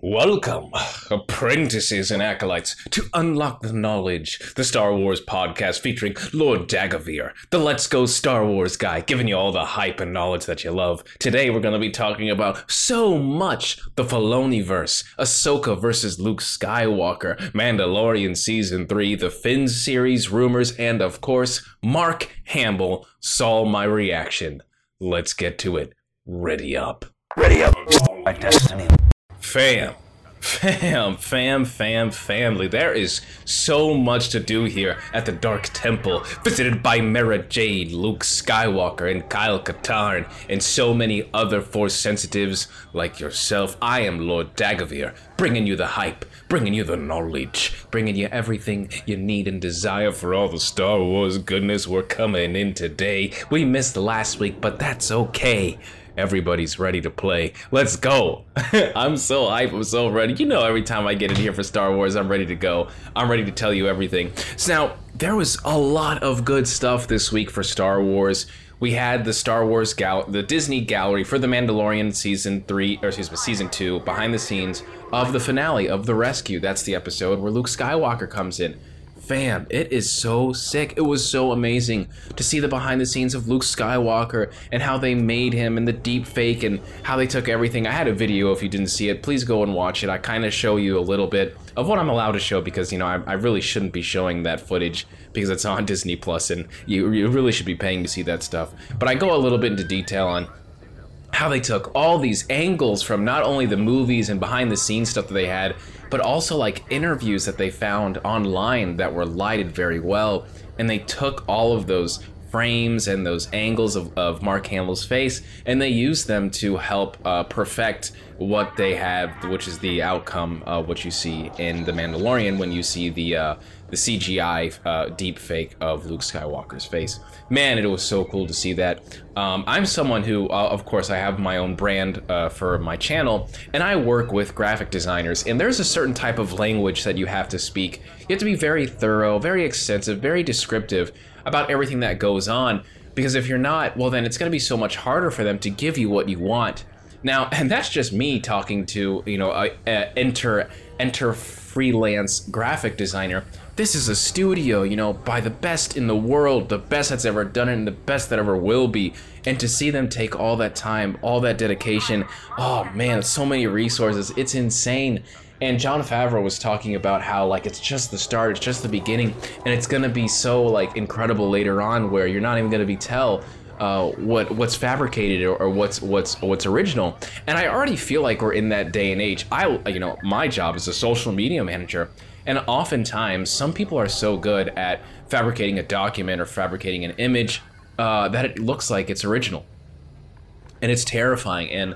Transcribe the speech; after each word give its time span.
Welcome, 0.00 0.70
apprentices 1.10 2.12
and 2.12 2.22
acolytes, 2.22 2.76
to 2.90 3.06
Unlock 3.14 3.62
the 3.62 3.72
Knowledge, 3.72 4.54
the 4.54 4.62
Star 4.62 4.94
Wars 4.94 5.20
podcast 5.20 5.80
featuring 5.80 6.14
Lord 6.32 6.68
Dagovere, 6.68 7.32
the 7.50 7.58
Let's 7.58 7.88
Go 7.88 8.06
Star 8.06 8.46
Wars 8.46 8.76
guy, 8.76 9.00
giving 9.00 9.26
you 9.26 9.34
all 9.34 9.50
the 9.50 9.64
hype 9.64 9.98
and 9.98 10.12
knowledge 10.12 10.46
that 10.46 10.62
you 10.62 10.70
love. 10.70 11.02
Today 11.18 11.50
we're 11.50 11.58
going 11.58 11.74
to 11.74 11.80
be 11.80 11.90
talking 11.90 12.30
about 12.30 12.70
so 12.70 13.18
much 13.18 13.80
the 13.96 14.04
Filoniverse, 14.04 15.02
Ahsoka 15.18 15.80
versus 15.80 16.20
Luke 16.20 16.42
Skywalker, 16.42 17.36
Mandalorian 17.50 18.36
Season 18.36 18.86
3, 18.86 19.16
the 19.16 19.30
Finn 19.30 19.66
series 19.66 20.30
rumors, 20.30 20.76
and 20.76 21.02
of 21.02 21.20
course, 21.20 21.68
Mark 21.82 22.30
Hamill 22.44 23.04
saw 23.18 23.64
my 23.64 23.82
reaction. 23.82 24.62
Let's 25.00 25.32
get 25.32 25.58
to 25.60 25.76
it. 25.76 25.92
Ready 26.24 26.76
up. 26.76 27.04
Ready 27.36 27.64
up. 27.64 27.74
My 28.24 28.32
destiny. 28.32 28.86
Fam, 29.48 29.94
fam, 30.40 31.16
fam, 31.16 31.64
fam, 31.64 32.10
family. 32.10 32.68
There 32.68 32.92
is 32.92 33.22
so 33.46 33.94
much 33.94 34.28
to 34.28 34.40
do 34.40 34.64
here 34.64 34.98
at 35.14 35.24
the 35.24 35.32
Dark 35.32 35.70
Temple, 35.72 36.22
visited 36.44 36.82
by 36.82 37.00
Mara 37.00 37.38
Jade, 37.38 37.92
Luke 37.92 38.24
Skywalker, 38.24 39.10
and 39.10 39.26
Kyle 39.30 39.58
Katarn, 39.58 40.30
and 40.50 40.62
so 40.62 40.92
many 40.92 41.30
other 41.32 41.62
Force 41.62 41.94
sensitives 41.94 42.68
like 42.92 43.20
yourself. 43.20 43.78
I 43.80 44.00
am 44.00 44.28
Lord 44.28 44.54
Dagovere, 44.54 45.16
bringing 45.38 45.66
you 45.66 45.76
the 45.76 45.86
hype, 45.86 46.26
bringing 46.50 46.74
you 46.74 46.84
the 46.84 46.98
knowledge, 46.98 47.72
bringing 47.90 48.16
you 48.16 48.26
everything 48.26 48.90
you 49.06 49.16
need 49.16 49.48
and 49.48 49.62
desire 49.62 50.12
for 50.12 50.34
all 50.34 50.50
the 50.50 50.60
Star 50.60 50.98
Wars 51.02 51.38
goodness 51.38 51.88
we're 51.88 52.02
coming 52.02 52.54
in 52.54 52.74
today. 52.74 53.32
We 53.48 53.64
missed 53.64 53.96
last 53.96 54.40
week, 54.40 54.60
but 54.60 54.78
that's 54.78 55.10
okay. 55.10 55.78
Everybody's 56.18 56.80
ready 56.80 57.00
to 57.02 57.10
play. 57.10 57.52
Let's 57.70 57.94
go. 57.94 58.44
I'm 58.96 59.16
so 59.16 59.48
hype. 59.48 59.72
I'm 59.72 59.84
so 59.84 60.08
ready. 60.08 60.34
You 60.34 60.46
know, 60.46 60.64
every 60.64 60.82
time 60.82 61.06
I 61.06 61.14
get 61.14 61.30
in 61.30 61.36
here 61.36 61.52
for 61.52 61.62
Star 61.62 61.94
Wars, 61.94 62.16
I'm 62.16 62.28
ready 62.28 62.44
to 62.46 62.56
go. 62.56 62.88
I'm 63.14 63.30
ready 63.30 63.44
to 63.44 63.52
tell 63.52 63.72
you 63.72 63.86
everything. 63.86 64.32
So 64.56 64.74
now, 64.74 64.96
there 65.14 65.36
was 65.36 65.58
a 65.64 65.78
lot 65.78 66.24
of 66.24 66.44
good 66.44 66.66
stuff 66.66 67.06
this 67.06 67.30
week 67.30 67.50
for 67.50 67.62
Star 67.62 68.02
Wars. 68.02 68.46
We 68.80 68.94
had 68.94 69.24
the 69.24 69.32
Star 69.32 69.64
Wars 69.64 69.94
gal, 69.94 70.24
the 70.24 70.42
Disney 70.42 70.80
gallery 70.80 71.22
for 71.22 71.38
the 71.38 71.46
Mandalorian 71.46 72.12
season 72.12 72.64
three, 72.66 72.98
or 73.00 73.08
excuse 73.08 73.30
me, 73.30 73.36
season 73.36 73.68
two, 73.68 74.00
behind 74.00 74.34
the 74.34 74.40
scenes 74.40 74.82
of 75.12 75.32
the 75.32 75.40
finale 75.40 75.88
of 75.88 76.04
the 76.06 76.16
rescue. 76.16 76.58
That's 76.58 76.82
the 76.82 76.96
episode 76.96 77.38
where 77.38 77.52
Luke 77.52 77.68
Skywalker 77.68 78.28
comes 78.28 78.58
in 78.58 78.76
fam, 79.28 79.66
it 79.68 79.92
is 79.92 80.10
so 80.10 80.54
sick. 80.54 80.94
It 80.96 81.02
was 81.02 81.28
so 81.28 81.52
amazing 81.52 82.08
to 82.34 82.42
see 82.42 82.60
the 82.60 82.66
behind 82.66 82.98
the 82.98 83.06
scenes 83.06 83.34
of 83.34 83.46
Luke 83.46 83.62
Skywalker 83.62 84.50
and 84.72 84.82
how 84.82 84.96
they 84.96 85.14
made 85.14 85.52
him 85.52 85.76
and 85.76 85.86
the 85.86 85.92
deep 85.92 86.26
fake 86.26 86.62
and 86.62 86.80
how 87.02 87.16
they 87.16 87.26
took 87.26 87.46
everything. 87.46 87.86
I 87.86 87.92
had 87.92 88.08
a 88.08 88.14
video 88.14 88.52
if 88.52 88.62
you 88.62 88.70
didn't 88.70 88.88
see 88.88 89.10
it. 89.10 89.22
Please 89.22 89.44
go 89.44 89.62
and 89.62 89.74
watch 89.74 90.02
it. 90.02 90.08
I 90.08 90.16
kind 90.16 90.46
of 90.46 90.54
show 90.54 90.78
you 90.78 90.98
a 90.98 91.00
little 91.00 91.26
bit 91.26 91.56
of 91.76 91.86
what 91.86 91.98
I'm 91.98 92.08
allowed 92.08 92.32
to 92.32 92.38
show 92.38 92.62
because, 92.62 92.90
you 92.90 92.98
know, 92.98 93.06
I, 93.06 93.20
I 93.26 93.34
really 93.34 93.60
shouldn't 93.60 93.92
be 93.92 94.02
showing 94.02 94.44
that 94.44 94.60
footage 94.60 95.06
because 95.34 95.50
it's 95.50 95.66
on 95.66 95.84
Disney 95.84 96.16
Plus 96.16 96.50
and 96.50 96.66
you, 96.86 97.12
you 97.12 97.28
really 97.28 97.52
should 97.52 97.66
be 97.66 97.76
paying 97.76 98.02
to 98.02 98.08
see 98.08 98.22
that 98.22 98.42
stuff. 98.42 98.72
But 98.98 99.08
I 99.08 99.14
go 99.14 99.36
a 99.36 99.38
little 99.38 99.58
bit 99.58 99.72
into 99.72 99.84
detail 99.84 100.26
on 100.26 100.48
how 101.32 101.48
they 101.48 101.60
took 101.60 101.94
all 101.94 102.18
these 102.18 102.46
angles 102.48 103.02
from 103.02 103.24
not 103.24 103.42
only 103.42 103.66
the 103.66 103.76
movies 103.76 104.30
and 104.30 104.40
behind 104.40 104.72
the 104.72 104.76
scenes 104.76 105.10
stuff 105.10 105.28
that 105.28 105.34
they 105.34 105.46
had, 105.46 105.76
but 106.10 106.20
also 106.20 106.56
like 106.56 106.84
interviews 106.90 107.44
that 107.44 107.58
they 107.58 107.70
found 107.70 108.18
online 108.18 108.96
that 108.96 109.12
were 109.12 109.26
lighted 109.26 109.72
very 109.72 110.00
well. 110.00 110.46
And 110.78 110.88
they 110.88 110.98
took 110.98 111.44
all 111.48 111.76
of 111.76 111.86
those 111.86 112.24
frames 112.50 113.08
and 113.08 113.26
those 113.26 113.48
angles 113.52 113.96
of, 113.96 114.16
of 114.18 114.42
Mark 114.42 114.66
Hamill's 114.66 115.04
face 115.04 115.42
and 115.66 115.80
they 115.80 115.88
use 115.88 116.24
them 116.24 116.50
to 116.50 116.76
help 116.76 117.16
uh, 117.24 117.44
perfect 117.44 118.12
what 118.38 118.76
they 118.76 118.94
have, 118.94 119.30
which 119.44 119.66
is 119.66 119.78
the 119.80 120.02
outcome 120.02 120.62
of 120.64 120.88
what 120.88 121.04
you 121.04 121.10
see 121.10 121.50
in 121.58 121.84
The 121.84 121.92
Mandalorian 121.92 122.58
when 122.58 122.72
you 122.72 122.82
see 122.82 123.10
the. 123.10 123.36
Uh, 123.36 123.54
the 123.88 123.96
CGI 123.96 124.78
uh, 124.84 125.08
deep 125.10 125.38
fake 125.38 125.74
of 125.80 126.06
Luke 126.06 126.20
Skywalker's 126.20 126.84
face. 126.84 127.20
Man, 127.50 127.78
it 127.78 127.86
was 127.86 128.02
so 128.02 128.24
cool 128.24 128.46
to 128.46 128.52
see 128.52 128.74
that. 128.74 129.18
Um, 129.36 129.64
I'm 129.66 129.86
someone 129.86 130.22
who, 130.22 130.48
uh, 130.48 130.68
of 130.68 130.84
course, 130.84 131.10
I 131.10 131.16
have 131.16 131.38
my 131.38 131.56
own 131.56 131.74
brand 131.74 132.22
uh, 132.28 132.48
for 132.50 132.78
my 132.78 132.96
channel, 132.96 133.50
and 133.72 133.82
I 133.82 133.96
work 133.96 134.32
with 134.32 134.54
graphic 134.54 134.90
designers. 134.90 135.44
And 135.46 135.58
there's 135.58 135.80
a 135.80 135.84
certain 135.84 136.14
type 136.14 136.38
of 136.38 136.52
language 136.54 137.04
that 137.04 137.16
you 137.16 137.26
have 137.26 137.48
to 137.48 137.58
speak. 137.58 138.02
You 138.20 138.34
have 138.34 138.38
to 138.40 138.44
be 138.44 138.56
very 138.56 138.86
thorough, 138.86 139.38
very 139.38 139.64
extensive, 139.64 140.20
very 140.20 140.42
descriptive 140.42 141.12
about 141.48 141.70
everything 141.70 142.00
that 142.00 142.18
goes 142.18 142.48
on. 142.48 142.84
Because 143.14 143.34
if 143.34 143.48
you're 143.48 143.58
not, 143.58 143.96
well, 143.96 144.10
then 144.10 144.24
it's 144.24 144.38
going 144.38 144.48
to 144.48 144.54
be 144.54 144.60
so 144.60 144.76
much 144.76 144.96
harder 144.96 145.30
for 145.30 145.42
them 145.42 145.58
to 145.60 145.70
give 145.70 145.98
you 145.98 146.08
what 146.08 146.28
you 146.28 146.38
want. 146.38 146.84
Now, 147.22 147.48
and 147.52 147.70
that's 147.70 147.88
just 147.88 148.12
me 148.12 148.38
talking 148.38 148.86
to, 148.86 149.22
you 149.26 149.38
know, 149.38 149.50
enter 149.86 150.70
enter 151.00 151.32
freelance 151.32 152.40
graphic 152.40 152.96
designer 152.96 153.44
this 153.78 153.94
is 153.94 154.08
a 154.08 154.16
studio, 154.16 154.82
you 154.82 154.96
know, 154.96 155.12
by 155.12 155.40
the 155.40 155.50
best 155.50 155.96
in 155.96 156.08
the 156.08 156.16
world, 156.16 156.68
the 156.68 156.78
best 156.78 157.10
that's 157.10 157.24
ever 157.24 157.44
done 157.44 157.68
it, 157.68 157.74
and 157.74 157.86
the 157.86 157.92
best 157.92 158.28
that 158.28 158.40
ever 158.40 158.56
will 158.56 158.88
be. 158.88 159.14
And 159.46 159.58
to 159.60 159.68
see 159.68 159.90
them 159.90 160.08
take 160.08 160.34
all 160.34 160.56
that 160.56 160.74
time, 160.74 161.16
all 161.22 161.40
that 161.42 161.58
dedication, 161.58 162.24
oh 162.58 162.90
man, 162.92 163.22
so 163.22 163.46
many 163.46 163.68
resources, 163.68 164.32
it's 164.36 164.56
insane. 164.56 165.22
And 165.60 165.78
Jon 165.78 166.00
Favreau 166.02 166.42
was 166.42 166.58
talking 166.58 166.94
about 166.94 167.22
how 167.22 167.46
like 167.46 167.66
it's 167.66 167.80
just 167.80 168.10
the 168.10 168.18
start, 168.18 168.52
it's 168.52 168.60
just 168.60 168.82
the 168.82 168.88
beginning, 168.88 169.34
and 169.64 169.74
it's 169.74 169.86
gonna 169.86 170.08
be 170.08 170.28
so 170.28 170.64
like 170.64 170.96
incredible 170.96 171.50
later 171.50 171.82
on 171.82 172.10
where 172.10 172.26
you're 172.26 172.40
not 172.40 172.58
even 172.58 172.70
gonna 172.70 172.84
be 172.84 172.96
tell 172.96 173.42
uh, 173.80 174.10
what 174.12 174.50
what's 174.52 174.74
fabricated 174.74 175.46
or, 175.46 175.56
or, 175.56 175.70
what's 175.70 176.02
what's 176.02 176.40
what's 176.42 176.66
original. 176.66 177.16
And 177.46 177.56
I 177.56 177.68
already 177.68 177.96
feel 177.96 178.22
like 178.22 178.42
we're 178.42 178.54
in 178.54 178.68
that 178.70 178.92
day 178.92 179.12
and 179.12 179.20
age. 179.20 179.46
I 179.52 179.78
you 179.88 180.00
know 180.00 180.16
my 180.22 180.48
job 180.48 180.76
is 180.76 180.88
a 180.88 180.92
social 180.92 181.32
media 181.32 181.62
manager 181.62 182.10
and 182.48 182.64
oftentimes, 182.66 183.50
some 183.50 183.74
people 183.74 183.98
are 183.98 184.08
so 184.08 184.38
good 184.38 184.70
at 184.70 185.02
fabricating 185.28 185.78
a 185.78 185.82
document 185.82 186.40
or 186.40 186.46
fabricating 186.46 187.04
an 187.04 187.10
image 187.18 187.60
uh, 187.98 188.30
that 188.30 188.46
it 188.46 188.58
looks 188.58 188.90
like 188.90 189.10
it's 189.10 189.22
original. 189.22 189.66
And 190.80 190.90
it's 190.90 191.04
terrifying. 191.04 191.70
And 191.70 191.94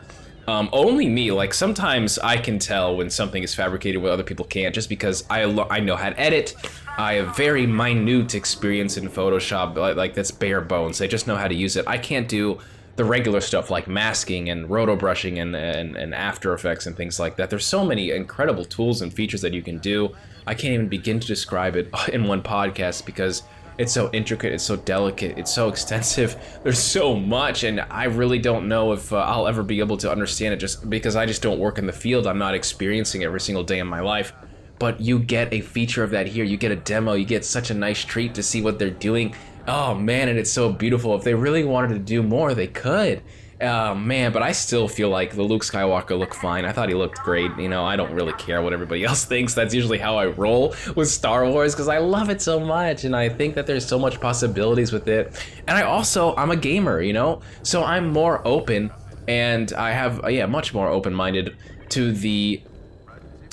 um, 0.48 0.68
only 0.72 1.08
me, 1.08 1.30
like 1.30 1.54
sometimes 1.54 2.18
I 2.18 2.36
can 2.36 2.58
tell 2.58 2.96
when 2.96 3.10
something 3.10 3.42
is 3.42 3.54
fabricated 3.54 4.02
where 4.02 4.12
other 4.12 4.24
people 4.24 4.44
can't, 4.44 4.74
just 4.74 4.88
because 4.88 5.24
I, 5.30 5.44
lo- 5.44 5.68
I 5.70 5.80
know 5.80 5.96
how 5.96 6.10
to 6.10 6.20
edit. 6.20 6.54
I 6.98 7.14
have 7.14 7.36
very 7.36 7.66
minute 7.66 8.34
experience 8.34 8.96
in 8.96 9.08
Photoshop, 9.08 9.76
like, 9.76 9.96
like 9.96 10.14
that's 10.14 10.30
bare 10.30 10.60
bones. 10.60 11.00
I 11.00 11.06
just 11.06 11.26
know 11.26 11.36
how 11.36 11.48
to 11.48 11.54
use 11.54 11.76
it. 11.76 11.86
I 11.86 11.96
can't 11.96 12.28
do 12.28 12.58
the 12.96 13.04
regular 13.04 13.40
stuff 13.40 13.70
like 13.70 13.88
masking 13.88 14.50
and 14.50 14.68
roto 14.68 14.96
brushing 14.96 15.38
and, 15.38 15.56
and, 15.56 15.96
and 15.96 16.14
After 16.14 16.52
Effects 16.52 16.86
and 16.86 16.96
things 16.96 17.18
like 17.18 17.36
that. 17.36 17.48
There's 17.48 17.64
so 17.64 17.84
many 17.84 18.10
incredible 18.10 18.64
tools 18.64 19.00
and 19.00 19.12
features 19.12 19.40
that 19.42 19.54
you 19.54 19.62
can 19.62 19.78
do. 19.78 20.14
I 20.46 20.54
can't 20.54 20.74
even 20.74 20.88
begin 20.88 21.20
to 21.20 21.26
describe 21.26 21.76
it 21.76 21.88
in 22.12 22.24
one 22.24 22.42
podcast 22.42 23.06
because 23.06 23.44
it's 23.78 23.92
so 23.92 24.10
intricate, 24.12 24.52
it's 24.52 24.64
so 24.64 24.76
delicate, 24.76 25.38
it's 25.38 25.52
so 25.52 25.68
extensive. 25.68 26.36
There's 26.62 26.78
so 26.78 27.16
much, 27.16 27.64
and 27.64 27.80
I 27.80 28.04
really 28.04 28.38
don't 28.38 28.68
know 28.68 28.92
if 28.92 29.12
uh, 29.12 29.16
I'll 29.16 29.48
ever 29.48 29.62
be 29.62 29.80
able 29.80 29.96
to 29.98 30.10
understand 30.10 30.54
it 30.54 30.58
just 30.58 30.88
because 30.88 31.16
I 31.16 31.26
just 31.26 31.42
don't 31.42 31.58
work 31.58 31.78
in 31.78 31.86
the 31.86 31.92
field. 31.92 32.26
I'm 32.26 32.38
not 32.38 32.54
experiencing 32.54 33.24
every 33.24 33.40
single 33.40 33.64
day 33.64 33.78
in 33.78 33.86
my 33.86 34.00
life. 34.00 34.32
But 34.78 35.00
you 35.00 35.20
get 35.20 35.52
a 35.52 35.60
feature 35.60 36.02
of 36.02 36.10
that 36.10 36.26
here. 36.26 36.44
You 36.44 36.56
get 36.56 36.72
a 36.72 36.76
demo. 36.76 37.12
You 37.12 37.24
get 37.24 37.44
such 37.44 37.70
a 37.70 37.74
nice 37.74 38.04
treat 38.04 38.34
to 38.34 38.42
see 38.42 38.60
what 38.62 38.80
they're 38.80 38.90
doing. 38.90 39.34
Oh 39.68 39.94
man, 39.94 40.28
and 40.28 40.38
it's 40.38 40.50
so 40.50 40.72
beautiful. 40.72 41.14
If 41.14 41.22
they 41.22 41.34
really 41.34 41.62
wanted 41.62 41.90
to 41.90 42.00
do 42.00 42.22
more, 42.22 42.52
they 42.52 42.66
could. 42.66 43.22
Oh 43.62 43.94
man, 43.94 44.32
but 44.32 44.42
I 44.42 44.50
still 44.50 44.88
feel 44.88 45.08
like 45.08 45.36
the 45.36 45.42
Luke 45.42 45.62
Skywalker 45.62 46.18
looked 46.18 46.34
fine. 46.34 46.64
I 46.64 46.72
thought 46.72 46.88
he 46.88 46.96
looked 46.96 47.18
great. 47.20 47.56
You 47.56 47.68
know, 47.68 47.84
I 47.84 47.94
don't 47.94 48.12
really 48.12 48.32
care 48.32 48.60
what 48.60 48.72
everybody 48.72 49.04
else 49.10 49.24
thinks. 49.24 49.54
That's 49.54 49.72
usually 49.72 49.98
how 49.98 50.16
I 50.16 50.26
roll 50.26 50.74
with 50.96 51.08
Star 51.08 51.48
Wars 51.48 51.72
because 51.72 51.86
I 51.86 51.98
love 51.98 52.28
it 52.28 52.42
so 52.42 52.58
much 52.58 53.04
and 53.04 53.14
I 53.14 53.28
think 53.28 53.54
that 53.54 53.68
there's 53.68 53.86
so 53.86 54.00
much 54.00 54.20
possibilities 54.20 54.92
with 54.92 55.06
it. 55.06 55.40
And 55.68 55.78
I 55.78 55.82
also 55.82 56.34
I'm 56.34 56.50
a 56.50 56.56
gamer, 56.56 57.00
you 57.02 57.12
know, 57.12 57.40
so 57.62 57.84
I'm 57.84 58.12
more 58.12 58.46
open 58.46 58.90
and 59.28 59.72
I 59.74 59.92
have 59.92 60.28
yeah 60.28 60.46
much 60.46 60.74
more 60.74 60.88
open 60.88 61.14
minded 61.14 61.56
to 61.90 62.10
the 62.10 62.60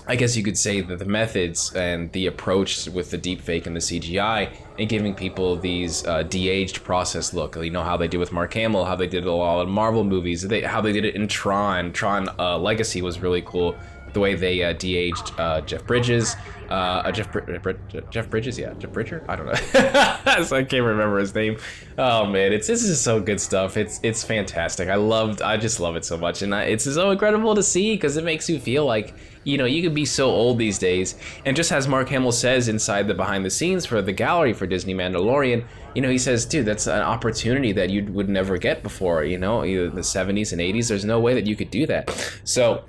I 0.09 0.15
guess 0.15 0.35
you 0.35 0.41
could 0.41 0.57
say 0.57 0.81
that 0.81 0.97
the 0.97 1.06
methods 1.06 1.71
and 1.75 2.11
the 2.13 2.25
approach 2.25 2.88
with 2.88 3.11
the 3.11 3.17
deepfake 3.17 3.67
and 3.67 3.75
the 3.75 3.79
CGI 3.79 4.51
and 4.79 4.89
giving 4.89 5.13
people 5.13 5.56
these 5.56 6.03
uh, 6.07 6.23
de-aged 6.23 6.83
process 6.83 7.31
look. 7.31 7.56
You 7.56 7.69
know 7.69 7.83
how 7.83 7.95
they 7.95 8.07
did 8.07 8.17
with 8.17 8.31
Mark 8.31 8.51
Hamill, 8.56 8.85
how 8.85 8.95
they 8.95 9.06
did 9.06 9.25
a 9.25 9.31
lot 9.31 9.61
of 9.61 9.69
Marvel 9.69 10.03
movies, 10.03 10.41
they, 10.41 10.61
how 10.61 10.81
they 10.81 10.94
did 10.94 11.06
it 11.06 11.13
in 11.13 11.27
Tron. 11.27 11.94
Tron 11.94 12.27
uh, 12.39 12.57
Legacy 12.57 13.03
was 13.03 13.19
really 13.19 13.44
cool. 13.44 13.75
The 14.13 14.19
way 14.19 14.33
they 14.33 14.63
uh, 14.63 14.73
de-aged 14.73 15.39
uh, 15.39 15.61
Jeff 15.61 15.85
Bridges, 15.85 16.35
uh, 16.71 16.73
uh, 16.73 17.12
Jeff 17.12 17.31
Br- 17.31 17.71
Jeff 18.09 18.27
Bridges, 18.31 18.57
yeah, 18.57 18.73
Jeff 18.79 18.91
Bridger. 18.91 19.23
I 19.29 19.35
don't 19.35 19.45
know. 19.45 19.53
so 20.44 20.57
I 20.57 20.63
can't 20.63 20.83
remember 20.83 21.19
his 21.19 21.35
name. 21.35 21.57
Oh 22.00 22.25
man, 22.25 22.51
it's 22.51 22.65
this 22.65 22.81
is 22.81 23.00
so 23.00 23.21
good 23.21 23.39
stuff. 23.39 23.77
It's 23.77 24.00
it's 24.01 24.23
fantastic. 24.23 24.89
I 24.89 24.95
loved. 24.95 25.44
I 25.44 25.57
just 25.57 25.79
love 25.79 25.95
it 25.95 26.05
so 26.05 26.17
much, 26.17 26.41
and 26.41 26.55
I, 26.55 26.63
it's 26.63 26.85
so 26.85 27.12
incredible 27.12 27.53
to 27.53 27.62
see 27.62 27.94
because 27.94 28.17
it 28.17 28.23
makes 28.23 28.50
you 28.50 28.59
feel 28.59 28.83
like 28.83 29.13
you 29.50 29.57
know, 29.57 29.66
you 29.66 29.81
could 29.81 29.96
be 29.96 30.06
so 30.06 30.30
old 30.30 30.57
these 30.57 30.78
days. 30.78 31.16
And 31.46 31.56
just 31.56 31.72
as 31.72 31.88
Mark 31.88 32.10
Hamill 32.10 32.31
says 32.31 32.68
inside 32.68 33.07
the 33.07 33.13
behind 33.13 33.44
the 33.44 33.50
scenes 33.50 33.86
for 33.86 34.01
the 34.01 34.12
gallery 34.13 34.54
for 34.54 34.68
Disney 34.68 34.94
Mandalorian, 34.94 35.66
you 35.96 36.01
know, 36.01 36.10
he 36.10 36.18
says, 36.18 36.46
dude, 36.46 36.66
that's 36.66 36.88
an 36.88 37.01
opportunity 37.01 37.72
that 37.72 37.90
you 37.90 38.06
would 38.06 38.30
never 38.30 38.57
get 38.57 38.84
before, 38.84 39.24
you 39.24 39.38
know, 39.38 39.62
the 39.62 40.01
70s 40.01 40.51
and 40.51 40.62
80s. 40.62 40.90
There's 40.90 41.06
no 41.06 41.19
way 41.19 41.34
that 41.34 41.48
you 41.48 41.56
could 41.56 41.72
do 41.72 41.86
that. 41.88 42.10
So, 42.44 42.86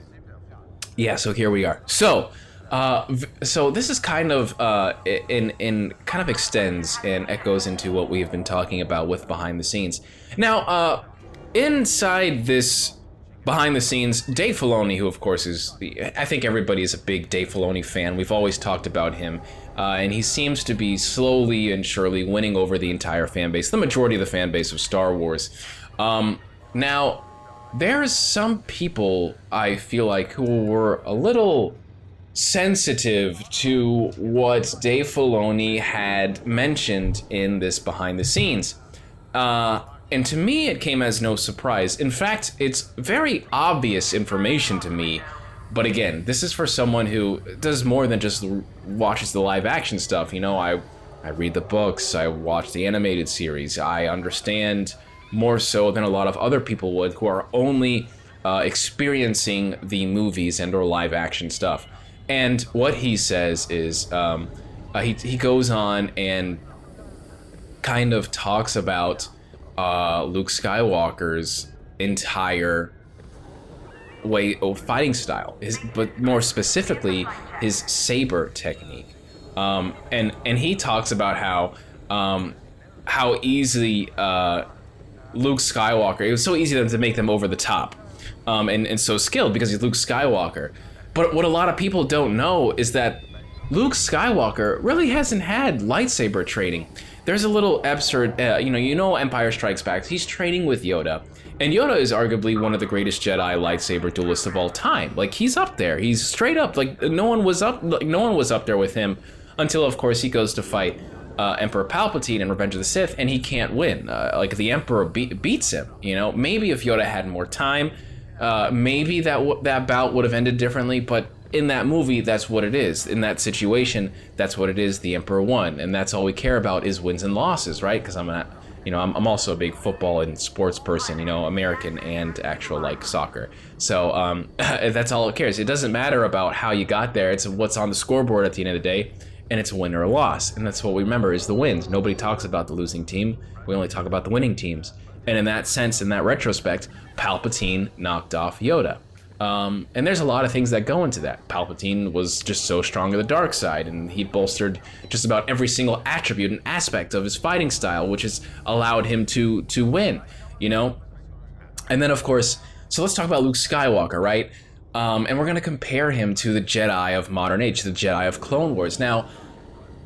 Yeah, 0.96 1.16
so 1.16 1.32
here 1.32 1.50
we 1.50 1.64
are. 1.64 1.80
So, 1.86 2.30
uh, 2.70 3.06
so 3.42 3.70
this 3.70 3.90
is 3.90 3.98
kind 3.98 4.30
of 4.30 4.58
uh, 4.60 4.94
in 5.28 5.50
in 5.58 5.94
kind 6.04 6.20
of 6.22 6.28
extends 6.28 6.98
and 7.02 7.28
echoes 7.30 7.66
into 7.66 7.90
what 7.90 8.10
we've 8.10 8.30
been 8.30 8.44
talking 8.44 8.80
about 8.80 9.08
with 9.08 9.26
behind 9.26 9.58
the 9.58 9.64
scenes. 9.64 10.02
Now, 10.36 10.58
uh, 10.60 11.04
inside 11.54 12.46
this 12.46 12.99
behind 13.44 13.74
the 13.74 13.80
scenes, 13.80 14.22
Dave 14.22 14.58
Filoni, 14.58 14.98
who 14.98 15.06
of 15.06 15.20
course 15.20 15.46
is, 15.46 15.76
the, 15.78 16.02
I 16.16 16.24
think 16.24 16.44
everybody 16.44 16.82
is 16.82 16.94
a 16.94 16.98
big 16.98 17.30
Dave 17.30 17.52
Filoni 17.52 17.84
fan. 17.84 18.16
We've 18.16 18.32
always 18.32 18.58
talked 18.58 18.86
about 18.86 19.14
him, 19.14 19.40
uh, 19.76 19.96
and 19.98 20.12
he 20.12 20.22
seems 20.22 20.64
to 20.64 20.74
be 20.74 20.96
slowly 20.96 21.72
and 21.72 21.84
surely 21.84 22.24
winning 22.24 22.56
over 22.56 22.78
the 22.78 22.90
entire 22.90 23.26
fan 23.26 23.52
base, 23.52 23.70
the 23.70 23.76
majority 23.76 24.14
of 24.16 24.20
the 24.20 24.26
fan 24.26 24.50
base 24.50 24.72
of 24.72 24.80
Star 24.80 25.14
Wars. 25.14 25.50
Um, 25.98 26.38
now, 26.74 27.24
there's 27.74 28.12
some 28.12 28.62
people 28.62 29.34
I 29.50 29.76
feel 29.76 30.06
like 30.06 30.32
who 30.32 30.64
were 30.64 31.02
a 31.04 31.14
little 31.14 31.76
sensitive 32.32 33.48
to 33.50 34.08
what 34.16 34.74
Dave 34.80 35.06
Filoni 35.06 35.80
had 35.80 36.46
mentioned 36.46 37.22
in 37.30 37.58
this 37.58 37.78
behind 37.78 38.18
the 38.18 38.24
scenes. 38.24 38.76
Uh, 39.34 39.82
and 40.12 40.26
to 40.26 40.36
me, 40.36 40.68
it 40.68 40.80
came 40.80 41.02
as 41.02 41.22
no 41.22 41.36
surprise. 41.36 42.00
In 42.00 42.10
fact, 42.10 42.52
it's 42.58 42.92
very 42.96 43.46
obvious 43.52 44.12
information 44.12 44.80
to 44.80 44.90
me. 44.90 45.22
But 45.72 45.86
again, 45.86 46.24
this 46.24 46.42
is 46.42 46.52
for 46.52 46.66
someone 46.66 47.06
who 47.06 47.40
does 47.60 47.84
more 47.84 48.06
than 48.08 48.18
just 48.18 48.44
watches 48.86 49.32
the 49.32 49.40
live 49.40 49.66
action 49.66 49.98
stuff. 49.98 50.32
You 50.32 50.40
know, 50.40 50.58
I 50.58 50.80
I 51.22 51.28
read 51.30 51.54
the 51.54 51.60
books, 51.60 52.14
I 52.14 52.28
watch 52.28 52.72
the 52.72 52.86
animated 52.86 53.28
series, 53.28 53.78
I 53.78 54.06
understand 54.06 54.94
more 55.32 55.58
so 55.58 55.92
than 55.92 56.02
a 56.02 56.08
lot 56.08 56.26
of 56.26 56.36
other 56.38 56.60
people 56.60 56.94
would 56.94 57.12
who 57.14 57.26
are 57.26 57.46
only 57.52 58.08
uh, 58.44 58.62
experiencing 58.64 59.76
the 59.82 60.06
movies 60.06 60.58
and 60.58 60.74
or 60.74 60.84
live 60.84 61.12
action 61.12 61.50
stuff. 61.50 61.86
And 62.28 62.62
what 62.72 62.94
he 62.94 63.16
says 63.16 63.70
is, 63.70 64.10
um, 64.12 64.48
uh, 64.94 65.02
he 65.02 65.12
he 65.12 65.36
goes 65.36 65.70
on 65.70 66.10
and 66.16 66.58
kind 67.82 68.12
of 68.12 68.30
talks 68.30 68.74
about 68.74 69.28
uh, 69.80 70.24
Luke 70.24 70.48
Skywalker's 70.48 71.68
entire 71.98 72.92
way 74.22 74.56
of 74.60 74.78
fighting 74.78 75.14
style, 75.14 75.56
his, 75.60 75.78
but 75.94 76.18
more 76.18 76.42
specifically 76.42 77.26
his 77.60 77.78
saber 77.86 78.50
technique. 78.50 79.06
Um, 79.56 79.94
and 80.12 80.32
and 80.44 80.58
he 80.58 80.76
talks 80.76 81.12
about 81.12 81.36
how 81.38 81.74
um, 82.14 82.54
how 83.04 83.38
easily 83.42 84.10
uh, 84.18 84.64
Luke 85.32 85.58
Skywalker. 85.58 86.20
It 86.20 86.30
was 86.30 86.44
so 86.44 86.54
easy 86.54 86.76
to 86.76 86.98
make 86.98 87.16
them 87.16 87.30
over 87.30 87.48
the 87.48 87.56
top, 87.56 87.96
um, 88.46 88.68
and 88.68 88.86
and 88.86 89.00
so 89.00 89.16
skilled 89.16 89.54
because 89.54 89.70
he's 89.70 89.82
Luke 89.82 89.94
Skywalker. 89.94 90.72
But 91.14 91.34
what 91.34 91.44
a 91.44 91.48
lot 91.48 91.68
of 91.68 91.76
people 91.76 92.04
don't 92.04 92.36
know 92.36 92.72
is 92.72 92.92
that 92.92 93.24
Luke 93.70 93.94
Skywalker 93.94 94.78
really 94.82 95.08
hasn't 95.08 95.42
had 95.42 95.80
lightsaber 95.80 96.46
training. 96.46 96.86
There's 97.24 97.44
a 97.44 97.48
little 97.48 97.84
absurd, 97.84 98.40
uh, 98.40 98.58
you 98.58 98.70
know, 98.70 98.78
you 98.78 98.94
know, 98.94 99.16
Empire 99.16 99.52
Strikes 99.52 99.82
Back. 99.82 100.06
He's 100.06 100.26
training 100.26 100.66
with 100.66 100.82
Yoda, 100.82 101.22
and 101.60 101.72
Yoda 101.72 101.96
is 101.98 102.12
arguably 102.12 102.60
one 102.60 102.72
of 102.74 102.80
the 102.80 102.86
greatest 102.86 103.22
Jedi 103.22 103.56
lightsaber 103.56 104.12
duelists 104.12 104.46
of 104.46 104.56
all 104.56 104.70
time. 104.70 105.14
Like 105.14 105.34
he's 105.34 105.56
up 105.56 105.76
there. 105.76 105.98
He's 105.98 106.24
straight 106.26 106.56
up. 106.56 106.76
Like 106.76 107.00
no 107.02 107.26
one 107.26 107.44
was 107.44 107.62
up. 107.62 107.82
Like 107.82 108.06
no 108.06 108.20
one 108.20 108.34
was 108.36 108.50
up 108.50 108.66
there 108.66 108.78
with 108.78 108.94
him 108.94 109.18
until, 109.58 109.84
of 109.84 109.98
course, 109.98 110.22
he 110.22 110.30
goes 110.30 110.54
to 110.54 110.62
fight 110.62 110.98
uh, 111.38 111.56
Emperor 111.58 111.84
Palpatine 111.84 112.40
in 112.40 112.48
Revenge 112.48 112.74
of 112.74 112.80
the 112.80 112.84
Sith, 112.84 113.14
and 113.18 113.28
he 113.28 113.38
can't 113.38 113.72
win. 113.74 114.08
Uh, 114.08 114.32
like 114.36 114.56
the 114.56 114.70
Emperor 114.70 115.04
be- 115.04 115.32
beats 115.32 115.70
him. 115.70 115.88
You 116.02 116.14
know, 116.14 116.32
maybe 116.32 116.70
if 116.70 116.84
Yoda 116.84 117.04
had 117.04 117.28
more 117.28 117.46
time, 117.46 117.92
uh, 118.38 118.70
maybe 118.72 119.20
that 119.20 119.36
w- 119.36 119.60
that 119.62 119.86
bout 119.86 120.14
would 120.14 120.24
have 120.24 120.34
ended 120.34 120.56
differently. 120.56 121.00
But 121.00 121.30
in 121.52 121.66
that 121.68 121.86
movie, 121.86 122.20
that's 122.20 122.48
what 122.48 122.64
it 122.64 122.74
is. 122.74 123.06
In 123.06 123.20
that 123.22 123.40
situation, 123.40 124.12
that's 124.36 124.56
what 124.56 124.68
it 124.68 124.78
is. 124.78 125.00
The 125.00 125.14
Emperor 125.14 125.42
won, 125.42 125.80
and 125.80 125.94
that's 125.94 126.14
all 126.14 126.24
we 126.24 126.32
care 126.32 126.56
about 126.56 126.86
is 126.86 127.00
wins 127.00 127.22
and 127.22 127.34
losses, 127.34 127.82
right? 127.82 128.00
Because 128.00 128.16
I'm 128.16 128.26
not. 128.26 128.48
You 128.82 128.90
know, 128.90 128.98
I'm, 128.98 129.14
I'm 129.14 129.26
also 129.26 129.52
a 129.52 129.56
big 129.56 129.74
football 129.74 130.22
and 130.22 130.40
sports 130.40 130.78
person, 130.78 131.18
you 131.18 131.26
know, 131.26 131.44
American 131.44 131.98
and 131.98 132.40
actual 132.40 132.80
like 132.80 133.04
soccer. 133.04 133.50
So 133.76 134.10
um, 134.14 134.48
that's 134.56 135.12
all 135.12 135.28
it 135.28 135.36
cares. 135.36 135.58
It 135.58 135.66
doesn't 135.66 135.92
matter 135.92 136.24
about 136.24 136.54
how 136.54 136.70
you 136.70 136.86
got 136.86 137.12
there. 137.12 137.30
It's 137.30 137.46
what's 137.46 137.76
on 137.76 137.90
the 137.90 137.94
scoreboard 137.94 138.46
at 138.46 138.54
the 138.54 138.62
end 138.62 138.74
of 138.74 138.82
the 138.82 138.88
day 138.88 139.12
and 139.50 139.58
it's 139.58 139.72
a 139.72 139.76
win 139.76 139.94
or 139.94 140.04
a 140.04 140.08
loss. 140.08 140.56
And 140.56 140.66
that's 140.66 140.82
what 140.84 140.94
we 140.94 141.02
remember 141.02 141.32
is 141.32 141.46
the 141.46 141.54
wins. 141.54 141.90
Nobody 141.90 142.14
talks 142.14 142.44
about 142.44 142.68
the 142.68 142.72
losing 142.72 143.04
team. 143.04 143.36
We 143.66 143.74
only 143.74 143.88
talk 143.88 144.06
about 144.06 144.24
the 144.24 144.30
winning 144.30 144.54
teams. 144.54 144.92
And 145.26 145.36
in 145.36 145.44
that 145.44 145.66
sense, 145.66 146.00
in 146.00 146.08
that 146.10 146.24
retrospect, 146.24 146.88
Palpatine 147.16 147.90
knocked 147.98 148.34
off 148.34 148.60
Yoda. 148.60 148.98
Um, 149.40 149.86
and 149.94 150.06
there's 150.06 150.20
a 150.20 150.24
lot 150.24 150.44
of 150.44 150.52
things 150.52 150.70
that 150.70 150.84
go 150.84 151.02
into 151.04 151.20
that. 151.20 151.48
Palpatine 151.48 152.12
was 152.12 152.40
just 152.40 152.66
so 152.66 152.82
strong 152.82 153.12
on 153.12 153.18
the 153.18 153.24
dark 153.24 153.54
side, 153.54 153.88
and 153.88 154.12
he 154.12 154.22
bolstered 154.22 154.80
just 155.08 155.24
about 155.24 155.48
every 155.48 155.66
single 155.66 156.02
attribute 156.04 156.50
and 156.50 156.60
aspect 156.66 157.14
of 157.14 157.24
his 157.24 157.36
fighting 157.36 157.70
style, 157.70 158.06
which 158.06 158.22
has 158.22 158.42
allowed 158.66 159.06
him 159.06 159.24
to 159.26 159.62
to 159.62 159.86
win. 159.86 160.20
You 160.58 160.68
know, 160.68 160.96
and 161.88 162.02
then 162.02 162.10
of 162.10 162.22
course, 162.22 162.58
so 162.90 163.00
let's 163.00 163.14
talk 163.14 163.24
about 163.24 163.42
Luke 163.42 163.56
Skywalker, 163.56 164.20
right? 164.20 164.52
Um, 164.94 165.26
and 165.26 165.38
we're 165.38 165.46
gonna 165.46 165.62
compare 165.62 166.10
him 166.10 166.34
to 166.34 166.52
the 166.52 166.60
Jedi 166.60 167.18
of 167.18 167.30
modern 167.30 167.62
age, 167.62 167.82
the 167.82 167.92
Jedi 167.92 168.28
of 168.28 168.42
Clone 168.42 168.74
Wars. 168.74 169.00
Now, 169.00 169.30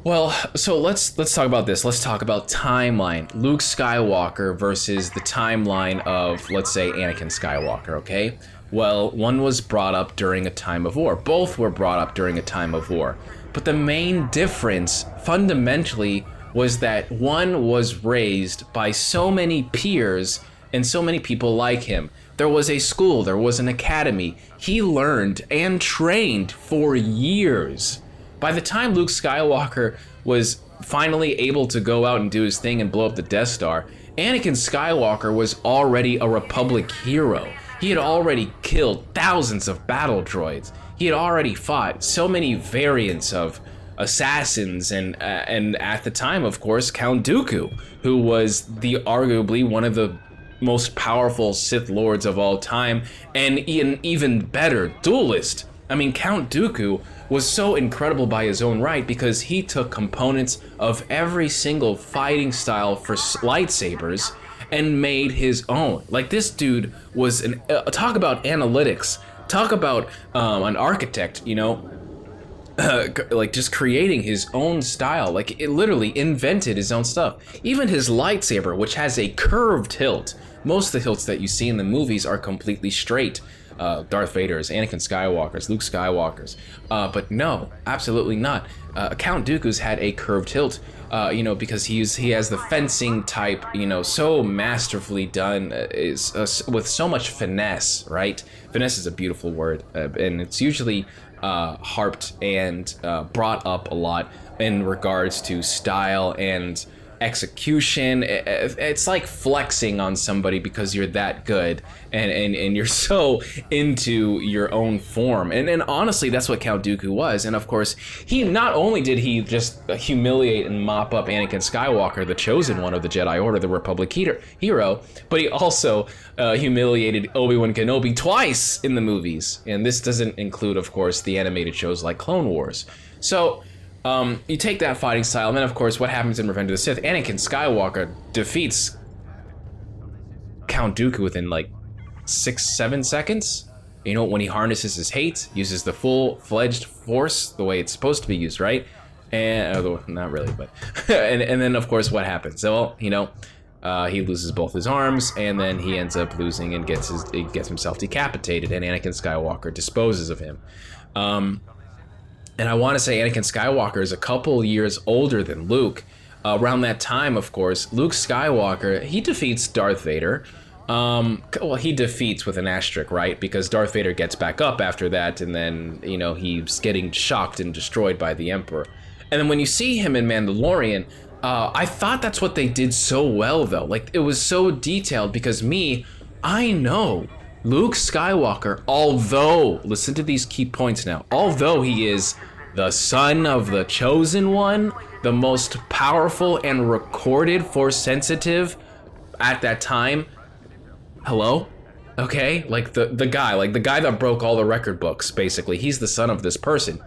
well, 0.04 0.30
so 0.54 0.78
let's 0.78 1.18
let's 1.18 1.34
talk 1.34 1.46
about 1.46 1.66
this. 1.66 1.84
Let's 1.84 2.02
talk 2.02 2.22
about 2.22 2.46
timeline. 2.46 3.34
Luke 3.34 3.62
Skywalker 3.62 4.56
versus 4.56 5.10
the 5.10 5.20
timeline 5.20 6.06
of 6.06 6.48
let's 6.50 6.70
say 6.70 6.92
Anakin 6.92 7.32
Skywalker, 7.32 7.94
okay? 7.94 8.38
Well, 8.70 9.10
one 9.10 9.42
was 9.42 9.60
brought 9.60 9.94
up 9.94 10.16
during 10.16 10.46
a 10.46 10.50
time 10.50 10.86
of 10.86 10.96
war. 10.96 11.14
Both 11.14 11.58
were 11.58 11.70
brought 11.70 11.98
up 11.98 12.14
during 12.14 12.38
a 12.38 12.42
time 12.42 12.74
of 12.74 12.90
war. 12.90 13.16
But 13.52 13.64
the 13.64 13.72
main 13.72 14.28
difference 14.28 15.04
fundamentally 15.22 16.26
was 16.54 16.78
that 16.78 17.10
one 17.10 17.66
was 17.66 18.04
raised 18.04 18.72
by 18.72 18.90
so 18.90 19.30
many 19.30 19.64
peers 19.64 20.40
and 20.72 20.86
so 20.86 21.02
many 21.02 21.20
people 21.20 21.54
like 21.54 21.84
him. 21.84 22.10
There 22.36 22.48
was 22.48 22.68
a 22.68 22.80
school, 22.80 23.22
there 23.22 23.36
was 23.36 23.60
an 23.60 23.68
academy. 23.68 24.36
He 24.58 24.82
learned 24.82 25.42
and 25.50 25.80
trained 25.80 26.50
for 26.50 26.96
years. 26.96 28.00
By 28.40 28.52
the 28.52 28.60
time 28.60 28.94
Luke 28.94 29.08
Skywalker 29.08 29.96
was 30.24 30.60
finally 30.82 31.38
able 31.38 31.66
to 31.68 31.80
go 31.80 32.04
out 32.06 32.20
and 32.20 32.30
do 32.30 32.42
his 32.42 32.58
thing 32.58 32.80
and 32.80 32.90
blow 32.90 33.06
up 33.06 33.14
the 33.14 33.22
Death 33.22 33.48
Star, 33.48 33.86
Anakin 34.18 34.52
Skywalker 34.52 35.34
was 35.34 35.60
already 35.64 36.16
a 36.16 36.26
Republic 36.26 36.90
hero. 36.90 37.52
He 37.84 37.90
had 37.90 37.98
already 37.98 38.50
killed 38.62 39.04
thousands 39.12 39.68
of 39.68 39.86
battle 39.86 40.22
droids. 40.22 40.72
He 40.98 41.04
had 41.04 41.14
already 41.14 41.52
fought 41.54 42.02
so 42.02 42.26
many 42.26 42.54
variants 42.54 43.34
of 43.34 43.60
assassins 43.98 44.90
and 44.90 45.16
uh, 45.16 45.44
and 45.46 45.76
at 45.76 46.02
the 46.02 46.10
time 46.10 46.44
of 46.44 46.60
course 46.60 46.90
Count 46.90 47.26
Dooku 47.26 47.70
who 48.00 48.16
was 48.16 48.62
the 48.78 48.94
arguably 49.00 49.68
one 49.68 49.84
of 49.84 49.94
the 49.94 50.16
most 50.62 50.94
powerful 50.94 51.52
Sith 51.52 51.90
lords 51.90 52.24
of 52.24 52.38
all 52.38 52.56
time 52.56 53.02
and 53.34 53.58
an 53.58 54.00
even 54.02 54.46
better 54.46 54.88
duelist. 55.02 55.66
I 55.90 55.94
mean 55.94 56.14
Count 56.14 56.48
Dooku 56.48 57.02
was 57.28 57.46
so 57.46 57.74
incredible 57.74 58.26
by 58.26 58.46
his 58.46 58.62
own 58.62 58.80
right 58.80 59.06
because 59.06 59.42
he 59.42 59.62
took 59.62 59.90
components 59.90 60.62
of 60.78 61.04
every 61.10 61.50
single 61.50 61.96
fighting 61.96 62.50
style 62.50 62.96
for 62.96 63.14
lightsabers 63.14 64.32
and 64.70 65.00
made 65.00 65.32
his 65.32 65.64
own. 65.68 66.04
Like 66.08 66.30
this 66.30 66.50
dude 66.50 66.92
was 67.14 67.42
an 67.42 67.62
uh, 67.68 67.82
talk 67.82 68.16
about 68.16 68.44
analytics, 68.44 69.18
talk 69.48 69.72
about 69.72 70.08
um, 70.34 70.62
an 70.62 70.76
architect, 70.76 71.42
you 71.46 71.54
know, 71.54 71.90
uh, 72.78 73.08
like 73.30 73.52
just 73.52 73.72
creating 73.72 74.22
his 74.22 74.48
own 74.52 74.82
style. 74.82 75.32
Like 75.32 75.60
it 75.60 75.70
literally 75.70 76.16
invented 76.16 76.76
his 76.76 76.92
own 76.92 77.04
stuff. 77.04 77.36
Even 77.62 77.88
his 77.88 78.08
lightsaber, 78.08 78.76
which 78.76 78.94
has 78.94 79.18
a 79.18 79.28
curved 79.28 79.94
hilt. 79.94 80.34
Most 80.64 80.88
of 80.88 80.92
the 80.92 81.00
hilts 81.00 81.26
that 81.26 81.40
you 81.40 81.48
see 81.48 81.68
in 81.68 81.76
the 81.76 81.84
movies 81.84 82.24
are 82.24 82.38
completely 82.38 82.90
straight. 82.90 83.40
Uh, 83.78 84.04
Darth 84.04 84.32
Vader's, 84.32 84.70
Anakin 84.70 85.00
Skywalker's, 85.00 85.68
Luke 85.68 85.80
Skywalker's. 85.80 86.56
Uh, 86.90 87.08
but 87.08 87.30
no, 87.30 87.70
absolutely 87.86 88.36
not. 88.36 88.66
Uh, 88.96 89.14
Count 89.14 89.46
Dooku's 89.46 89.78
had 89.78 89.98
a 90.00 90.12
curved 90.12 90.50
hilt. 90.50 90.80
Uh, 91.10 91.30
you 91.30 91.44
know, 91.44 91.54
because 91.54 91.84
he's 91.84 92.16
he 92.16 92.30
has 92.30 92.48
the 92.48 92.58
fencing 92.58 93.22
type, 93.22 93.64
you 93.72 93.86
know, 93.86 94.02
so 94.02 94.42
masterfully 94.42 95.26
done, 95.26 95.72
uh, 95.72 95.86
is 95.92 96.34
uh, 96.34 96.46
with 96.68 96.88
so 96.88 97.06
much 97.06 97.30
finesse, 97.30 98.04
right? 98.08 98.42
Finesse 98.72 98.98
is 98.98 99.06
a 99.06 99.12
beautiful 99.12 99.52
word, 99.52 99.84
uh, 99.94 100.08
and 100.18 100.40
it's 100.40 100.60
usually 100.60 101.06
uh, 101.40 101.76
harped 101.76 102.32
and 102.42 102.96
brought 103.32 103.64
up 103.64 103.92
a 103.92 103.94
lot 103.94 104.32
in 104.58 104.82
regards 104.84 105.40
to 105.42 105.62
style 105.62 106.34
and 106.36 106.84
execution. 107.20 108.22
It's 108.24 109.06
like 109.06 109.26
flexing 109.26 110.00
on 110.00 110.16
somebody 110.16 110.58
because 110.58 110.94
you're 110.94 111.06
that 111.08 111.44
good 111.44 111.82
and, 112.12 112.30
and, 112.30 112.54
and 112.54 112.76
you're 112.76 112.86
so 113.08 113.42
into 113.70 114.40
your 114.40 114.72
own 114.72 114.98
form. 114.98 115.52
And, 115.52 115.68
and 115.68 115.82
honestly, 115.82 116.30
that's 116.30 116.48
what 116.48 116.60
Count 116.60 116.84
Dooku 116.84 117.08
was. 117.08 117.44
And 117.44 117.54
of 117.56 117.66
course, 117.66 117.96
he 118.26 118.44
not 118.44 118.74
only 118.74 119.00
did 119.00 119.18
he 119.18 119.40
just 119.40 119.88
humiliate 119.90 120.66
and 120.66 120.82
mop 120.82 121.14
up 121.14 121.26
Anakin 121.26 121.60
Skywalker, 121.60 122.26
the 122.26 122.34
chosen 122.34 122.80
one 122.80 122.94
of 122.94 123.02
the 123.02 123.08
Jedi 123.08 123.42
Order, 123.42 123.58
the 123.58 123.68
Republic 123.68 124.12
hero, 124.12 125.00
but 125.28 125.40
he 125.40 125.48
also 125.48 126.06
uh, 126.38 126.54
humiliated 126.54 127.30
Obi 127.34 127.56
Wan 127.56 127.74
Kenobi 127.74 128.14
twice 128.14 128.80
in 128.80 128.94
the 128.94 129.00
movies. 129.00 129.60
And 129.66 129.84
this 129.84 130.00
doesn't 130.00 130.38
include, 130.38 130.76
of 130.76 130.92
course, 130.92 131.22
the 131.22 131.38
animated 131.38 131.74
shows 131.74 132.02
like 132.02 132.18
Clone 132.18 132.48
Wars. 132.48 132.86
So 133.20 133.62
um, 134.04 134.40
you 134.48 134.56
take 134.56 134.80
that 134.80 134.98
fighting 134.98 135.24
style, 135.24 135.48
and 135.48 135.56
then 135.56 135.64
of 135.64 135.74
course, 135.74 135.98
what 135.98 136.10
happens 136.10 136.38
in 136.38 136.46
Revenge 136.46 136.70
of 136.70 136.74
the 136.74 136.78
Sith? 136.78 137.02
Anakin 137.02 137.36
Skywalker 137.36 138.14
defeats 138.32 138.96
Count 140.68 140.96
Dooku 140.96 141.20
within 141.20 141.48
like 141.48 141.70
six, 142.26 142.76
seven 142.76 143.02
seconds. 143.02 143.70
You 144.04 144.12
know, 144.12 144.24
when 144.24 144.42
he 144.42 144.46
harnesses 144.46 144.94
his 144.96 145.08
hate, 145.08 145.48
uses 145.54 145.82
the 145.82 145.92
full-fledged 145.92 146.84
force 146.84 147.52
the 147.52 147.64
way 147.64 147.80
it's 147.80 147.92
supposed 147.92 148.20
to 148.22 148.28
be 148.28 148.36
used, 148.36 148.60
right? 148.60 148.86
And 149.32 149.74
although 149.76 150.02
not 150.06 150.30
really, 150.30 150.52
but 150.52 150.68
and 151.08 151.40
and 151.40 151.60
then 151.60 151.74
of 151.74 151.88
course, 151.88 152.12
what 152.12 152.26
happens? 152.26 152.60
So, 152.60 152.72
well, 152.72 152.96
you 152.98 153.08
know, 153.08 153.30
uh, 153.82 154.06
he 154.08 154.20
loses 154.20 154.52
both 154.52 154.74
his 154.74 154.86
arms, 154.86 155.32
and 155.38 155.58
then 155.58 155.78
he 155.78 155.98
ends 155.98 156.14
up 156.16 156.38
losing 156.38 156.74
and 156.74 156.86
gets 156.86 157.08
his 157.08 157.24
gets 157.52 157.68
himself 157.68 157.98
decapitated, 157.98 158.70
and 158.70 158.84
Anakin 158.84 159.14
Skywalker 159.14 159.72
disposes 159.72 160.28
of 160.28 160.38
him. 160.38 160.60
Um, 161.16 161.62
and 162.58 162.68
I 162.68 162.74
want 162.74 162.94
to 162.96 163.00
say 163.00 163.18
Anakin 163.18 163.42
Skywalker 163.42 164.02
is 164.02 164.12
a 164.12 164.16
couple 164.16 164.64
years 164.64 164.98
older 165.06 165.42
than 165.42 165.68
Luke. 165.68 166.04
Uh, 166.44 166.58
around 166.60 166.82
that 166.82 167.00
time, 167.00 167.36
of 167.36 167.52
course, 167.52 167.90
Luke 167.92 168.12
Skywalker 168.12 169.02
he 169.02 169.20
defeats 169.20 169.66
Darth 169.66 170.02
Vader. 170.02 170.44
Um, 170.88 171.42
well, 171.62 171.76
he 171.76 171.92
defeats 171.92 172.44
with 172.44 172.58
an 172.58 172.66
asterisk, 172.66 173.10
right? 173.10 173.40
Because 173.40 173.70
Darth 173.70 173.94
Vader 173.94 174.12
gets 174.12 174.34
back 174.34 174.60
up 174.60 174.82
after 174.82 175.08
that, 175.08 175.40
and 175.40 175.54
then 175.54 176.00
you 176.02 176.18
know 176.18 176.34
he's 176.34 176.80
getting 176.80 177.10
shocked 177.10 177.60
and 177.60 177.72
destroyed 177.72 178.18
by 178.18 178.34
the 178.34 178.50
Emperor. 178.50 178.86
And 179.30 179.40
then 179.40 179.48
when 179.48 179.58
you 179.58 179.66
see 179.66 179.96
him 179.96 180.14
in 180.14 180.26
Mandalorian, 180.26 181.06
uh, 181.42 181.70
I 181.74 181.86
thought 181.86 182.20
that's 182.20 182.42
what 182.42 182.54
they 182.54 182.68
did 182.68 182.92
so 182.92 183.26
well, 183.26 183.64
though. 183.64 183.84
Like 183.84 184.10
it 184.12 184.20
was 184.20 184.40
so 184.40 184.70
detailed 184.70 185.32
because 185.32 185.62
me, 185.62 186.04
I 186.42 186.72
know 186.72 187.26
Luke 187.66 187.94
Skywalker, 187.94 188.82
although, 188.86 189.80
listen 189.84 190.12
to 190.12 190.22
these 190.22 190.44
key 190.44 190.66
points 190.66 191.06
now, 191.06 191.24
although 191.32 191.80
he 191.80 192.06
is 192.06 192.34
the 192.74 192.90
son 192.90 193.46
of 193.46 193.70
the 193.70 193.84
chosen 193.84 194.52
one, 194.52 194.92
the 195.22 195.32
most 195.32 195.78
powerful 195.88 196.60
and 196.62 196.90
recorded 196.90 197.64
force 197.64 197.96
sensitive 197.96 198.76
at 199.40 199.62
that 199.62 199.80
time. 199.80 200.26
Hello? 201.24 201.66
Okay? 202.18 202.64
Like 202.68 202.92
the, 202.92 203.06
the 203.06 203.26
guy, 203.26 203.54
like 203.54 203.72
the 203.72 203.80
guy 203.80 203.98
that 204.00 204.20
broke 204.20 204.42
all 204.42 204.56
the 204.56 204.64
record 204.66 205.00
books, 205.00 205.30
basically. 205.30 205.78
He's 205.78 205.98
the 205.98 206.06
son 206.06 206.28
of 206.28 206.42
this 206.42 206.58
person. 206.58 207.02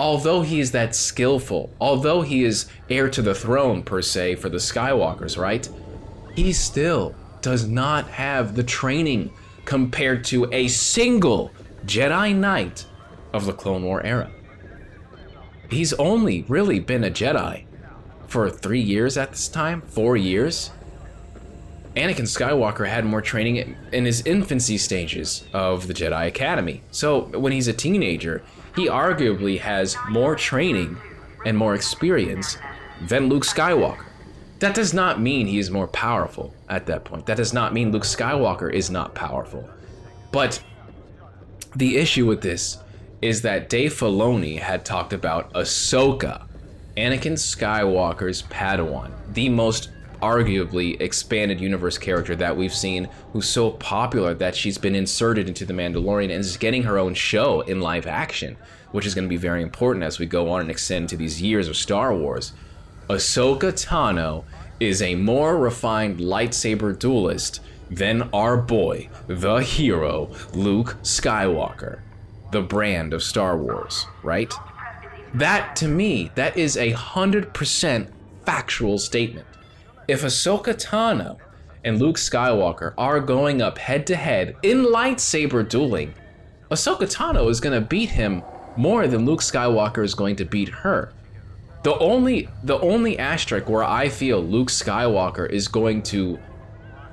Although 0.00 0.42
he 0.42 0.58
is 0.58 0.72
that 0.72 0.96
skillful, 0.96 1.70
although 1.80 2.22
he 2.22 2.42
is 2.42 2.66
heir 2.88 3.08
to 3.10 3.22
the 3.22 3.34
throne, 3.34 3.84
per 3.84 4.02
se, 4.02 4.36
for 4.36 4.48
the 4.48 4.56
Skywalkers, 4.56 5.38
right? 5.38 5.68
He 6.34 6.52
still 6.52 7.14
does 7.42 7.68
not 7.68 8.08
have 8.08 8.56
the 8.56 8.64
training 8.64 9.30
compared 9.70 10.24
to 10.24 10.52
a 10.52 10.66
single 10.66 11.52
Jedi 11.86 12.34
Knight 12.34 12.86
of 13.32 13.46
the 13.46 13.52
Clone 13.52 13.84
War 13.84 14.04
era. 14.04 14.28
He's 15.70 15.92
only 15.92 16.44
really 16.48 16.80
been 16.80 17.04
a 17.04 17.10
Jedi 17.10 17.66
for 18.26 18.50
three 18.50 18.80
years 18.80 19.16
at 19.16 19.30
this 19.30 19.46
time, 19.46 19.82
four 19.82 20.16
years. 20.16 20.72
Anakin 21.94 22.26
Skywalker 22.26 22.88
had 22.88 23.04
more 23.04 23.22
training 23.22 23.76
in 23.92 24.04
his 24.04 24.26
infancy 24.26 24.76
stages 24.76 25.44
of 25.52 25.86
the 25.86 25.94
Jedi 25.94 26.26
Academy. 26.26 26.82
So 26.90 27.26
when 27.26 27.52
he's 27.52 27.68
a 27.68 27.72
teenager, 27.72 28.42
he 28.74 28.88
arguably 28.88 29.60
has 29.60 29.96
more 30.08 30.34
training 30.34 30.96
and 31.46 31.56
more 31.56 31.76
experience 31.76 32.58
than 33.02 33.28
Luke 33.28 33.44
Skywalker. 33.44 34.09
That 34.60 34.74
does 34.74 34.92
not 34.92 35.20
mean 35.20 35.46
he 35.46 35.58
is 35.58 35.70
more 35.70 35.88
powerful 35.88 36.54
at 36.68 36.86
that 36.86 37.04
point. 37.04 37.24
That 37.26 37.38
does 37.38 37.54
not 37.54 37.72
mean 37.72 37.92
Luke 37.92 38.04
Skywalker 38.04 38.72
is 38.72 38.90
not 38.90 39.14
powerful. 39.14 39.68
But 40.32 40.62
the 41.74 41.96
issue 41.96 42.26
with 42.26 42.42
this 42.42 42.78
is 43.22 43.40
that 43.42 43.70
Dave 43.70 43.94
Filoni 43.94 44.58
had 44.58 44.84
talked 44.84 45.14
about 45.14 45.50
Ahsoka, 45.54 46.46
Anakin 46.96 47.38
Skywalker's 47.38 48.42
Padawan, 48.42 49.10
the 49.32 49.48
most 49.48 49.90
arguably 50.20 51.00
expanded 51.00 51.58
universe 51.58 51.96
character 51.96 52.36
that 52.36 52.54
we've 52.54 52.74
seen, 52.74 53.08
who's 53.32 53.48
so 53.48 53.70
popular 53.70 54.34
that 54.34 54.54
she's 54.54 54.76
been 54.76 54.94
inserted 54.94 55.48
into 55.48 55.64
The 55.64 55.72
Mandalorian 55.72 56.24
and 56.24 56.40
is 56.40 56.58
getting 56.58 56.82
her 56.82 56.98
own 56.98 57.14
show 57.14 57.62
in 57.62 57.80
live 57.80 58.06
action, 58.06 58.58
which 58.90 59.06
is 59.06 59.14
going 59.14 59.24
to 59.24 59.30
be 59.30 59.38
very 59.38 59.62
important 59.62 60.04
as 60.04 60.18
we 60.18 60.26
go 60.26 60.50
on 60.50 60.60
and 60.60 60.70
extend 60.70 61.08
to 61.08 61.16
these 61.16 61.40
years 61.40 61.66
of 61.66 61.78
Star 61.78 62.14
Wars. 62.14 62.52
Ahsoka 63.10 63.72
Tano 63.72 64.44
is 64.78 65.02
a 65.02 65.16
more 65.16 65.58
refined 65.58 66.20
lightsaber 66.20 66.96
duelist 66.96 67.60
than 67.90 68.30
our 68.32 68.56
boy, 68.56 69.08
the 69.26 69.56
hero, 69.56 70.30
Luke 70.54 70.96
Skywalker, 71.02 72.02
the 72.52 72.62
brand 72.62 73.12
of 73.12 73.24
Star 73.24 73.56
Wars, 73.56 74.06
right? 74.22 74.54
That, 75.34 75.74
to 75.76 75.88
me, 75.88 76.30
that 76.36 76.56
is 76.56 76.76
a 76.76 76.92
100% 76.92 78.08
factual 78.46 78.96
statement. 78.96 79.48
If 80.06 80.22
Ahsoka 80.22 80.80
Tano 80.80 81.38
and 81.84 81.98
Luke 81.98 82.16
Skywalker 82.16 82.94
are 82.96 83.18
going 83.18 83.60
up 83.60 83.78
head 83.78 84.06
to 84.06 84.14
head 84.14 84.54
in 84.62 84.84
lightsaber 84.84 85.68
dueling, 85.68 86.14
Ahsoka 86.70 87.12
Tano 87.12 87.50
is 87.50 87.60
going 87.60 87.74
to 87.74 87.84
beat 87.84 88.10
him 88.10 88.44
more 88.76 89.08
than 89.08 89.26
Luke 89.26 89.40
Skywalker 89.40 90.04
is 90.04 90.14
going 90.14 90.36
to 90.36 90.44
beat 90.44 90.68
her. 90.68 91.12
The 91.82 91.96
only 91.98 92.48
the 92.62 92.78
only 92.80 93.18
asterisk 93.18 93.68
where 93.68 93.84
I 93.84 94.08
feel 94.08 94.42
Luke 94.42 94.68
Skywalker 94.68 95.48
is 95.48 95.66
going 95.68 96.02
to 96.04 96.38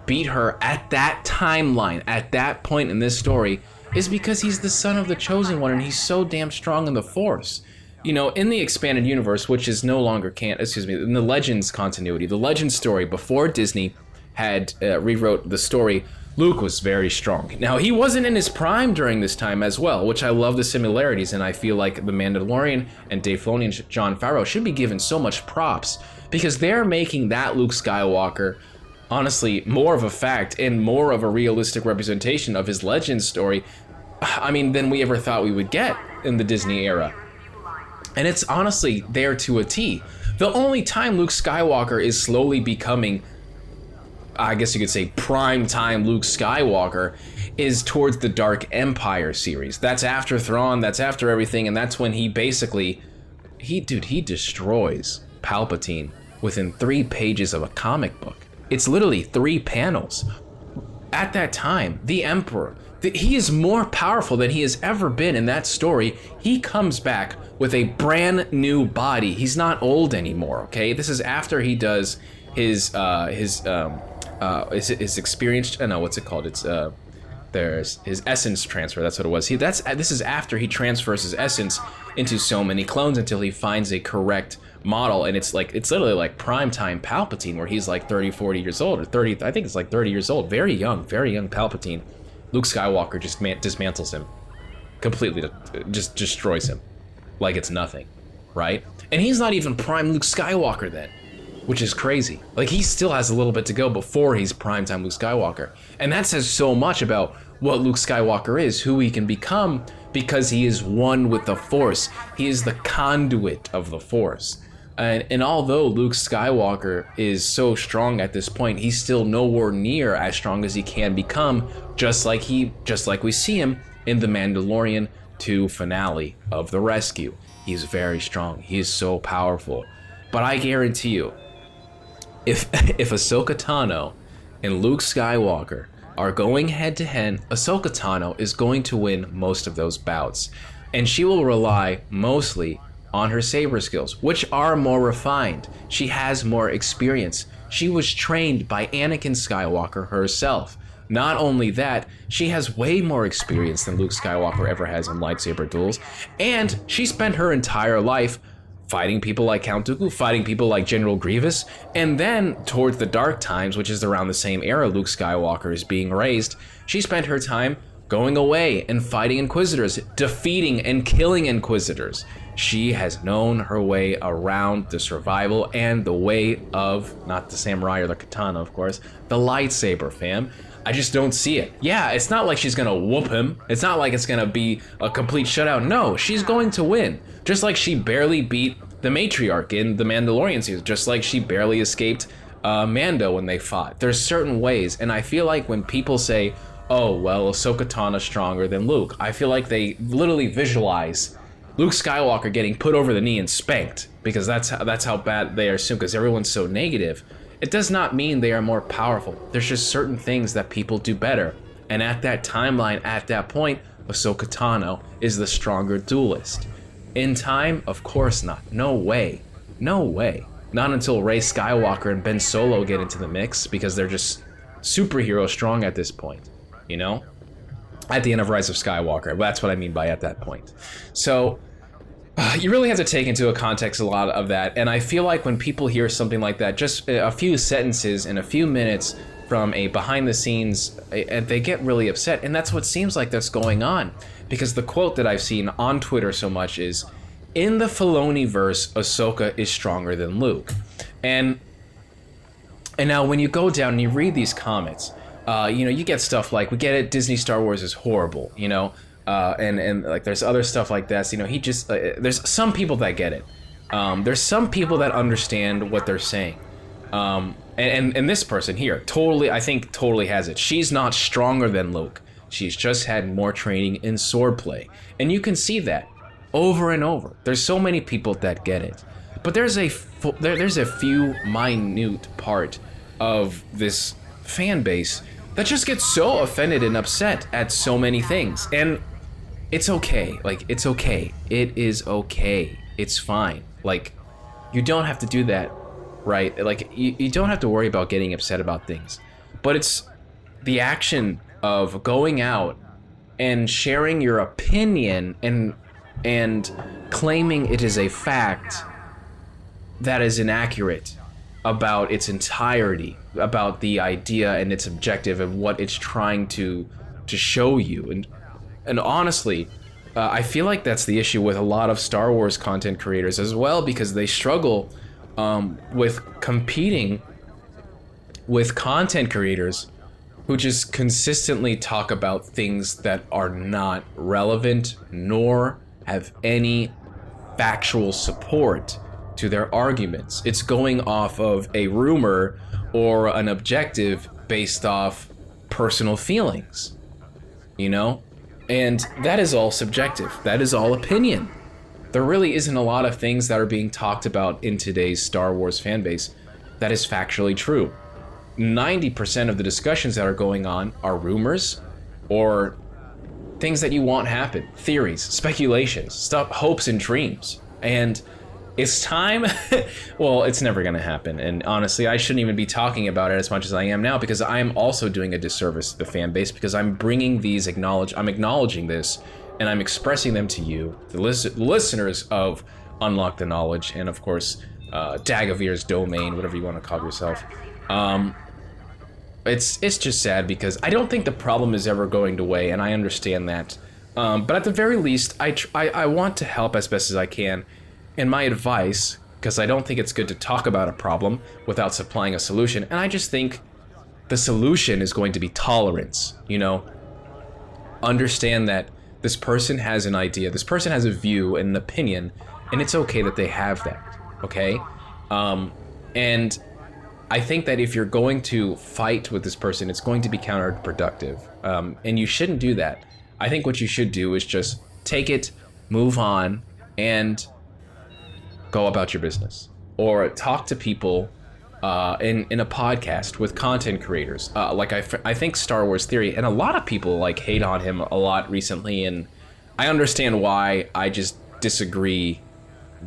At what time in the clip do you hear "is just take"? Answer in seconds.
424.33-425.29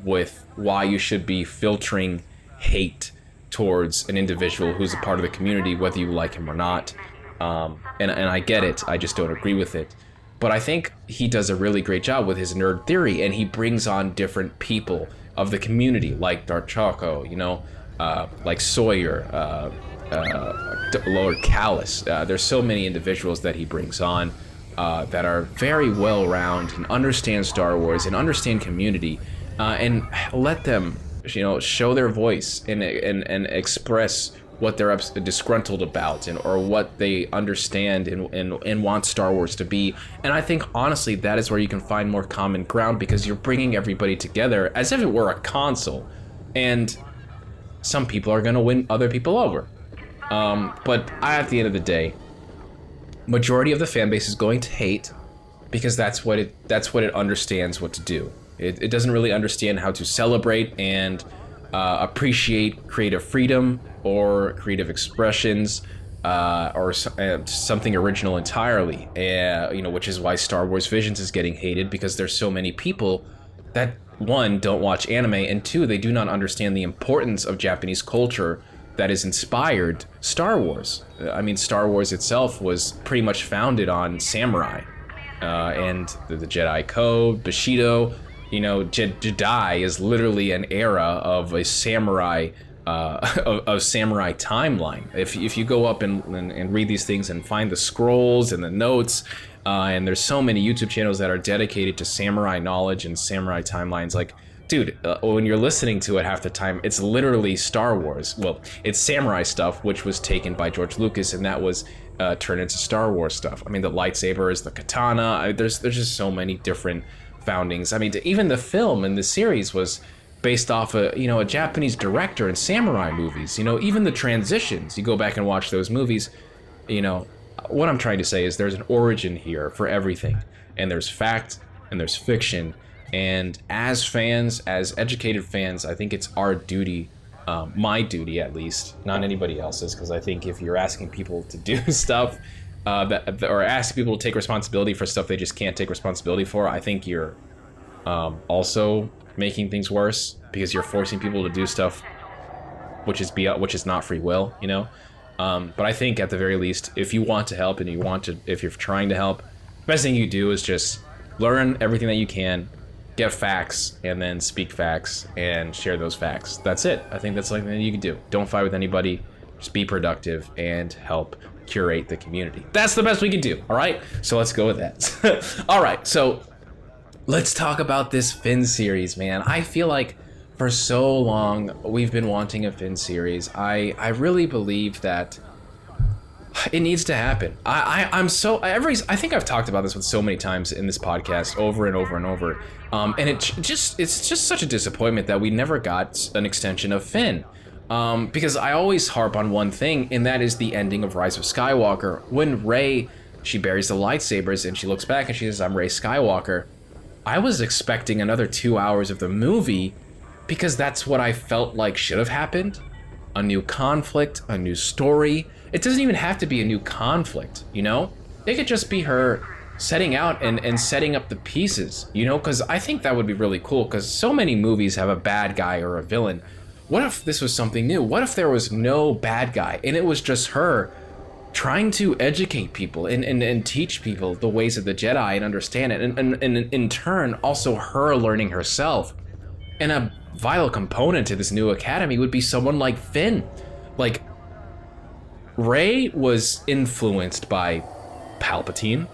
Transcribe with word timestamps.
with 0.05 0.45
why 0.57 0.83
you 0.85 0.99
should 0.99 1.25
be 1.25 1.45
filtering 1.45 2.23
hate 2.59 3.13
towards 3.51 4.09
an 4.09 4.17
individual 4.17 4.73
who's 4.73 4.95
a 4.95 4.99
part 4.99 5.19
of 5.21 5.23
the 5.23 5.29
community, 5.29 5.77
whether 5.77 5.99
you 5.99 6.11
like 6.11 6.35
him 6.35 6.51
or 6.51 6.55
not. 6.55 6.93
Um, 7.41 7.81
and, 8.01 8.11
and 8.11 8.29
I 8.29 8.41
get 8.41 8.65
it, 8.65 8.83
I 8.89 8.99
just 8.99 9.17
don't 9.17 9.31
agree 9.31 9.55
with 9.55 9.75
it. 9.75 9.95
But 10.41 10.51
I 10.51 10.59
think 10.59 10.93
he 11.07 11.29
does 11.29 11.49
a 11.49 11.55
really 11.55 11.83
great 11.83 12.03
job 12.03 12.27
with 12.27 12.39
his 12.39 12.55
nerd 12.55 12.87
theory, 12.87 13.23
and 13.23 13.35
he 13.35 13.45
brings 13.45 13.87
on 13.87 14.15
different 14.15 14.59
people 14.59 15.09
of 15.37 15.51
the 15.51 15.59
community, 15.59 16.15
like 16.15 16.47
Dark 16.47 16.69
Choco, 16.69 17.25
you 17.25 17.37
know, 17.37 17.63
uh, 17.99 18.27
like 18.45 18.61
Sawyer, 18.61 19.27
uh, 19.33 19.71
uh, 20.11 20.91
Lord 21.07 21.37
Kallus. 21.39 22.07
Uh, 22.09 22.25
there's 22.25 22.43
so 22.43 22.61
many 22.63 22.87
individuals 22.87 23.41
that 23.43 23.55
he 23.55 23.65
brings 23.65 24.01
on 24.01 24.33
uh, 24.77 25.05
that 25.07 25.25
are 25.25 25.43
very 25.43 25.93
well 25.93 26.27
rounded 26.27 26.77
and 26.77 26.87
understand 26.87 27.47
Star 27.47 27.79
Wars 27.79 28.07
and 28.07 28.17
understand 28.17 28.61
community, 28.61 29.21
uh, 29.59 29.77
and 29.79 30.07
let 30.33 30.65
them 30.65 30.99
you 31.25 31.43
know 31.43 31.61
show 31.61 31.95
their 31.95 32.09
voice 32.09 32.65
and 32.67 32.83
and, 32.83 33.29
and 33.29 33.47
express 33.47 34.33
what 34.61 34.77
they're 34.77 34.95
disgruntled 34.97 35.83
about 35.83 36.29
and 36.29 36.39
or 36.45 36.59
what 36.59 36.99
they 36.99 37.27
understand 37.29 38.07
and, 38.07 38.33
and 38.33 38.63
and 38.65 38.83
want 38.83 39.05
Star 39.05 39.33
Wars 39.33 39.57
to 39.57 39.65
be. 39.65 39.95
And 40.23 40.33
I 40.33 40.41
think 40.41 40.63
honestly 40.75 41.15
that 41.17 41.39
is 41.39 41.51
where 41.51 41.59
you 41.59 41.69
can 41.69 41.81
find 41.81 42.09
more 42.11 42.25
common 42.25 42.65
ground 42.65 43.01
because 43.01 43.27
you're 43.27 43.37
bringing 43.37 43.75
everybody 43.75 44.17
together 44.17 44.71
as 44.75 44.93
if 44.93 45.01
it 45.01 45.07
were 45.07 45.31
a 45.31 45.41
console, 45.41 46.07
and 46.55 46.97
some 47.83 48.07
people 48.07 48.33
are 48.33 48.43
going 48.43 48.55
to 48.55 48.61
win 48.61 48.87
other 48.91 49.09
people 49.09 49.39
over. 49.39 49.67
Um, 50.31 50.79
but 50.85 51.11
at 51.23 51.49
the 51.49 51.59
end 51.59 51.67
of 51.67 51.73
the 51.73 51.81
day, 51.81 52.15
majority 53.27 53.73
of 53.73 53.79
the 53.79 53.87
fan 53.87 54.11
base 54.11 54.29
is 54.29 54.35
going 54.35 54.61
to 54.61 54.71
hate 54.71 55.13
because 55.71 55.97
that's 55.97 56.25
what 56.25 56.39
it 56.39 56.69
that's 56.69 56.93
what 56.93 57.03
it 57.03 57.15
understands 57.15 57.81
what 57.81 57.93
to 57.95 58.01
do. 58.03 58.31
It, 58.59 58.83
it 58.83 58.91
doesn't 58.91 59.11
really 59.11 59.33
understand 59.33 59.81
how 59.81 59.91
to 59.93 60.05
celebrate 60.05 60.79
and 60.79 61.25
uh, 61.73 61.99
appreciate 62.01 62.87
creative 62.89 63.23
freedom 63.23 63.81
or 64.03 64.55
creative 64.55 64.91
expressions 64.91 65.83
uh, 66.25 66.73
or 66.75 66.93
uh, 67.19 67.45
something 67.47 67.97
original 67.97 68.37
entirely. 68.37 69.09
Uh, 69.17 69.71
you 69.71 69.83
know, 69.83 69.91
which 69.91 70.09
is 70.09 70.21
why 70.21 70.35
Star 70.35 70.67
Wars 70.67 70.87
Visions 70.87 71.21
is 71.21 71.31
getting 71.31 71.55
hated 71.55 71.91
because 71.91 72.17
there's 72.17 72.35
so 72.35 72.51
many 72.51 72.73
people 72.73 73.25
that 73.73 73.95
one 74.19 74.59
don't 74.59 74.83
watch 74.83 75.09
anime 75.09 75.35
and 75.35 75.65
two 75.65 75.87
they 75.87 75.97
do 75.97 76.13
not 76.13 76.29
understand 76.29 76.77
the 76.77 76.83
importance 76.83 77.45
of 77.45 77.57
Japanese 77.57 78.03
culture 78.03 78.63
that 78.97 79.09
has 79.09 79.25
inspired 79.25 80.05
Star 80.21 80.61
Wars. 80.61 81.05
Uh, 81.21 81.31
I 81.31 81.41
mean, 81.41 81.57
Star 81.57 81.89
Wars 81.89 82.13
itself 82.13 82.61
was 82.61 82.93
pretty 83.05 83.23
much 83.23 83.45
founded 83.45 83.89
on 83.89 84.21
samurai 84.21 84.83
uh, 85.41 85.73
and 85.75 86.15
the, 86.29 86.37
the 86.37 86.47
Jedi 86.47 86.87
Code, 86.87 87.43
Bushido, 87.43 88.13
you 88.51 88.61
know, 88.61 88.85
Jedi 88.85 89.81
is 89.81 90.01
literally 90.01 90.53
an 90.53 90.67
era 90.71 91.21
of 91.23 91.53
a 91.55 91.65
samurai, 91.65 92.51
uh, 92.87 93.41
of, 93.47 93.69
of, 93.69 93.83
samurai 93.83 94.33
timeline. 94.33 95.05
If, 95.15 95.37
if 95.37 95.57
you 95.57 95.65
go 95.65 95.87
up 95.87 96.03
and, 96.03 96.25
and, 96.25 96.53
and, 96.53 96.73
read 96.73 96.89
these 96.89 97.05
things 97.05 97.31
and 97.31 97.47
find 97.47 97.71
the 97.71 97.77
scrolls 97.77 98.53
and 98.53 98.63
the 98.63 98.71
notes, 98.71 99.25
uh, 99.67 99.91
and 99.93 100.07
there's 100.07 100.21
so 100.21 100.43
many 100.43 100.67
YouTube 100.67 100.89
channels 100.89 101.19
that 101.19 101.31
are 101.31 101.39
dedicated 101.39 101.97
to 101.99 102.05
samurai 102.05 102.59
knowledge 102.59 103.05
and 103.05 103.19
samurai 103.19 103.63
timelines, 103.63 104.15
like, 104.15 104.35
dude, 104.69 104.97
uh, 105.05 105.19
when 105.23 105.45
you're 105.45 105.57
listening 105.57 106.01
to 106.01 106.19
it 106.19 106.25
half 106.25 106.41
the 106.41 106.49
time, 106.49 106.81
it's 106.83 107.01
literally 107.01 107.57
Star 107.57 107.99
Wars. 107.99 108.37
Well, 108.39 108.61
it's 108.85 108.99
samurai 108.99 109.43
stuff, 109.43 109.85
which 109.85 110.05
was 110.05 110.21
taken 110.21 110.55
by 110.55 110.71
George 110.71 110.99
Lucas, 110.99 111.35
and 111.35 111.45
that 111.45 111.61
was 111.61 111.85
uh, 112.21 112.37
turned 112.37 112.61
into 112.61 112.79
Star 112.79 113.13
Wars 113.13 113.35
stuff. 113.35 113.63
I 113.67 113.71
mean, 113.71 113.83
the 113.83 113.91
lightsaber 113.91 114.53
is 114.53 114.63
the 114.63 114.71
katana. 114.71 115.23
I, 115.23 115.53
there's 115.53 115.79
there's 115.81 115.97
just 115.97 116.17
so 116.17 116.31
many 116.31 116.57
different 116.59 117.03
foundings. 117.45 117.93
I 117.93 117.99
mean, 117.99 118.13
even 118.25 118.49
the 118.49 118.57
film 118.57 119.05
and 119.05 119.17
the 119.17 119.23
series 119.23 119.75
was 119.75 120.01
based 120.43 120.71
off 120.71 120.95
a 120.95 121.13
you 121.17 121.27
know 121.27 121.41
a 121.41 121.45
Japanese 121.45 121.97
director 121.97 122.49
and 122.49 122.57
samurai 122.57 123.11
movies. 123.11 123.59
You 123.59 123.65
know, 123.65 123.81
even 123.81 124.05
the 124.05 124.13
transitions. 124.13 124.97
You 124.97 125.05
go 125.05 125.17
back 125.17 125.37
and 125.37 125.47
watch 125.47 125.71
those 125.71 125.91
movies. 125.91 126.31
You 126.89 127.03
know, 127.03 127.27
what 127.69 127.89
I'm 127.89 127.99
trying 127.99 128.19
to 128.19 128.25
say 128.25 128.45
is 128.45 128.57
there's 128.57 128.75
an 128.75 128.85
origin 128.89 129.37
here 129.37 129.71
for 129.71 129.87
everything, 129.89 130.39
and 130.77 130.91
there's 130.91 131.09
fact 131.09 131.59
and 131.91 131.99
there's 131.99 132.17
fiction. 132.17 132.75
And 133.13 133.59
as 133.69 134.05
fans, 134.05 134.61
as 134.61 134.97
educated 134.97 135.45
fans, 135.45 135.85
I 135.85 135.95
think 135.95 136.13
it's 136.13 136.29
our 136.37 136.55
duty, 136.55 137.11
um, 137.49 137.73
my 137.75 138.03
duty 138.03 138.41
at 138.41 138.55
least, 138.55 138.95
not 139.05 139.25
anybody 139.25 139.59
else's, 139.59 139.95
because 139.95 140.13
I 140.13 140.21
think 140.21 140.47
if 140.47 140.61
you're 140.61 140.77
asking 140.77 141.11
people 141.11 141.43
to 141.45 141.57
do 141.57 141.77
stuff 141.91 142.39
uh, 142.87 143.05
that, 143.07 143.43
or 143.45 143.63
ask 143.63 143.95
people 143.95 144.17
to 144.17 144.23
take 144.23 144.35
responsibility 144.35 144.95
for 144.95 145.07
stuff 145.07 145.27
they 145.27 145.37
just 145.37 145.57
can't 145.57 145.77
take 145.77 145.91
responsibility 145.91 146.45
for, 146.45 146.69
I 146.69 146.81
think 146.81 147.07
you're 147.07 147.37
um, 148.07 148.41
also 148.49 149.11
making 149.37 149.71
things 149.71 149.91
worse 149.91 150.37
because 150.53 150.73
you're 150.75 150.83
forcing 150.83 151.19
people 151.21 151.43
to 151.43 151.49
do 151.49 151.67
stuff 151.67 152.03
which 153.05 153.21
is 153.21 153.31
be 153.31 153.47
which 153.47 153.75
is 153.75 153.87
not 153.87 154.05
free 154.05 154.19
will, 154.19 154.55
you 154.61 154.69
know. 154.69 154.89
Um, 155.39 155.73
but 155.77 155.87
I 155.87 155.93
think 155.93 156.21
at 156.21 156.29
the 156.29 156.37
very 156.37 156.57
least, 156.57 156.91
if 156.97 157.15
you 157.15 157.23
want 157.23 157.47
to 157.49 157.57
help 157.57 157.81
and 157.81 157.89
you 157.89 157.99
want 157.99 158.25
to, 158.25 158.37
if 158.45 158.63
you're 158.63 158.71
trying 158.73 159.09
to 159.09 159.15
help, 159.15 159.39
the 159.39 159.87
best 159.87 160.03
thing 160.03 160.15
you 160.15 160.27
do 160.27 160.51
is 160.51 160.63
just 160.63 161.01
learn 161.39 161.79
everything 161.81 162.09
that 162.09 162.17
you 162.17 162.27
can, 162.27 162.69
get 163.17 163.33
facts, 163.33 163.99
and 164.05 164.21
then 164.21 164.39
speak 164.39 164.71
facts 164.71 165.27
and 165.39 165.75
share 165.75 165.97
those 165.97 166.15
facts. 166.15 166.59
That's 166.59 166.85
it. 166.85 167.03
I 167.11 167.19
think 167.19 167.35
that's 167.35 167.49
something 167.49 167.67
that 167.67 167.79
you 167.79 167.91
can 167.91 168.01
do. 168.01 168.19
Don't 168.29 168.49
fight 168.49 168.65
with 168.65 168.75
anybody. 168.75 169.23
Just 169.59 169.73
be 169.73 169.85
productive 169.87 170.51
and 170.59 170.93
help 170.93 171.37
curate 171.71 172.09
the 172.09 172.17
community. 172.17 172.65
That's 172.73 172.95
the 172.95 173.03
best 173.03 173.23
we 173.23 173.31
can 173.31 173.41
do. 173.41 173.63
All 173.71 173.77
right. 173.77 174.03
So 174.23 174.37
let's 174.37 174.53
go 174.53 174.67
with 174.67 174.79
that. 174.79 175.65
all 175.69 175.83
right. 175.83 176.07
So 176.07 176.43
let's 177.27 177.55
talk 177.55 177.79
about 177.79 178.11
this 178.11 178.33
Finn 178.33 178.67
series, 178.67 179.17
man. 179.17 179.43
I 179.43 179.63
feel 179.63 179.87
like 179.87 180.17
for 180.57 180.69
so 180.69 181.17
long 181.19 181.81
we've 181.83 182.13
been 182.13 182.29
wanting 182.29 182.67
a 182.67 182.73
Finn 182.73 182.97
series. 182.97 183.49
I 183.55 183.95
I 183.99 184.09
really 184.09 184.47
believe 184.47 185.01
that 185.03 185.39
it 186.73 186.81
needs 186.81 187.05
to 187.05 187.15
happen. 187.15 187.57
I, 187.65 188.09
I 188.13 188.19
am 188.19 188.29
so 188.29 188.59
every 188.59 188.97
I 189.09 189.17
think 189.17 189.33
I've 189.33 189.45
talked 189.45 189.69
about 189.69 189.83
this 189.83 189.95
with 189.95 190.05
so 190.05 190.21
many 190.21 190.37
times 190.37 190.73
in 190.73 190.87
this 190.87 190.99
podcast 190.99 191.57
over 191.57 191.87
and 191.87 191.97
over 191.97 192.17
and 192.17 192.27
over. 192.27 192.61
Um, 192.93 193.15
and 193.19 193.29
it 193.29 193.39
just 193.61 194.01
it's 194.01 194.29
just 194.29 194.49
such 194.49 194.63
a 194.63 194.67
disappointment 194.67 195.29
that 195.29 195.41
we 195.41 195.51
never 195.51 195.79
got 195.79 196.31
an 196.35 196.45
extension 196.45 196.93
of 196.93 197.05
Finn. 197.05 197.45
Um, 197.91 198.29
because 198.29 198.57
I 198.57 198.73
always 198.73 199.09
harp 199.09 199.37
on 199.37 199.51
one 199.51 199.73
thing, 199.73 200.09
and 200.13 200.25
that 200.25 200.41
is 200.41 200.57
the 200.57 200.77
ending 200.77 201.03
of 201.03 201.17
Rise 201.17 201.37
of 201.37 201.43
Skywalker. 201.43 202.23
When 202.31 202.65
Rey, 202.65 203.09
she 203.43 203.59
buries 203.59 203.89
the 203.89 203.95
lightsabers 203.95 204.67
and 204.67 204.79
she 204.79 204.87
looks 204.87 205.05
back 205.05 205.29
and 205.29 205.37
she 205.37 205.47
says, 205.47 205.61
I'm 205.61 205.77
Rey 205.77 205.89
Skywalker. 205.89 206.67
I 207.27 207.39
was 207.39 207.61
expecting 207.61 208.21
another 208.21 208.47
two 208.47 208.79
hours 208.79 209.11
of 209.11 209.19
the 209.19 209.29
movie 209.29 209.93
because 210.47 210.77
that's 210.77 211.07
what 211.07 211.21
I 211.21 211.33
felt 211.33 211.75
like 211.75 211.97
should 211.97 212.19
have 212.19 212.29
happened. 212.29 212.81
A 213.35 213.43
new 213.43 213.61
conflict, 213.61 214.43
a 214.49 214.57
new 214.57 214.75
story. 214.75 215.47
It 215.73 215.83
doesn't 215.83 216.01
even 216.01 216.15
have 216.15 216.39
to 216.39 216.47
be 216.47 216.61
a 216.61 216.65
new 216.65 216.79
conflict, 216.79 217.65
you 217.73 217.83
know? 217.83 218.13
It 218.47 218.55
could 218.55 218.67
just 218.67 218.89
be 218.89 219.03
her 219.03 219.43
setting 219.79 220.15
out 220.15 220.43
and, 220.43 220.65
and 220.65 220.79
setting 220.79 221.17
up 221.17 221.29
the 221.29 221.37
pieces, 221.37 222.07
you 222.13 222.25
know? 222.25 222.39
Because 222.39 222.63
I 222.63 222.79
think 222.79 223.03
that 223.03 223.15
would 223.15 223.27
be 223.27 223.33
really 223.33 223.61
cool 223.61 223.85
because 223.85 224.11
so 224.11 224.33
many 224.33 224.55
movies 224.55 224.97
have 224.97 225.09
a 225.09 225.17
bad 225.17 225.57
guy 225.57 225.81
or 225.81 225.99
a 225.99 226.03
villain 226.03 226.43
what 226.91 227.05
if 227.05 227.25
this 227.25 227.41
was 227.41 227.55
something 227.55 227.87
new? 227.87 228.03
What 228.03 228.25
if 228.25 228.35
there 228.35 228.51
was 228.51 228.73
no 228.73 229.15
bad 229.15 229.53
guy 229.53 229.79
and 229.85 229.97
it 229.97 230.05
was 230.05 230.21
just 230.21 230.49
her 230.49 230.93
trying 231.53 231.93
to 231.93 232.19
educate 232.19 232.73
people 232.73 233.07
and, 233.07 233.25
and, 233.25 233.43
and 233.43 233.65
teach 233.65 234.03
people 234.03 234.35
the 234.35 234.49
ways 234.49 234.77
of 234.77 234.85
the 234.85 234.93
Jedi 234.93 235.37
and 235.37 235.45
understand 235.45 235.93
it? 235.93 236.01
And, 236.01 236.19
and, 236.19 236.43
and 236.43 236.75
in 236.75 236.89
turn, 236.89 237.35
also 237.45 237.77
her 237.77 238.17
learning 238.17 238.51
herself. 238.51 239.15
And 239.79 239.93
a 239.93 240.13
vital 240.35 240.69
component 240.69 241.29
to 241.29 241.37
this 241.37 241.53
new 241.53 241.71
academy 241.71 242.19
would 242.19 242.33
be 242.33 242.41
someone 242.41 242.81
like 242.81 242.99
Finn. 242.99 243.49
Like, 243.97 244.23
Rey 245.57 246.09
was 246.09 246.65
influenced 246.67 247.49
by 247.49 247.85
Palpatine, 248.41 249.07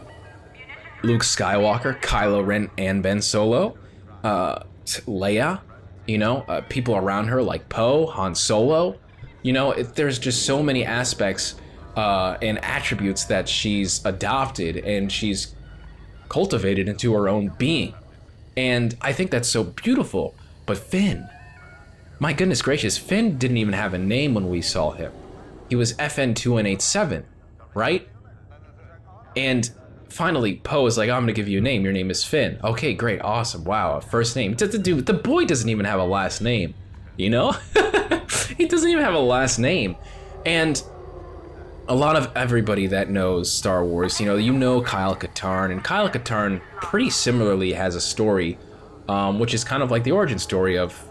Luke 1.03 1.23
Skywalker, 1.23 2.01
Kylo 2.01 2.45
Ren, 2.45 2.71
and 2.79 3.03
Ben 3.03 3.21
Solo, 3.21 3.77
uh, 4.25 4.61
Leia, 4.87 5.61
You 6.07 6.19
know, 6.19 6.45
uh, 6.49 6.61
people 6.69 6.97
around 6.97 7.29
her 7.29 7.43
like 7.43 7.69
Poe, 7.69 8.07
Han 8.07 8.35
Solo. 8.35 8.99
You 9.43 9.53
know, 9.53 9.73
it, 9.73 9.95
there's 9.95 10.19
just 10.19 10.45
so 10.45 10.63
many 10.63 10.85
aspects 10.85 11.57
uh, 11.97 12.37
and 12.43 12.63
attributes 12.65 13.25
that 13.25 13.49
she's 13.49 14.05
adopted 14.05 14.77
and 14.79 15.11
she's 15.11 15.55
cultivated 16.29 16.89
into 16.89 17.13
her 17.15 17.29
own 17.29 17.53
being. 17.59 17.95
And 18.57 18.97
I 19.01 19.13
think 19.13 19.31
that's 19.31 19.49
so 19.49 19.65
beautiful. 19.65 20.35
But 20.65 20.79
Finn, 20.79 21.29
my 22.19 22.33
goodness 22.33 22.63
gracious, 22.63 22.97
Finn 22.97 23.39
didn't 23.39 23.57
even 23.59 23.75
have 23.75 23.95
a 23.95 23.99
name 23.99 24.35
when 24.35 24.49
we 24.49 24.63
saw 24.63 24.93
him. 24.93 25.13
He 25.69 25.77
was 25.77 25.95
FN2187, 25.95 27.25
right? 27.75 28.09
And 29.37 29.71
finally, 30.09 30.57
Poe 30.57 30.87
is 30.87 30.99
like, 30.99 31.11
I'm 31.11 31.23
gonna 31.23 31.33
give 31.33 31.49
you 31.49 31.59
a 31.59 31.63
name. 31.63 31.83
Your 31.83 31.93
name 31.93 32.11
is 32.11 32.25
Finn. 32.25 32.59
Okay, 32.63 32.95
great, 32.95 33.21
awesome, 33.23 33.65
wow, 33.65 34.01
first 34.01 34.37
name. 34.37 34.55
The, 34.55 34.67
dude, 34.67 35.07
the 35.07 35.15
boy 35.15 35.45
doesn't 35.45 35.69
even 35.69 35.85
have 35.85 36.01
a 36.01 36.05
last 36.05 36.41
name, 36.41 36.75
you 37.17 37.31
know? 37.31 37.53
he 38.57 38.67
doesn't 38.67 38.89
even 38.89 39.05
have 39.05 39.15
a 39.15 39.19
last 39.19 39.59
name. 39.59 39.97
And 40.45 40.83
a 41.89 41.95
lot 41.95 42.17
of 42.17 42.31
everybody 42.35 42.87
that 42.89 43.11
knows 43.11 43.51
Star 43.53 43.85
Wars, 43.85 44.21
you 44.21 44.27
know, 44.27 44.37
you 44.37 44.53
know 44.53 44.81
Kyle 44.81 45.15
Katarn, 45.15 45.71
and 45.71 45.83
Kyle 45.83 46.09
Katarn 46.09 46.61
pretty 46.81 47.11
similarly 47.11 47.73
has 47.73 47.95
a 47.95 48.01
story, 48.01 48.59
um, 49.09 49.39
which 49.39 49.55
is 49.55 49.65
kind 49.65 49.83
of 49.83 49.91
like 49.91 50.05
the 50.05 50.13
origin 50.13 50.39
story 50.39 50.77
of 50.77 51.09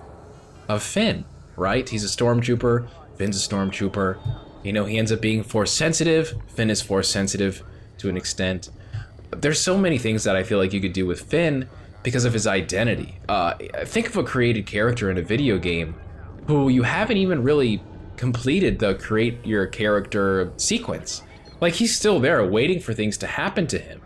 of 0.68 0.82
Finn, 0.82 1.26
right? 1.56 1.88
He's 1.88 2.04
a 2.04 2.08
stormtrooper. 2.08 2.88
Finn's 3.18 3.46
a 3.46 3.50
stormtrooper. 3.50 4.18
You 4.64 4.74
know, 4.74 4.86
he 4.86 4.98
ends 4.98 5.12
up 5.12 5.22
being 5.22 5.44
force 5.44 5.72
sensitive. 5.72 6.34
Finn 6.48 6.70
is 6.70 6.82
force 6.82 7.08
sensitive 7.08 7.64
to 8.00 8.10
an 8.10 8.18
extent. 8.18 8.70
There's 9.42 9.60
so 9.60 9.78
many 9.78 9.98
things 9.98 10.24
that 10.24 10.36
I 10.36 10.44
feel 10.44 10.58
like 10.58 10.74
you 10.74 10.82
could 10.82 10.94
do 10.94 11.06
with 11.06 11.22
Finn 11.22 11.68
because 12.04 12.26
of 12.26 12.34
his 12.34 12.46
identity. 12.46 13.18
Uh, 13.28 13.56
think 13.86 14.08
of 14.08 14.18
a 14.18 14.24
created 14.24 14.66
character 14.66 15.10
in 15.10 15.18
a 15.18 15.22
video 15.22 15.58
game 15.58 15.96
who 16.48 16.70
you 16.70 16.84
haven't 16.84 17.18
even 17.18 17.44
really 17.44 17.82
completed 18.18 18.80
the 18.80 18.96
create 18.96 19.46
your 19.46 19.66
character 19.66 20.52
sequence. 20.58 21.24
Like 21.62 21.74
he's 21.74 21.96
still 21.96 22.20
there 22.20 22.46
waiting 22.46 22.80
for 22.80 22.94
things 22.94 23.18
to 23.18 23.28
happen 23.28 23.68
to 23.68 23.80
him. 23.80 24.02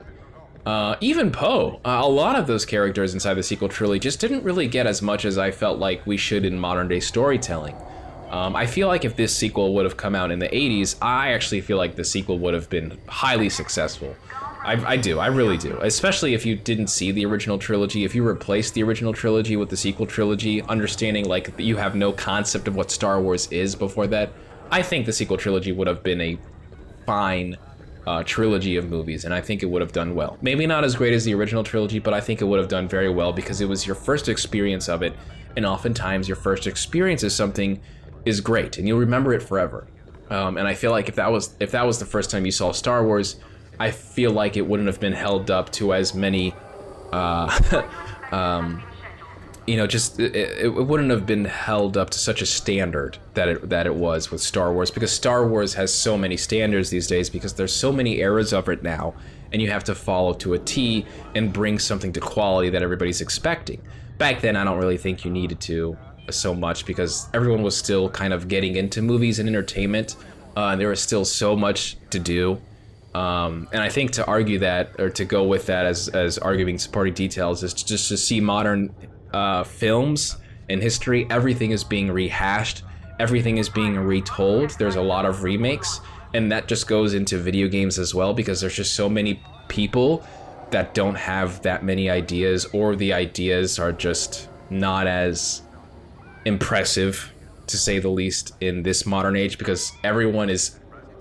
Uh, 0.65 0.95
even 1.01 1.31
Poe, 1.31 1.79
uh, 1.83 1.99
a 2.03 2.07
lot 2.07 2.35
of 2.35 2.47
those 2.47 2.65
characters 2.65 3.13
inside 3.13 3.33
the 3.33 3.43
sequel 3.43 3.69
trilogy 3.69 3.99
just 3.99 4.19
didn't 4.19 4.43
really 4.43 4.67
get 4.67 4.85
as 4.85 5.01
much 5.01 5.25
as 5.25 5.37
I 5.37 5.51
felt 5.51 5.79
like 5.79 6.05
we 6.05 6.17
should 6.17 6.45
in 6.45 6.59
modern 6.59 6.87
day 6.87 6.99
storytelling. 6.99 7.75
Um, 8.29 8.55
I 8.55 8.67
feel 8.67 8.87
like 8.87 9.05
if 9.05 9.15
this 9.15 9.35
sequel 9.35 9.73
would 9.73 9.85
have 9.85 9.97
come 9.97 10.13
out 10.13 10.29
in 10.29 10.37
the 10.37 10.49
80s, 10.49 10.95
I 11.01 11.31
actually 11.31 11.61
feel 11.61 11.77
like 11.77 11.95
the 11.95 12.03
sequel 12.03 12.37
would 12.39 12.53
have 12.53 12.69
been 12.69 12.99
highly 13.07 13.49
successful. 13.49 14.15
I, 14.69 14.91
I, 14.91 14.97
do, 14.97 15.17
I 15.17 15.27
really 15.27 15.57
do. 15.57 15.79
Especially 15.81 16.35
if 16.35 16.45
you 16.45 16.55
didn't 16.55 16.87
see 16.87 17.11
the 17.11 17.25
original 17.25 17.57
trilogy, 17.57 18.03
if 18.03 18.13
you 18.13 18.21
replaced 18.21 18.75
the 18.75 18.83
original 18.83 19.13
trilogy 19.13 19.57
with 19.57 19.67
the 19.67 19.77
sequel 19.77 20.05
trilogy, 20.05 20.61
understanding 20.61 21.25
like 21.25 21.51
you 21.57 21.75
have 21.77 21.95
no 21.95 22.11
concept 22.11 22.67
of 22.67 22.75
what 22.75 22.91
Star 22.91 23.19
Wars 23.19 23.47
is 23.51 23.73
before 23.73 24.05
that, 24.07 24.31
I 24.69 24.83
think 24.83 25.07
the 25.07 25.13
sequel 25.13 25.37
trilogy 25.37 25.71
would 25.71 25.87
have 25.87 26.03
been 26.03 26.21
a 26.21 26.37
fine 27.07 27.57
uh, 28.05 28.21
trilogy 28.23 28.75
of 28.75 28.91
movies, 28.91 29.25
and 29.25 29.33
I 29.33 29.41
think 29.41 29.63
it 29.63 29.65
would 29.65 29.81
have 29.81 29.91
done 29.91 30.13
well. 30.13 30.37
Maybe 30.39 30.67
not 30.67 30.83
as 30.83 30.95
great 30.95 31.13
as 31.13 31.25
the 31.25 31.33
original 31.33 31.63
trilogy, 31.63 31.97
but 31.97 32.13
I 32.13 32.21
think 32.21 32.39
it 32.39 32.45
would 32.45 32.59
have 32.59 32.69
done 32.69 32.87
very 32.87 33.09
well 33.09 33.33
because 33.33 33.61
it 33.61 33.67
was 33.67 33.87
your 33.87 33.95
first 33.95 34.29
experience 34.29 34.87
of 34.87 35.01
it, 35.01 35.15
and 35.57 35.65
oftentimes 35.65 36.27
your 36.27 36.37
first 36.37 36.67
experience 36.67 37.23
is 37.23 37.35
something 37.35 37.81
is 38.25 38.39
great, 38.39 38.77
and 38.77 38.87
you'll 38.87 38.99
remember 38.99 39.33
it 39.33 39.41
forever. 39.41 39.87
Um, 40.29 40.57
and 40.57 40.67
I 40.67 40.75
feel 40.75 40.91
like 40.91 41.09
if 41.09 41.15
that 41.15 41.31
was 41.31 41.55
if 41.59 41.71
that 41.71 41.87
was 41.87 41.97
the 41.97 42.05
first 42.05 42.29
time 42.29 42.45
you 42.45 42.51
saw 42.51 42.71
Star 42.71 43.03
Wars, 43.03 43.37
I 43.79 43.91
feel 43.91 44.31
like 44.31 44.57
it 44.57 44.67
wouldn't 44.67 44.87
have 44.87 44.99
been 44.99 45.13
held 45.13 45.49
up 45.49 45.71
to 45.73 45.93
as 45.93 46.13
many 46.13 46.53
uh, 47.11 47.83
um, 48.31 48.83
you 49.69 49.77
know, 49.77 49.85
just 49.85 50.19
it, 50.19 50.35
it, 50.35 50.69
wouldn't 50.69 51.11
have 51.11 51.27
been 51.27 51.45
held 51.45 51.95
up 51.95 52.09
to 52.09 52.17
such 52.17 52.41
a 52.41 52.45
standard 52.47 53.19
that 53.35 53.47
it 53.47 53.69
that 53.69 53.85
it 53.85 53.93
was 53.93 54.31
with 54.31 54.41
Star 54.41 54.73
Wars 54.73 54.89
because 54.89 55.11
Star 55.11 55.47
Wars 55.47 55.75
has 55.75 55.93
so 55.93 56.17
many 56.17 56.37
standards 56.37 56.89
these 56.89 57.05
days 57.05 57.29
because 57.29 57.53
there's 57.53 57.71
so 57.71 57.91
many 57.91 58.17
eras 58.17 58.51
of 58.51 58.67
it 58.67 58.81
now, 58.81 59.13
and 59.51 59.61
you 59.61 59.69
have 59.69 59.83
to 59.83 59.93
follow 59.93 60.33
to 60.33 60.55
a 60.55 60.59
T 60.59 61.05
and 61.35 61.53
bring 61.53 61.77
something 61.77 62.11
to 62.13 62.19
quality 62.19 62.71
that 62.71 62.81
everybody's 62.81 63.21
expecting. 63.21 63.79
Back 64.17 64.41
then, 64.41 64.55
I 64.55 64.63
don't 64.63 64.79
really 64.79 64.97
think 64.97 65.23
you 65.23 65.29
needed 65.29 65.59
to 65.61 65.95
so 66.31 66.55
much 66.55 66.87
because 66.87 67.29
everyone 67.35 67.61
was 67.61 67.77
still 67.77 68.09
kind 68.09 68.33
of 68.33 68.47
getting 68.47 68.75
into 68.75 69.03
movies 69.03 69.37
and 69.37 69.47
entertainment. 69.47 70.15
Uh, 70.57 70.69
and 70.69 70.81
there 70.81 70.89
was 70.89 70.99
still 70.99 71.25
so 71.25 71.55
much 71.55 71.95
to 72.09 72.17
do. 72.17 72.59
Um, 73.13 73.67
and 73.71 73.81
I 73.81 73.89
think 73.89 74.11
to 74.11 74.25
argue 74.25 74.59
that 74.59 74.99
or 74.99 75.09
to 75.09 75.25
go 75.25 75.43
with 75.43 75.65
that 75.65 75.85
as, 75.85 76.09
as 76.09 76.37
arguing 76.37 76.77
supporting 76.77 77.13
details 77.13 77.63
is 77.63 77.73
just 77.73 78.09
to 78.09 78.17
see 78.17 78.39
modern 78.39 78.93
uh, 79.33 79.63
films 79.63 80.37
and 80.69 80.81
history, 80.81 81.25
everything 81.29 81.71
is 81.71 81.83
being 81.83 82.11
rehashed, 82.11 82.83
everything 83.19 83.57
is 83.57 83.67
being 83.67 83.97
retold. 83.97 84.71
There's 84.77 84.95
a 84.95 85.01
lot 85.01 85.25
of 85.25 85.43
remakes, 85.43 86.01
and 86.33 86.51
that 86.51 86.67
just 86.67 86.87
goes 86.87 87.15
into 87.15 87.37
video 87.37 87.67
games 87.67 87.97
as 87.97 88.13
well 88.13 88.33
because 88.33 88.61
there's 88.61 88.75
just 88.75 88.93
so 88.93 89.09
many 89.09 89.41
people 89.67 90.23
that 90.69 90.93
don't 90.93 91.15
have 91.15 91.63
that 91.63 91.83
many 91.83 92.11
ideas, 92.11 92.65
or 92.73 92.95
the 92.95 93.13
ideas 93.13 93.79
are 93.79 93.91
just 93.91 94.47
not 94.69 95.07
as 95.07 95.63
impressive, 96.45 97.33
to 97.65 97.77
say 97.77 97.97
the 97.97 98.09
least, 98.09 98.53
in 98.61 98.83
this 98.83 99.05
modern 99.05 99.35
age 99.35 99.57
because 99.57 99.91
everyone 100.03 100.49
is 100.49 100.79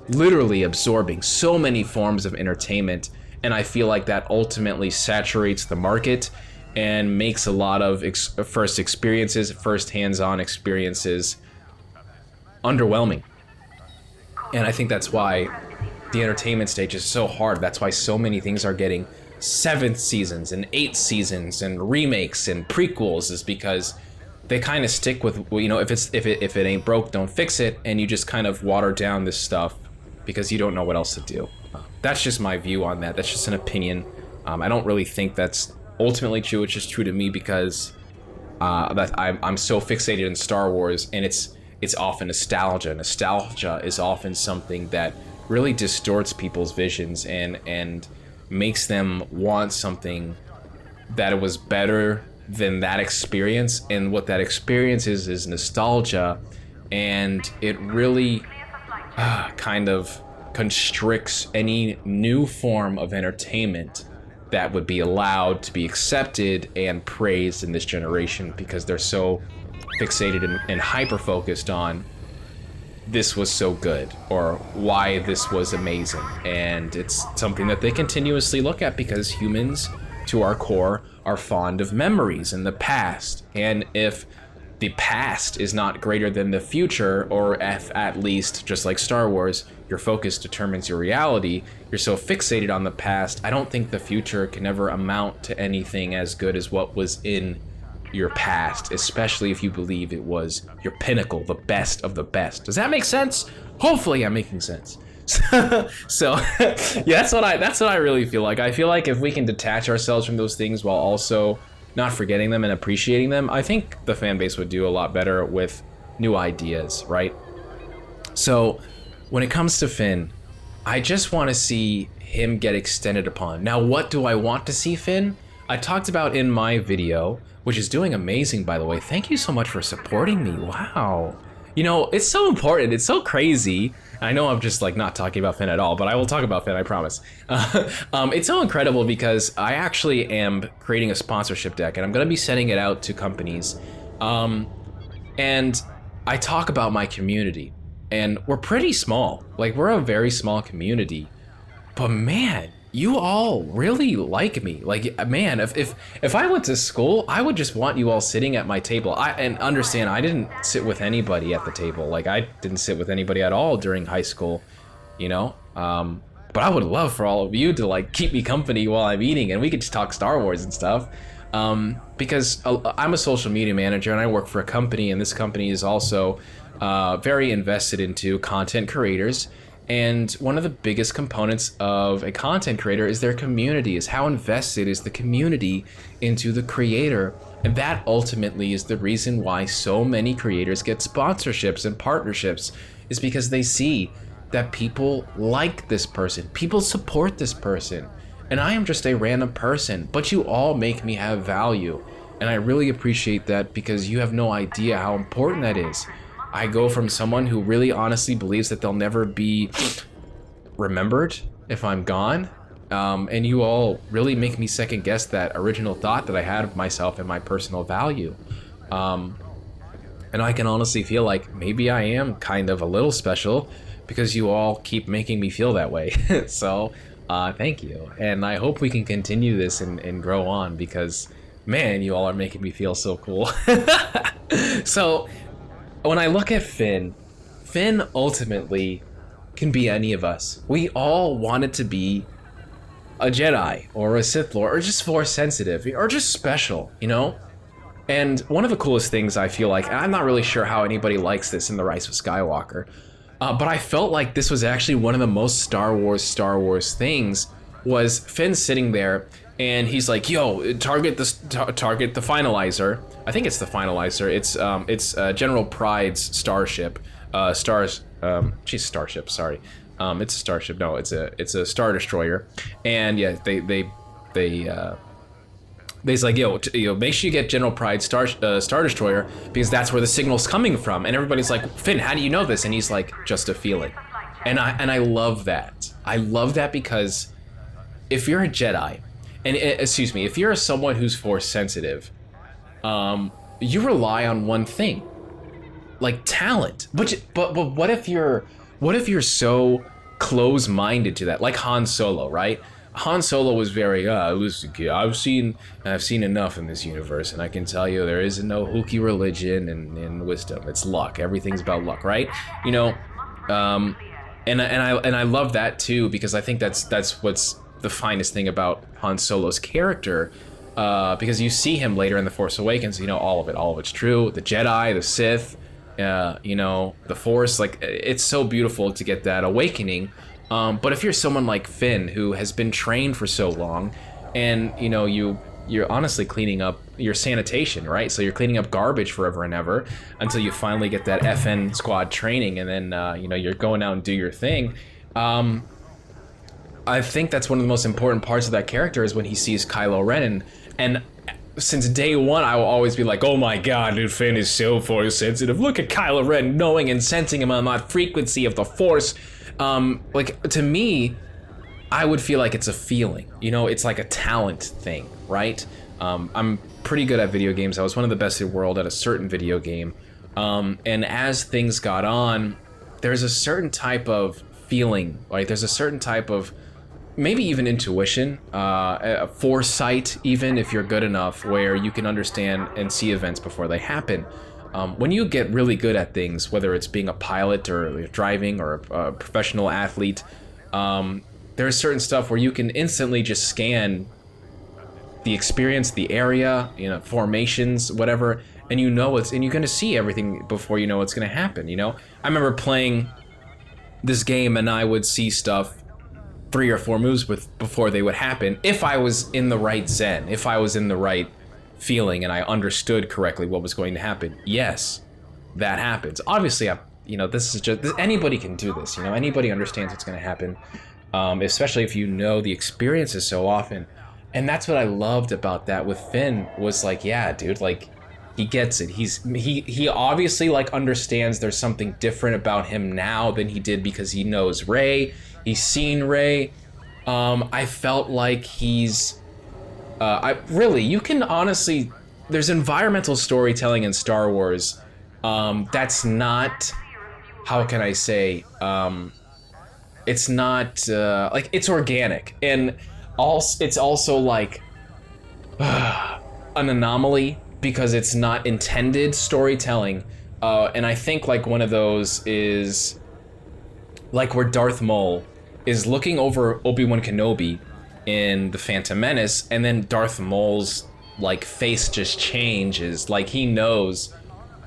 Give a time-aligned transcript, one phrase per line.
[0.09, 3.11] literally absorbing so many forms of entertainment.
[3.43, 6.31] And I feel like that ultimately saturates the market
[6.77, 11.37] and makes a lot of ex- first experiences, first hands-on experiences
[12.65, 13.23] underwhelming.
[14.55, 15.49] And I think that's why
[16.13, 17.61] the entertainment stage is so hard.
[17.61, 19.07] That's why so many things are getting
[19.41, 23.95] seventh seasons and eight seasons and remakes and prequels is because
[24.49, 27.13] they kind of stick with you know if it's if it if it ain't broke
[27.13, 29.77] don't fix it and you just kind of water down this stuff
[30.29, 31.49] because you don't know what else to do.
[32.03, 33.17] That's just my view on that.
[33.17, 34.05] That's just an opinion.
[34.45, 36.63] Um, I don't really think that's ultimately true.
[36.65, 37.95] It's just true to me because
[38.61, 42.95] uh, that I'm, I'm so fixated in Star Wars, and it's it's often nostalgia.
[42.95, 45.15] Nostalgia is often something that
[45.49, 48.07] really distorts people's visions and and
[48.51, 50.37] makes them want something
[51.17, 53.87] that was better than that experience.
[53.89, 56.39] And what that experience is is nostalgia,
[56.93, 58.43] and it really
[59.57, 64.07] kind of constricts any new form of entertainment
[64.51, 69.43] that would be allowed to be accepted and praised in this generation because they're so
[70.01, 72.05] fixated and, and hyper focused on
[73.09, 76.25] this was so good or why this was amazing.
[76.45, 79.89] And it's something that they continuously look at because humans,
[80.27, 83.45] to our core, are fond of memories and the past.
[83.55, 84.27] And if
[84.79, 89.29] the past is not greater than the future, or if at least, just like Star
[89.29, 93.91] Wars, your focus determines your reality, you're so fixated on the past, I don't think
[93.91, 97.59] the future can ever amount to anything as good as what was in
[98.13, 102.65] your past, especially if you believe it was your pinnacle, the best of the best.
[102.65, 103.51] Does that make sense?
[103.79, 104.99] Hopefully I'm making sense.
[106.09, 108.61] so yeah, that's what I that's what I really feel like.
[108.61, 111.59] I feel like if we can detach ourselves from those things while also
[111.99, 115.13] not forgetting them and appreciating them, I think the fan base would do a lot
[115.13, 115.83] better with
[116.19, 117.35] new ideas, right?
[118.33, 118.81] So
[119.29, 120.33] when it comes to Finn,
[120.87, 123.65] I just want to see him get extended upon.
[123.65, 125.37] Now, what do I want to see Finn?
[125.69, 129.01] I talked about in my video, which is doing amazing, by the way.
[129.01, 130.53] Thank you so much for supporting me.
[130.53, 131.37] Wow.
[131.75, 132.93] You know, it's so important.
[132.93, 133.93] It's so crazy.
[134.21, 136.43] I know I'm just like not talking about Finn at all, but I will talk
[136.45, 137.21] about Finn, I promise.
[137.49, 142.13] Uh, um, it's so incredible because I actually am creating a sponsorship deck and I'm
[142.13, 143.81] going to be sending it out to companies.
[144.21, 144.69] Um,
[145.39, 145.81] and
[146.27, 147.73] I talk about my community,
[148.11, 149.45] and we're pretty small.
[149.57, 151.29] Like, we're a very small community.
[151.95, 154.81] But man, you all really like me.
[154.83, 158.21] Like, man, if, if if I went to school, I would just want you all
[158.21, 159.15] sitting at my table.
[159.15, 162.09] I and understand I didn't sit with anybody at the table.
[162.09, 164.63] Like, I didn't sit with anybody at all during high school,
[165.19, 165.55] you know.
[165.77, 166.23] Um,
[166.53, 169.23] but I would love for all of you to like keep me company while I'm
[169.23, 171.09] eating, and we could just talk Star Wars and stuff.
[171.53, 175.21] Um, because uh, I'm a social media manager and I work for a company, and
[175.21, 176.41] this company is also
[176.81, 179.49] uh, very invested into content creators.
[179.89, 184.27] And one of the biggest components of a content creator is their community, is how
[184.27, 185.87] invested is the community
[186.21, 187.33] into the creator.
[187.65, 192.73] And that ultimately is the reason why so many creators get sponsorships and partnerships,
[193.09, 194.11] is because they see
[194.51, 198.07] that people like this person, people support this person.
[198.51, 202.05] And I am just a random person, but you all make me have value.
[202.41, 206.07] And I really appreciate that because you have no idea how important that is.
[206.53, 209.71] I go from someone who really honestly believes that they'll never be
[210.77, 212.49] remembered if I'm gone.
[212.91, 216.65] Um, and you all really make me second guess that original thought that I had
[216.65, 218.35] of myself and my personal value.
[218.91, 219.39] Um,
[220.33, 223.69] and I can honestly feel like maybe I am kind of a little special
[224.07, 226.11] because you all keep making me feel that way.
[226.47, 226.93] so,
[227.29, 228.11] uh, thank you.
[228.19, 231.29] And I hope we can continue this and, and grow on because,
[231.67, 233.51] man, you all are making me feel so cool.
[234.85, 235.29] so,
[236.09, 237.15] when I look at Finn,
[237.65, 239.03] Finn ultimately
[239.57, 240.63] can be any of us.
[240.67, 242.25] We all wanted to be
[243.21, 247.37] a Jedi or a Sith Lord or just Force sensitive or just special, you know?
[248.09, 250.83] And one of the coolest things I feel like, and I'm not really sure how
[250.85, 252.87] anybody likes this in The Rise of Skywalker,
[253.43, 256.59] uh, but I felt like this was actually one of the most Star Wars Star
[256.59, 257.49] Wars things
[257.85, 263.33] was Finn sitting there and he's like, "Yo, target the tar- target the finalizer." I
[263.33, 264.31] think it's the finalizer.
[264.33, 266.99] It's um, it's uh, General Pryde's starship.
[267.35, 269.29] Uh, stars, um, geez, starship.
[269.29, 269.61] Sorry,
[269.99, 270.79] um, it's a starship.
[270.79, 272.47] No, it's a it's a star destroyer.
[272.85, 273.91] And yeah, they they
[274.35, 274.69] they.
[274.69, 274.97] Uh,
[276.05, 279.27] They's like, yo, t- yo, make sure you get General Pryde Star uh, Star Destroyer
[279.53, 281.05] because that's where the signal's coming from.
[281.05, 282.65] And everybody's like, Finn, how do you know this?
[282.65, 283.91] And he's like, just a feeling.
[284.47, 285.93] And I and I love that.
[286.05, 287.33] I love that because
[288.11, 289.01] if you're a Jedi,
[289.49, 292.11] and uh, excuse me, if you're someone who's force sensitive,
[292.85, 295.03] um, you rely on one thing,
[296.01, 296.89] like talent.
[296.93, 298.45] But but but what if you're
[298.79, 299.85] what if you're so
[300.19, 302.61] close-minded to that, like Han Solo, right?
[302.93, 307.41] Han Solo was very, uh, listen, I've seen, I've seen enough in this universe, and
[307.41, 310.69] I can tell you there is no hooky religion and, and wisdom.
[310.69, 311.21] It's luck.
[311.21, 312.29] Everything's about luck, right?
[312.65, 312.95] You know,
[313.49, 313.97] um,
[314.47, 317.91] and and I and I love that too because I think that's that's what's the
[317.91, 320.31] finest thing about Han Solo's character.
[320.77, 323.57] Uh, because you see him later in the Force Awakens, you know all of it,
[323.57, 324.31] all of it's true.
[324.31, 325.57] The Jedi, the Sith,
[325.99, 330.13] uh, you know, the Force, like it's so beautiful to get that awakening.
[330.51, 333.93] Um, but if you're someone like Finn who has been trained for so long,
[334.35, 338.11] and you know you you're honestly cleaning up your sanitation, right?
[338.11, 339.85] So you're cleaning up garbage forever and ever
[340.21, 343.83] until you finally get that FN squad training, and then uh, you know you're going
[343.83, 344.75] out and do your thing.
[345.15, 345.65] Um,
[346.89, 349.35] I think that's one of the most important parts of that character is when he
[349.35, 350.45] sees Kylo Ren, and,
[350.79, 351.03] and
[351.59, 354.81] since day one, I will always be like, "Oh my God, dude, Finn is so
[354.81, 355.61] force sensitive.
[355.61, 359.15] Look at Kylo Ren, knowing and sensing him on that frequency of the Force."
[359.59, 361.17] Um, like to me,
[361.91, 363.31] I would feel like it's a feeling.
[363.41, 365.65] You know, it's like a talent thing, right?
[366.01, 367.79] Um, I'm pretty good at video games.
[367.79, 369.95] I was one of the best in the world at a certain video game.
[370.37, 372.57] Um, and as things got on,
[373.01, 376.53] there's a certain type of feeling, like there's a certain type of
[377.19, 382.91] maybe even intuition, uh, foresight, even if you're good enough, where you can understand and
[382.91, 384.25] see events before they happen.
[384.73, 388.61] Um, when you get really good at things, whether it's being a pilot or driving
[388.61, 390.23] or a, a professional athlete,
[390.73, 391.23] um,
[391.57, 394.07] there's certain stuff where you can instantly just scan
[395.25, 399.67] the experience, the area, you know, formations, whatever, and you know it's and you're gonna
[399.67, 401.67] see everything before you know what's gonna happen.
[401.67, 403.09] You know, I remember playing
[404.05, 405.78] this game and I would see stuff
[406.51, 409.89] three or four moves with before they would happen if I was in the right
[409.89, 411.29] zen, if I was in the right
[411.79, 414.37] feeling and I understood correctly what was going to happen.
[414.45, 415.03] Yes,
[415.57, 416.21] that happens.
[416.27, 418.97] Obviously, I, you know, this is just anybody can do this.
[418.97, 420.57] You know, anybody understands what's going to happen,
[421.15, 423.87] um, especially if you know the experiences so often.
[424.35, 427.89] and that's what I loved about that with Finn was like, yeah, dude, like
[428.37, 428.91] he gets it.
[428.91, 433.83] He's he he obviously like understands there's something different about him now than he did
[433.83, 435.15] because he knows Rey.
[435.45, 436.53] He's seen Rey.
[437.07, 439.21] Um, I felt like he's
[440.01, 441.91] uh, I really you can honestly
[442.31, 444.81] there's environmental storytelling in Star Wars.
[445.25, 446.73] Um, that's not
[447.47, 449.13] how can I say um,
[450.07, 452.35] it's not uh, like it's organic.
[452.43, 452.77] And
[453.17, 454.61] also it's also like
[455.61, 456.19] uh,
[456.57, 460.05] an anomaly because it's not intended storytelling.
[460.41, 463.01] Uh, and I think like one of those is
[464.13, 465.25] like where Darth Maul
[465.67, 467.59] is looking over Obi-Wan Kenobi
[468.07, 470.87] in the Phantom Menace and then Darth Maul's
[471.19, 473.11] like face just changes.
[473.11, 474.15] Like he knows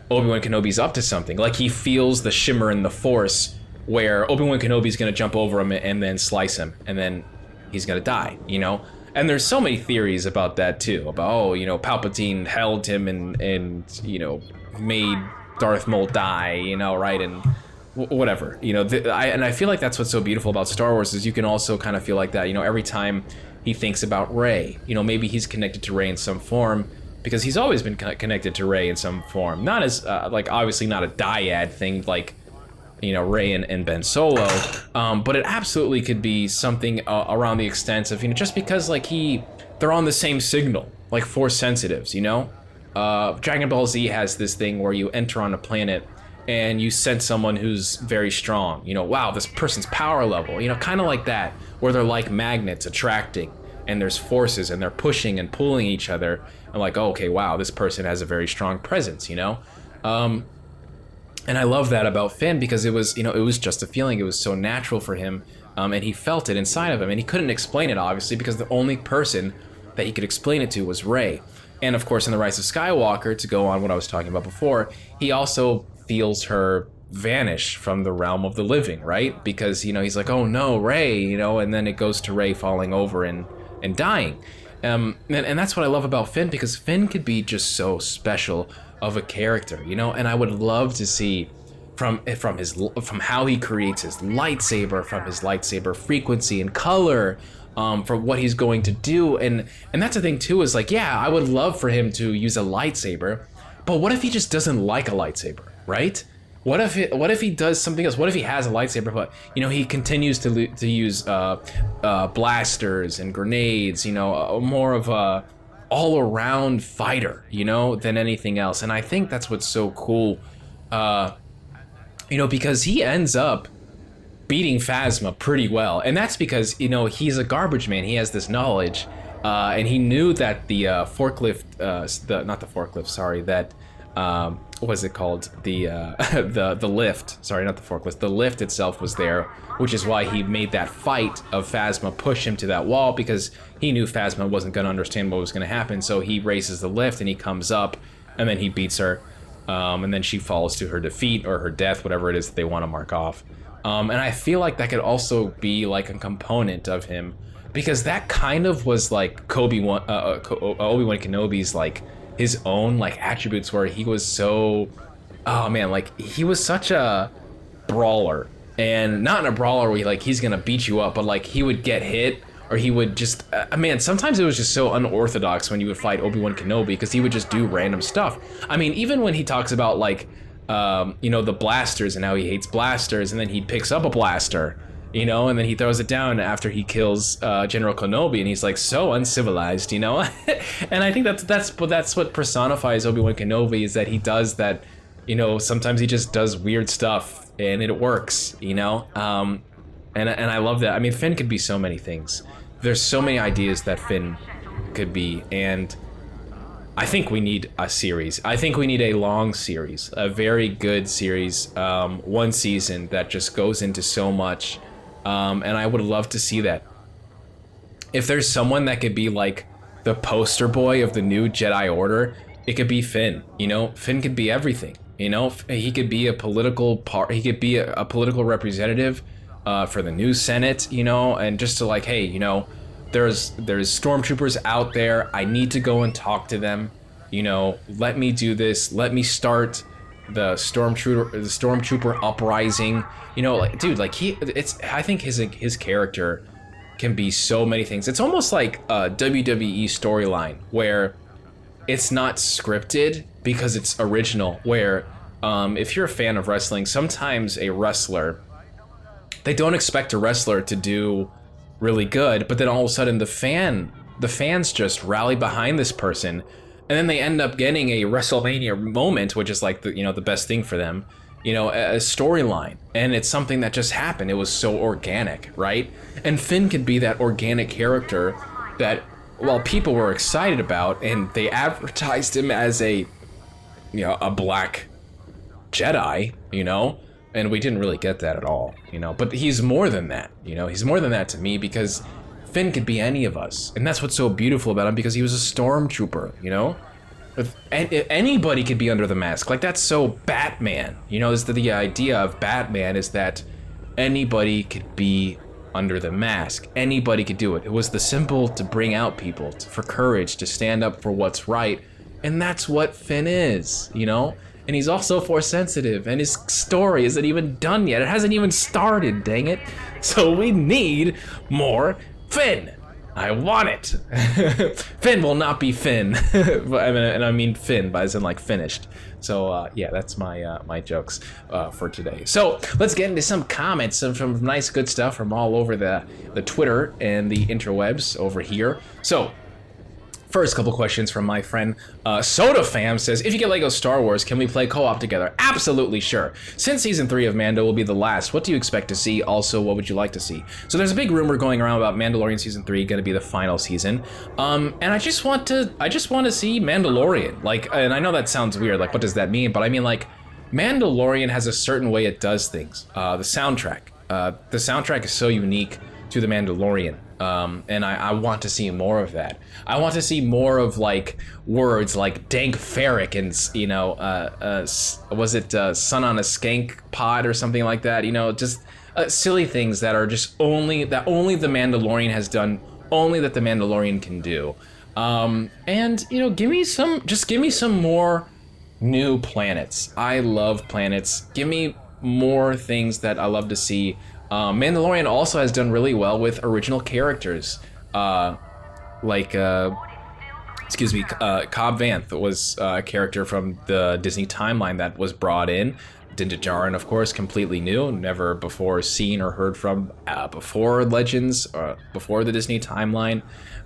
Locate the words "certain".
361.54-361.92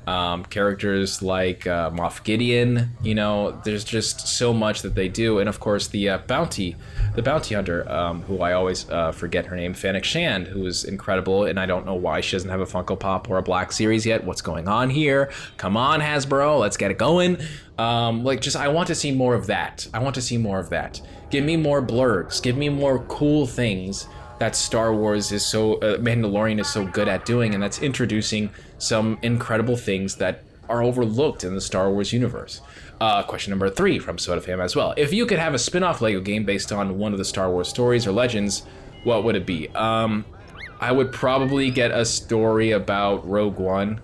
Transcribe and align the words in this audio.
Um, 0.08 0.46
characters 0.46 1.24
like 1.24 1.66
uh, 1.66 1.90
Moff 1.90 2.24
Gideon, 2.24 2.92
you 3.02 3.16
know, 3.16 3.60
there's 3.66 3.84
just 3.84 4.28
so 4.28 4.54
much 4.54 4.84
that 4.84 4.94
they 4.94 5.10
do, 5.10 5.40
and 5.40 5.50
of 5.50 5.60
course 5.60 5.88
the 5.88 6.10
uh, 6.10 6.18
bounty, 6.20 6.76
the 7.16 7.24
bounty 7.24 7.56
hunter, 7.56 7.92
um, 7.92 8.22
who 8.22 8.42
I 8.42 8.54
always 8.54 8.88
uh, 8.92 9.12
forget 9.12 9.48
her 9.48 9.56
name, 9.56 9.74
Fennec 9.74 10.04
Shand, 10.04 10.46
who 10.46 10.68
is 10.68 10.84
incredible, 10.84 11.46
and 11.46 11.60
I 11.60 11.66
don't 11.66 11.88
know 11.88 11.96
why 11.96 12.22
she 12.22 12.36
doesn't 12.36 12.52
have 12.52 12.62
a 12.62 12.68
Funko 12.68 13.00
Pop 13.00 13.32
or 13.32 13.40
a 13.40 13.42
Black 13.42 13.72
Series 13.72 14.06
yet. 14.06 14.24
What's 14.24 14.44
going 14.44 14.68
on 14.68 14.92
here? 14.92 15.32
Come 15.58 15.76
on, 15.76 16.02
Hasbro, 16.02 16.60
let's 16.60 16.78
get 16.78 16.92
it 16.92 17.00
going. 17.00 17.40
Um, 17.80 18.24
like, 18.24 18.42
just 18.42 18.56
I 18.56 18.68
want 18.68 18.88
to 18.90 18.96
see 18.96 19.12
more 19.12 19.34
of 19.34 19.48
that. 19.48 19.88
I 19.92 20.00
want 20.00 20.14
to 20.16 20.22
see 20.22 20.38
more 20.38 20.60
of 20.60 20.70
that. 20.70 21.02
Give 21.36 21.44
me 21.44 21.58
more 21.58 21.82
blurrgs. 21.82 22.42
Give 22.42 22.56
me 22.56 22.70
more 22.70 23.00
cool 23.10 23.46
things 23.46 24.08
that 24.40 24.56
Star 24.56 24.94
Wars 24.94 25.34
is 25.34 25.46
so 25.46 25.74
uh, 25.80 25.98
Mandalorian 25.98 26.62
is 26.62 26.70
so 26.70 26.88
good 26.88 27.10
at 27.10 27.26
doing, 27.26 27.54
and 27.54 27.62
that's 27.62 27.82
introducing 27.82 28.52
some 28.78 29.20
incredible 29.22 29.76
things 29.76 30.16
that 30.16 30.46
are 30.70 30.82
overlooked 30.82 31.44
in 31.44 31.54
the 31.54 31.60
Star 31.60 31.92
Wars 31.92 32.14
universe. 32.14 32.62
Uh, 33.02 33.22
question 33.22 33.52
number 33.52 33.70
three 33.70 34.00
from 34.00 34.16
SodaFam 34.16 34.64
as 34.64 34.78
well. 34.78 34.94
If 34.96 35.12
you 35.12 35.26
could 35.26 35.40
have 35.40 35.54
a 35.54 35.60
spin-off 35.60 36.00
Lego 36.00 36.22
game 36.22 36.46
based 36.46 36.72
on 36.72 36.98
one 36.98 37.12
of 37.12 37.18
the 37.18 37.26
Star 37.26 37.52
Wars 37.52 37.68
stories 37.68 38.08
or 38.08 38.14
legends, 38.14 38.64
what 39.04 39.26
would 39.26 39.36
it 39.36 39.46
be? 39.46 39.68
Um, 39.76 40.24
I 40.80 40.94
would 40.94 41.12
probably 41.12 41.70
get 41.70 41.92
a 41.92 42.06
story 42.06 42.72
about 42.72 43.28
Rogue 43.28 43.60
One. 43.60 44.00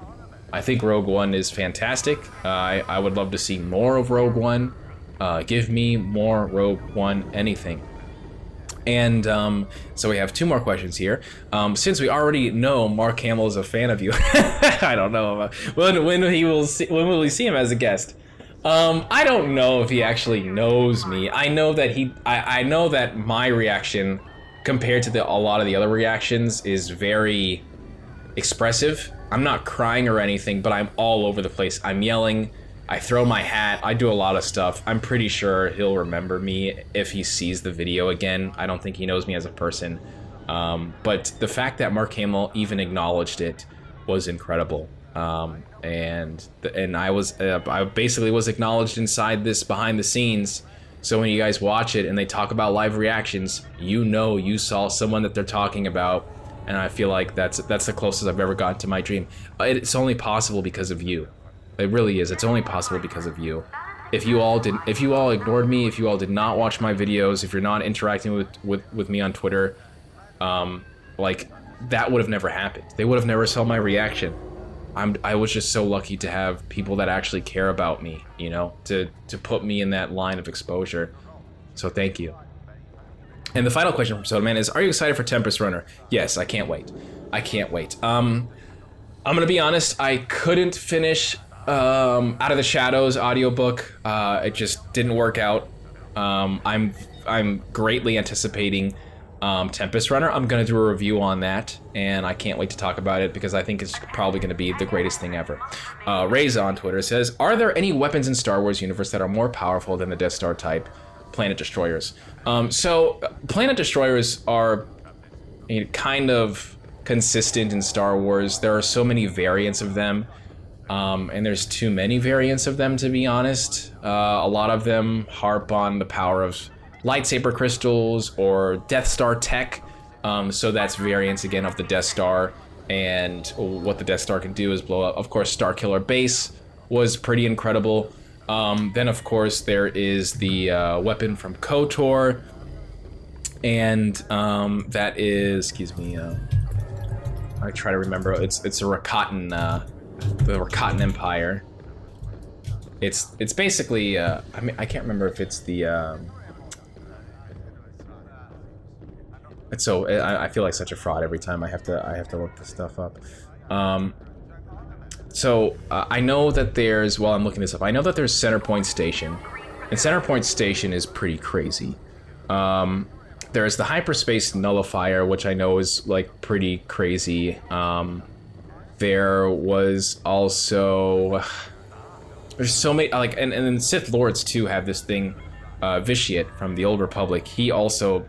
I 0.52 0.60
think 0.60 0.84
Rogue 0.84 1.08
One 1.08 1.34
is 1.34 1.50
fantastic. 1.50 2.20
Uh, 2.44 2.50
I, 2.50 2.84
I 2.90 3.00
would 3.00 3.16
love 3.16 3.32
to 3.32 3.38
see 3.38 3.58
more 3.58 3.96
of 3.96 4.12
Rogue 4.12 4.36
One. 4.36 4.74
Uh, 5.22 5.44
give 5.44 5.70
me 5.70 5.98
more 5.98 6.48
Rogue 6.48 6.82
One 6.96 7.30
anything. 7.32 7.80
And 8.88 9.28
um, 9.28 9.68
so 9.94 10.10
we 10.10 10.18
have 10.18 10.34
two 10.34 10.48
more 10.48 10.60
questions 10.60 10.98
here. 10.98 11.22
Um, 11.54 11.76
since 11.76 12.00
we 12.00 12.10
already 12.10 12.50
know 12.50 12.90
Mark 12.90 13.20
Hamill 13.20 13.46
is 13.46 13.56
a 13.56 13.64
fan 13.64 13.92
of 13.92 14.02
you, 14.02 14.14
I 14.16 14.94
don't 14.96 15.12
know 15.12 15.52
when 15.76 16.04
when 16.06 16.24
he 16.24 16.44
will 16.44 16.66
see, 16.66 16.88
when 16.88 17.08
will 17.08 17.20
we 17.20 17.30
see 17.30 17.46
him 17.46 17.56
as 17.56 17.70
a 17.70 17.76
guest. 17.76 18.16
Um, 18.66 19.06
I 19.12 19.24
don't 19.24 19.54
know 19.54 19.84
if 19.84 19.92
he 19.92 20.02
actually 20.02 20.42
knows 20.42 21.06
me. 21.06 21.30
I 21.30 21.50
know 21.50 21.74
that 21.74 21.92
he. 21.92 22.12
I, 22.26 22.62
I 22.62 22.64
know 22.64 22.90
that 22.90 23.16
my 23.16 23.46
reaction 23.46 24.20
compared 24.64 25.04
to 25.04 25.12
the, 25.12 25.24
a 25.24 25.38
lot 25.38 25.60
of 25.60 25.68
the 25.68 25.76
other 25.76 25.88
reactions 25.88 26.66
is 26.66 26.90
very 26.90 27.64
expressive. 28.38 29.12
I'm 29.30 29.44
not 29.44 29.66
crying 29.66 30.08
or 30.08 30.20
anything, 30.20 30.64
but 30.64 30.74
I'm 30.74 30.90
all 30.96 31.28
over 31.28 31.44
the 31.44 31.50
place. 31.50 31.80
I'm 31.84 32.02
yelling. 32.02 32.50
I 32.92 33.00
throw 33.00 33.24
my 33.24 33.42
hat. 33.42 33.80
I 33.84 33.94
do 33.94 34.12
a 34.12 34.14
lot 34.14 34.36
of 34.36 34.44
stuff. 34.44 34.84
I'm 34.86 35.00
pretty 35.00 35.30
sure 35.30 35.70
he'll 35.70 35.96
remember 35.96 36.40
me 36.40 36.84
if 36.94 37.10
he 37.10 37.24
sees 37.24 37.62
the 37.62 37.72
video 37.72 38.10
again. 38.10 38.52
I 38.58 38.68
don't 38.68 38.84
think 38.84 38.98
he 38.98 39.06
knows 39.06 39.28
me 39.28 39.34
as 39.34 39.46
a 39.46 39.50
person. 39.50 39.98
Um, 40.50 40.94
but 41.02 41.32
the 41.40 41.48
fact 41.48 41.78
that 41.78 41.94
Mark 41.94 42.14
Hamill 42.16 42.52
even 42.54 42.82
acknowledged 42.82 43.40
it 43.40 43.66
was 44.08 44.28
incredible. 44.28 44.90
Um, 45.16 45.64
and 45.84 46.46
and 46.76 46.98
I 46.98 47.12
was 47.12 47.40
uh, 47.40 47.62
I 47.66 47.86
basically 47.86 48.30
was 48.30 48.50
acknowledged 48.50 48.98
inside 48.98 49.46
this 49.46 49.64
behind 49.64 49.98
the 49.98 50.04
scenes. 50.04 50.64
So 51.02 51.18
when 51.18 51.30
you 51.30 51.38
guys 51.38 51.62
watch 51.62 51.96
it 51.96 52.06
and 52.06 52.18
they 52.18 52.26
talk 52.26 52.52
about 52.52 52.74
live 52.74 52.98
reactions, 52.98 53.66
you 53.80 54.04
know 54.04 54.36
you 54.36 54.58
saw 54.58 54.90
someone 54.90 55.24
that 55.24 55.34
they're 55.34 55.46
talking 55.46 55.88
about, 55.88 56.30
and 56.68 56.76
I 56.76 56.90
feel 56.90 57.08
like 57.08 57.36
that's 57.36 57.60
that's 57.60 57.86
the 57.86 57.94
closest 57.94 58.28
I've 58.28 58.42
ever 58.42 58.54
gotten 58.54 58.80
to 58.80 58.88
my 58.88 59.00
dream. 59.00 59.30
It's 59.62 59.96
only 59.96 60.14
possible 60.14 60.62
because 60.62 60.92
of 60.92 61.02
you. 61.02 61.30
It 61.82 61.92
really 61.92 62.20
is. 62.20 62.32
It's 62.32 62.44
only 62.44 62.62
possible 62.62 63.00
because 63.00 63.26
of 63.26 63.40
you. 63.40 63.64
If 64.12 64.26
you 64.26 64.42
all 64.42 64.60
did 64.60 64.76
if 64.88 65.02
you 65.02 65.14
all 65.14 65.32
ignored 65.32 65.68
me, 65.68 65.88
if 65.88 65.98
you 65.98 66.08
all 66.08 66.18
did 66.18 66.30
not 66.30 66.58
watch 66.58 66.82
my 66.82 66.94
videos, 66.94 67.44
if 67.44 67.54
you're 67.54 67.62
not 67.62 67.82
interacting 67.82 68.34
with 68.34 68.48
with, 68.64 68.82
with 68.94 69.10
me 69.10 69.22
on 69.22 69.34
Twitter, 69.34 69.76
um, 70.40 70.84
like 71.18 71.50
that 71.90 72.12
would 72.12 72.20
have 72.20 72.30
never 72.30 72.50
happened. 72.50 72.86
They 72.98 73.06
would 73.06 73.18
have 73.18 73.26
never 73.26 73.48
saw 73.48 73.64
my 73.64 73.78
reaction. 73.78 74.34
I'm 74.96 75.16
I 75.24 75.36
was 75.36 75.52
just 75.52 75.72
so 75.72 75.86
lucky 75.86 76.18
to 76.18 76.30
have 76.30 76.68
people 76.68 76.98
that 76.98 77.10
actually 77.10 77.42
care 77.42 77.70
about 77.70 78.04
me, 78.04 78.24
you 78.38 78.50
know, 78.50 78.74
to 78.86 79.10
to 79.30 79.38
put 79.38 79.64
me 79.64 79.82
in 79.82 79.92
that 79.92 80.12
line 80.12 80.40
of 80.40 80.48
exposure. 80.48 81.14
So 81.76 81.90
thank 81.90 82.20
you. 82.20 82.36
And 83.56 83.66
the 83.66 83.72
final 83.72 83.92
question 83.94 84.18
from 84.18 84.26
Sodaman 84.26 84.58
is: 84.58 84.70
Are 84.70 84.82
you 84.82 84.90
excited 84.90 85.16
for 85.16 85.24
Tempest 85.24 85.60
Runner? 85.60 85.86
Yes, 86.10 86.38
I 86.38 86.46
can't 86.46 86.68
wait. 86.68 86.92
I 87.32 87.42
can't 87.42 87.72
wait. 87.72 88.02
Um, 88.04 88.50
I'm 89.26 89.36
gonna 89.36 89.46
be 89.46 89.60
honest. 89.60 90.00
I 90.00 90.18
couldn't 90.18 90.76
finish 90.76 91.38
um, 91.68 92.38
Out 92.40 92.52
of 92.52 92.58
the 92.58 92.64
Shadows 92.64 93.18
audiobook. 93.18 94.00
Uh, 94.04 94.42
it 94.46 94.54
just 94.54 94.94
didn't 94.94 95.16
work 95.16 95.38
out. 95.38 95.68
Um, 96.16 96.62
I'm 96.66 96.94
I'm 97.28 97.64
greatly 97.72 98.18
anticipating 98.18 98.96
um, 99.42 99.70
Tempest 99.70 100.12
Runner. 100.12 100.30
I'm 100.30 100.48
gonna 100.48 100.66
do 100.66 100.78
a 100.78 100.90
review 100.90 101.22
on 101.22 101.40
that, 101.42 101.78
and 101.96 102.26
I 102.26 102.34
can't 102.34 102.60
wait 102.60 102.70
to 102.72 102.78
talk 102.78 102.98
about 102.98 103.22
it 103.22 103.34
because 103.34 103.54
I 103.54 103.64
think 103.64 103.82
it's 103.82 103.98
probably 104.14 104.40
gonna 104.40 104.54
be 104.54 104.74
the 104.74 104.86
greatest 104.86 105.20
thing 105.20 105.36
ever. 105.36 105.60
Uh, 106.06 106.24
Rayza 106.24 106.64
on 106.64 106.76
Twitter 106.76 107.02
says, 107.02 107.36
"Are 107.40 107.56
there 107.56 107.76
any 107.78 107.92
weapons 107.92 108.28
in 108.28 108.36
Star 108.36 108.62
Wars 108.62 108.82
universe 108.82 109.12
that 109.12 109.22
are 109.22 109.28
more 109.28 109.50
powerful 109.50 109.98
than 109.98 110.10
the 110.10 110.16
Death 110.16 110.34
Star 110.34 110.54
type 110.54 110.90
planet 111.32 111.58
destroyers?" 111.58 112.14
Um, 112.46 112.72
so, 112.72 113.20
planet 113.48 113.78
destroyers 113.78 114.44
are 114.48 114.86
you 115.70 115.82
know, 115.82 115.88
kind 115.92 116.30
of 116.30 116.76
consistent 117.04 117.74
in 117.74 117.82
Star 117.82 118.18
Wars. 118.18 118.60
There 118.60 118.76
are 118.78 118.82
so 118.82 119.04
many 119.04 119.26
variants 119.26 119.82
of 119.82 119.94
them. 119.96 120.28
Um, 120.92 121.30
and 121.30 121.46
there's 121.46 121.66
too 121.66 121.90
many 121.90 122.18
variants 122.18 122.68
of 122.68 122.76
them 122.76 122.98
to 122.98 123.08
be 123.08 123.26
honest. 123.26 123.94
Uh, 124.04 124.42
a 124.44 124.48
lot 124.48 124.70
of 124.70 124.84
them 124.84 125.26
harp 125.30 125.72
on 125.72 126.00
the 126.00 126.06
power 126.06 126.44
of 126.44 126.70
lightsaber 127.06 127.54
crystals 127.54 128.38
or 128.38 128.84
Death 128.90 129.08
Star 129.08 129.34
tech. 129.36 129.82
Um, 130.26 130.52
so 130.52 130.70
that's 130.70 130.98
variants 130.98 131.46
again 131.46 131.66
of 131.66 131.78
the 131.78 131.84
Death 131.84 132.04
Star, 132.04 132.52
and 132.90 133.48
what 133.56 134.00
the 134.00 134.04
Death 134.04 134.20
Star 134.20 134.42
can 134.42 134.52
do 134.52 134.74
is 134.74 134.82
blow 134.82 135.02
up. 135.02 135.16
Of 135.16 135.30
course, 135.30 135.50
Star 135.50 135.74
Killer 135.74 136.02
Base 136.02 136.52
was 136.90 137.16
pretty 137.16 137.46
incredible. 137.46 138.12
Um, 138.50 138.92
then 138.94 139.08
of 139.08 139.24
course 139.24 139.62
there 139.62 139.88
is 139.88 140.34
the 140.34 140.72
uh, 140.72 141.00
weapon 141.00 141.38
from 141.38 141.56
KOTOR, 141.56 142.42
and 143.64 144.22
um, 144.30 144.86
that 144.90 145.18
is 145.18 145.70
excuse 145.70 145.98
me. 145.98 146.18
Uh, 146.18 146.36
I 147.64 147.72
try 147.72 147.92
to 147.92 147.98
remember. 147.98 148.34
It's 148.34 148.66
it's 148.66 148.82
a 148.82 148.86
Rakatan, 148.86 149.54
uh, 149.54 149.86
the 150.46 150.60
Rakatan 150.60 151.02
Empire. 151.02 151.64
It's 153.00 153.36
it's 153.40 153.54
basically. 153.54 154.18
Uh, 154.18 154.42
I 154.54 154.62
mean, 154.62 154.76
I 154.78 154.86
can't 154.86 155.04
remember 155.04 155.28
if 155.28 155.40
it's 155.40 155.60
the. 155.60 155.86
Um, 155.86 156.32
so 159.78 160.08
I, 160.08 160.46
I 160.46 160.48
feel 160.50 160.64
like 160.64 160.74
such 160.74 160.92
a 160.92 160.96
fraud 160.96 161.24
every 161.24 161.40
time 161.40 161.64
I 161.64 161.70
have 161.70 161.84
to 161.84 162.06
I 162.06 162.16
have 162.16 162.28
to 162.30 162.38
look 162.38 162.56
this 162.58 162.70
stuff 162.70 163.00
up. 163.00 163.18
Um, 163.72 164.14
so 165.30 165.78
uh, 165.90 166.06
I 166.10 166.20
know 166.20 166.52
that 166.52 166.76
there's 166.76 167.20
while 167.20 167.34
I'm 167.34 167.44
looking 167.44 167.62
this 167.62 167.74
up, 167.74 167.82
I 167.82 167.92
know 167.92 168.02
that 168.02 168.16
there's 168.16 168.34
Centerpoint 168.34 168.86
Station, 168.86 169.38
and 169.90 170.00
Centerpoint 170.00 170.44
Station 170.44 170.94
is 170.94 171.06
pretty 171.06 171.38
crazy. 171.38 171.96
Um, 172.50 173.08
there's 173.54 173.78
the 173.78 173.84
hyperspace 173.84 174.56
nullifier, 174.56 175.26
which 175.26 175.46
I 175.46 175.54
know 175.54 175.78
is 175.80 176.06
like 176.08 176.42
pretty 176.42 176.80
crazy. 176.88 177.58
Um, 177.70 178.24
there 179.02 179.50
was 179.50 180.22
also 180.24 181.44
there's 182.56 182.74
so 182.74 182.94
many 182.94 183.10
like 183.12 183.34
and 183.38 183.52
and 183.52 183.66
then 183.66 183.80
Sith 183.80 184.14
Lords 184.14 184.44
too 184.44 184.68
have 184.68 184.86
this 184.86 185.02
thing, 185.02 185.34
uh, 185.82 186.00
Vitiate 186.00 186.48
from 186.58 186.76
the 186.76 186.86
Old 186.86 187.02
Republic. 187.02 187.48
He 187.48 187.72
also 187.72 188.26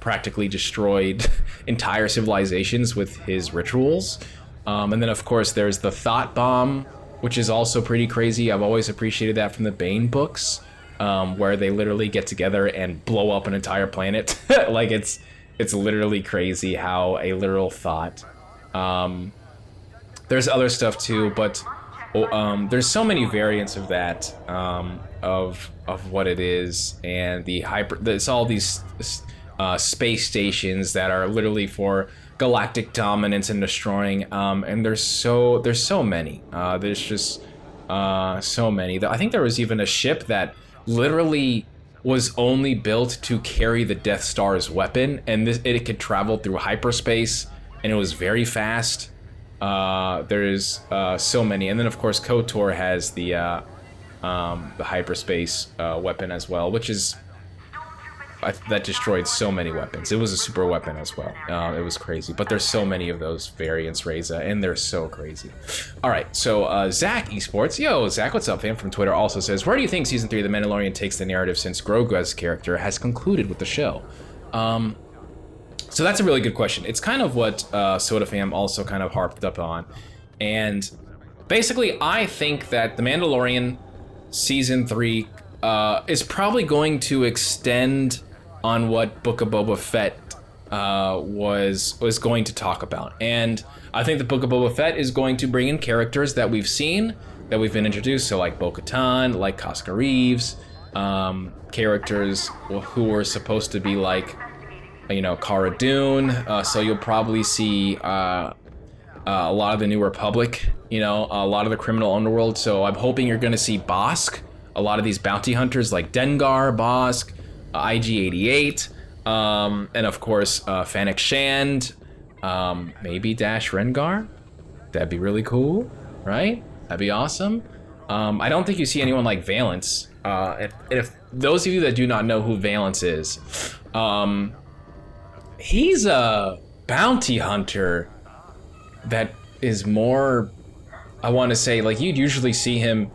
practically 0.00 0.48
destroyed 0.48 1.28
entire 1.66 2.08
civilizations 2.08 2.96
with 2.96 3.16
his 3.18 3.52
rituals. 3.52 4.18
Um, 4.66 4.94
and 4.94 5.02
then 5.02 5.10
of 5.10 5.24
course 5.26 5.52
there's 5.52 5.78
the 5.78 5.92
Thought 5.92 6.34
Bomb, 6.34 6.86
which 7.20 7.36
is 7.36 7.50
also 7.50 7.82
pretty 7.82 8.06
crazy. 8.06 8.50
I've 8.50 8.62
always 8.62 8.88
appreciated 8.88 9.36
that 9.36 9.54
from 9.54 9.64
the 9.64 9.70
Bane 9.70 10.08
books 10.08 10.60
um, 10.98 11.36
where 11.36 11.58
they 11.58 11.68
literally 11.70 12.08
get 12.08 12.26
together 12.26 12.66
and 12.66 13.04
blow 13.04 13.30
up 13.30 13.46
an 13.46 13.52
entire 13.52 13.86
planet. 13.86 14.40
like 14.70 14.90
it's 14.90 15.20
it's 15.58 15.74
literally 15.74 16.22
crazy 16.22 16.74
how 16.74 17.18
a 17.18 17.34
literal 17.34 17.68
thought. 17.68 18.24
Um, 18.74 19.32
there's 20.28 20.48
other 20.48 20.68
stuff 20.68 20.98
too, 20.98 21.30
but 21.30 21.62
um, 22.14 22.68
there's 22.68 22.86
so 22.86 23.04
many 23.04 23.24
variants 23.24 23.76
of 23.76 23.88
that 23.88 24.34
um, 24.48 25.00
of 25.22 25.70
of 25.86 26.10
what 26.10 26.26
it 26.26 26.40
is, 26.40 26.98
and 27.04 27.44
the 27.44 27.60
hyper. 27.60 27.96
There's 27.96 28.28
all 28.28 28.44
these 28.44 28.82
uh, 29.58 29.78
space 29.78 30.26
stations 30.26 30.92
that 30.94 31.10
are 31.10 31.26
literally 31.28 31.66
for 31.66 32.08
galactic 32.38 32.92
dominance 32.92 33.50
and 33.50 33.60
destroying. 33.60 34.30
Um, 34.32 34.64
and 34.64 34.84
there's 34.84 35.02
so 35.02 35.58
there's 35.58 35.82
so 35.82 36.02
many. 36.02 36.42
Uh, 36.52 36.78
there's 36.78 37.00
just 37.00 37.42
uh, 37.88 38.40
so 38.40 38.70
many. 38.70 39.04
I 39.04 39.16
think 39.16 39.32
there 39.32 39.42
was 39.42 39.60
even 39.60 39.80
a 39.80 39.86
ship 39.86 40.24
that 40.24 40.54
literally 40.86 41.66
was 42.02 42.32
only 42.38 42.74
built 42.74 43.18
to 43.22 43.40
carry 43.40 43.82
the 43.82 43.94
Death 43.94 44.22
Star's 44.22 44.70
weapon, 44.70 45.20
and 45.26 45.46
this, 45.46 45.60
it 45.64 45.84
could 45.84 45.98
travel 45.98 46.36
through 46.38 46.56
hyperspace, 46.56 47.48
and 47.82 47.92
it 47.92 47.96
was 47.96 48.12
very 48.12 48.44
fast. 48.44 49.10
Uh, 49.60 50.22
there's 50.22 50.80
uh, 50.90 51.16
so 51.16 51.44
many, 51.44 51.68
and 51.68 51.78
then 51.78 51.86
of 51.86 51.98
course 51.98 52.20
Kotor 52.20 52.74
has 52.74 53.12
the 53.12 53.34
uh, 53.34 53.60
um, 54.22 54.72
the 54.76 54.84
hyperspace 54.84 55.68
uh, 55.78 55.98
weapon 56.02 56.30
as 56.30 56.48
well, 56.48 56.70
which 56.70 56.90
is 56.90 57.16
I, 58.42 58.52
that 58.68 58.84
destroyed 58.84 59.26
so 59.26 59.50
many 59.50 59.72
weapons. 59.72 60.12
It 60.12 60.18
was 60.18 60.32
a 60.32 60.36
super 60.36 60.66
weapon 60.66 60.96
as 60.96 61.16
well. 61.16 61.34
Uh, 61.48 61.74
it 61.76 61.80
was 61.80 61.96
crazy. 61.96 62.32
But 62.32 62.48
there's 62.48 62.64
so 62.64 62.84
many 62.84 63.08
of 63.08 63.18
those 63.18 63.48
variants, 63.48 64.04
Reza, 64.04 64.38
and 64.38 64.62
they're 64.62 64.76
so 64.76 65.08
crazy. 65.08 65.50
All 66.04 66.10
right, 66.10 66.34
so 66.36 66.64
uh, 66.64 66.90
Zach 66.90 67.30
Esports, 67.30 67.78
yo, 67.78 68.08
Zach, 68.08 68.34
what's 68.34 68.48
up, 68.48 68.60
fam? 68.60 68.76
From 68.76 68.90
Twitter 68.90 69.14
also 69.14 69.40
says, 69.40 69.64
where 69.64 69.74
do 69.74 69.82
you 69.82 69.88
think 69.88 70.06
season 70.06 70.28
three 70.28 70.40
of 70.40 70.50
The 70.50 70.56
Mandalorian 70.56 70.94
takes 70.94 71.16
the 71.16 71.24
narrative 71.24 71.58
since 71.58 71.80
Grogu's 71.80 72.34
character 72.34 72.76
has 72.76 72.98
concluded 72.98 73.48
with 73.48 73.58
the 73.58 73.64
show? 73.64 74.02
Um, 74.52 74.96
so 75.96 76.04
that's 76.04 76.20
a 76.20 76.24
really 76.24 76.42
good 76.42 76.54
question. 76.54 76.84
It's 76.84 77.00
kind 77.00 77.22
of 77.22 77.36
what 77.36 77.64
uh, 77.72 77.98
Soda 77.98 78.26
Fam 78.26 78.52
also 78.52 78.84
kind 78.84 79.02
of 79.02 79.12
harped 79.12 79.46
up 79.46 79.58
on, 79.58 79.86
and 80.38 80.90
basically, 81.48 81.96
I 82.02 82.26
think 82.26 82.68
that 82.68 82.98
The 82.98 83.02
Mandalorian 83.02 83.78
season 84.30 84.86
three 84.86 85.26
uh, 85.62 86.02
is 86.06 86.22
probably 86.22 86.64
going 86.64 87.00
to 87.00 87.24
extend 87.24 88.20
on 88.62 88.90
what 88.90 89.22
Book 89.22 89.40
of 89.40 89.48
Boba 89.48 89.78
Fett 89.78 90.18
uh, 90.70 91.18
was 91.24 91.98
was 91.98 92.18
going 92.18 92.44
to 92.44 92.54
talk 92.54 92.82
about, 92.82 93.14
and 93.22 93.64
I 93.94 94.04
think 94.04 94.18
the 94.18 94.24
Book 94.24 94.42
of 94.42 94.50
Boba 94.50 94.76
Fett 94.76 94.98
is 94.98 95.10
going 95.10 95.38
to 95.38 95.46
bring 95.46 95.68
in 95.68 95.78
characters 95.78 96.34
that 96.34 96.50
we've 96.50 96.68
seen, 96.68 97.16
that 97.48 97.58
we've 97.58 97.72
been 97.72 97.86
introduced, 97.86 98.28
so 98.28 98.36
like 98.36 98.58
Bo-Katan, 98.58 99.34
like 99.34 99.56
Koska 99.56 99.94
Reeves, 99.94 100.56
um, 100.94 101.54
characters 101.72 102.48
who 102.68 103.04
were 103.04 103.24
supposed 103.24 103.72
to 103.72 103.80
be 103.80 103.96
like, 103.96 104.36
you 105.10 105.22
know, 105.22 105.36
Cara 105.36 105.76
Dune. 105.76 106.30
Uh, 106.30 106.62
so 106.62 106.80
you'll 106.80 106.96
probably 106.96 107.42
see 107.42 107.96
uh, 107.98 108.08
uh, 108.08 108.52
a 109.26 109.52
lot 109.52 109.74
of 109.74 109.80
the 109.80 109.86
New 109.86 110.02
Republic, 110.02 110.68
you 110.90 111.00
know, 111.00 111.26
a 111.30 111.46
lot 111.46 111.66
of 111.66 111.70
the 111.70 111.76
criminal 111.76 112.14
underworld. 112.14 112.56
So 112.56 112.84
I'm 112.84 112.94
hoping 112.94 113.26
you're 113.26 113.38
going 113.38 113.52
to 113.52 113.58
see 113.58 113.78
Bossk, 113.78 114.40
a 114.74 114.82
lot 114.82 114.98
of 114.98 115.04
these 115.04 115.18
bounty 115.18 115.52
hunters 115.52 115.92
like 115.92 116.12
Dengar, 116.12 116.76
Bossk, 116.76 117.32
IG88, 117.74 118.88
um, 119.26 119.88
and 119.94 120.06
of 120.06 120.20
course 120.20 120.66
uh, 120.68 120.84
Shand, 121.16 121.94
um, 122.42 122.92
maybe 123.02 123.34
Dash 123.34 123.70
Rendar. 123.70 124.28
That'd 124.92 125.08
be 125.08 125.18
really 125.18 125.42
cool, 125.42 125.90
right? 126.24 126.62
That'd 126.88 127.00
be 127.00 127.10
awesome. 127.10 127.62
Um, 128.08 128.40
I 128.40 128.48
don't 128.48 128.64
think 128.64 128.78
you 128.78 128.86
see 128.86 129.02
anyone 129.02 129.24
like 129.24 129.44
Valance. 129.44 130.08
Uh, 130.24 130.56
if, 130.60 130.74
if, 130.90 131.16
those 131.32 131.66
of 131.66 131.72
you 131.72 131.80
that 131.80 131.96
do 131.96 132.06
not 132.06 132.24
know 132.24 132.40
who 132.40 132.56
Valance 132.56 133.02
is, 133.02 133.38
um, 133.94 134.54
he's 135.66 136.06
a 136.06 136.58
bounty 136.86 137.38
hunter 137.38 138.08
that 139.06 139.34
is 139.60 139.86
more. 139.86 140.50
I 141.22 141.30
want 141.30 141.50
to 141.50 141.56
say 141.56 141.80
like 141.80 142.00
you'd 142.00 142.18
usually 142.18 142.52
see 142.52 142.78
him 142.78 143.10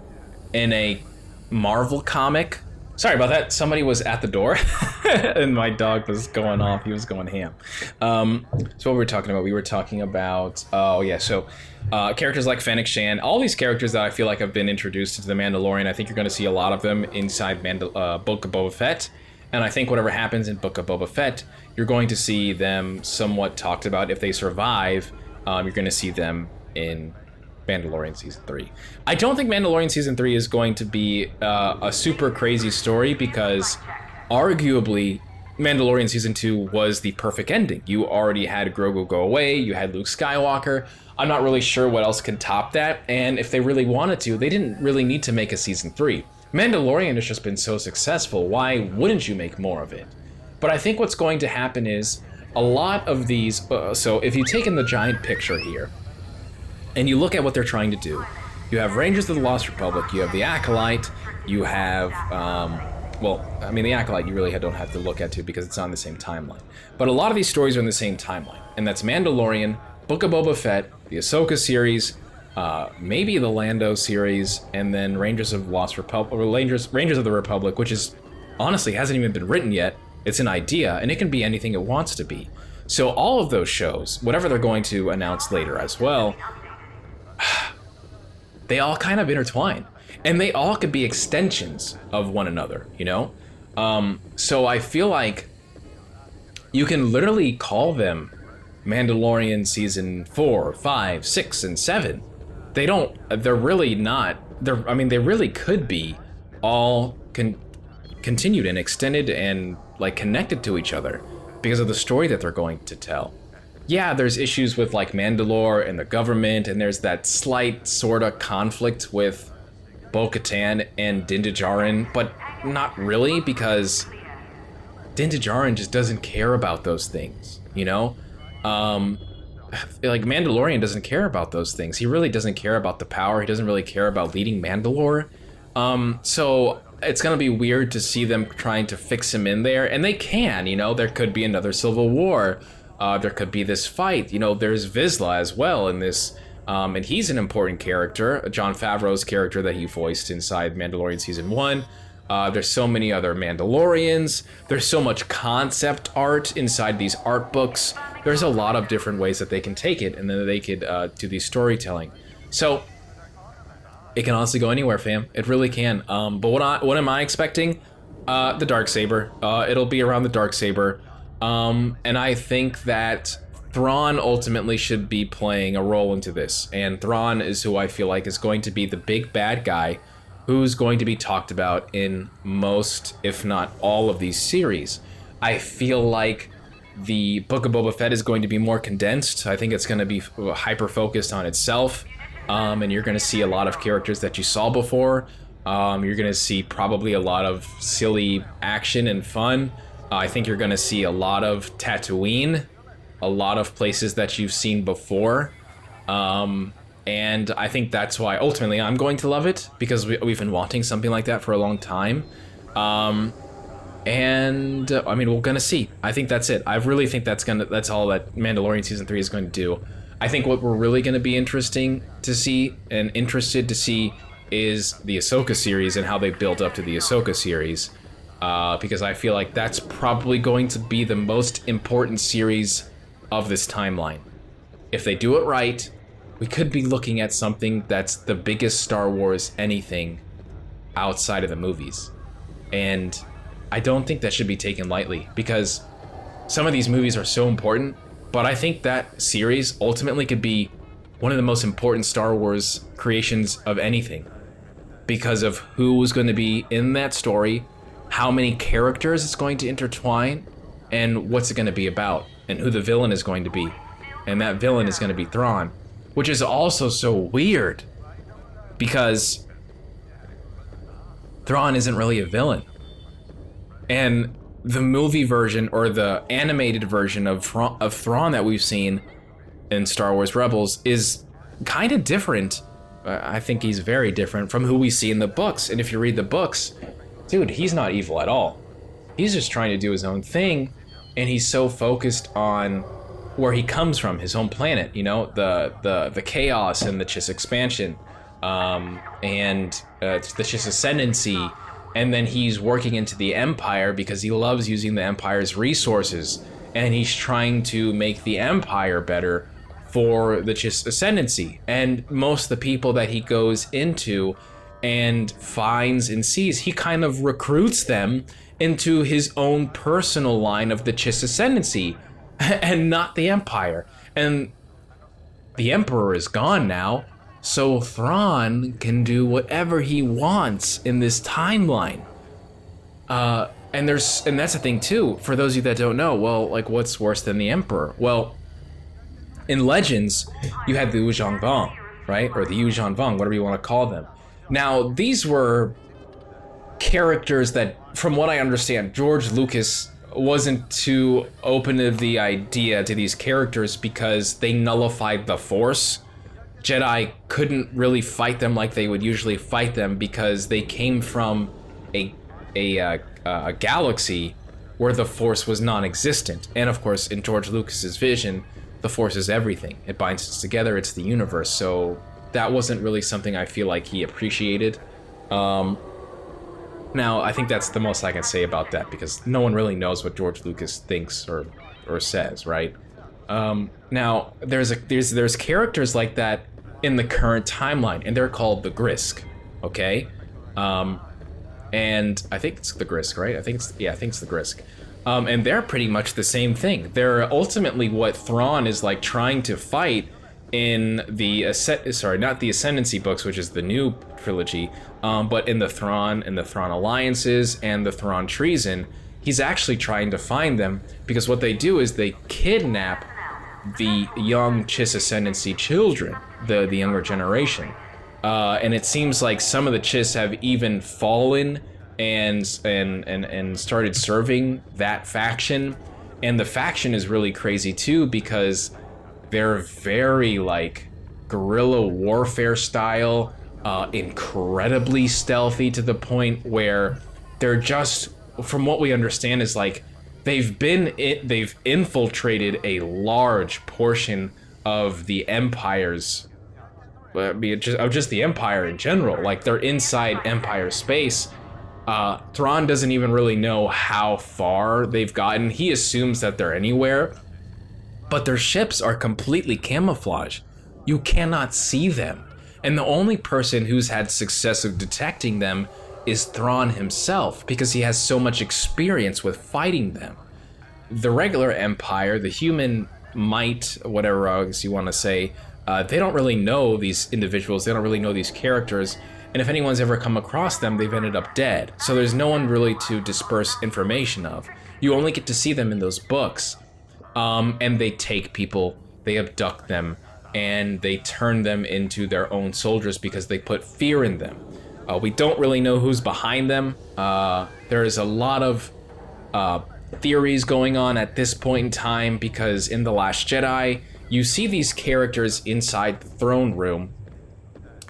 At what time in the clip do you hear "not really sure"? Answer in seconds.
41.28-41.88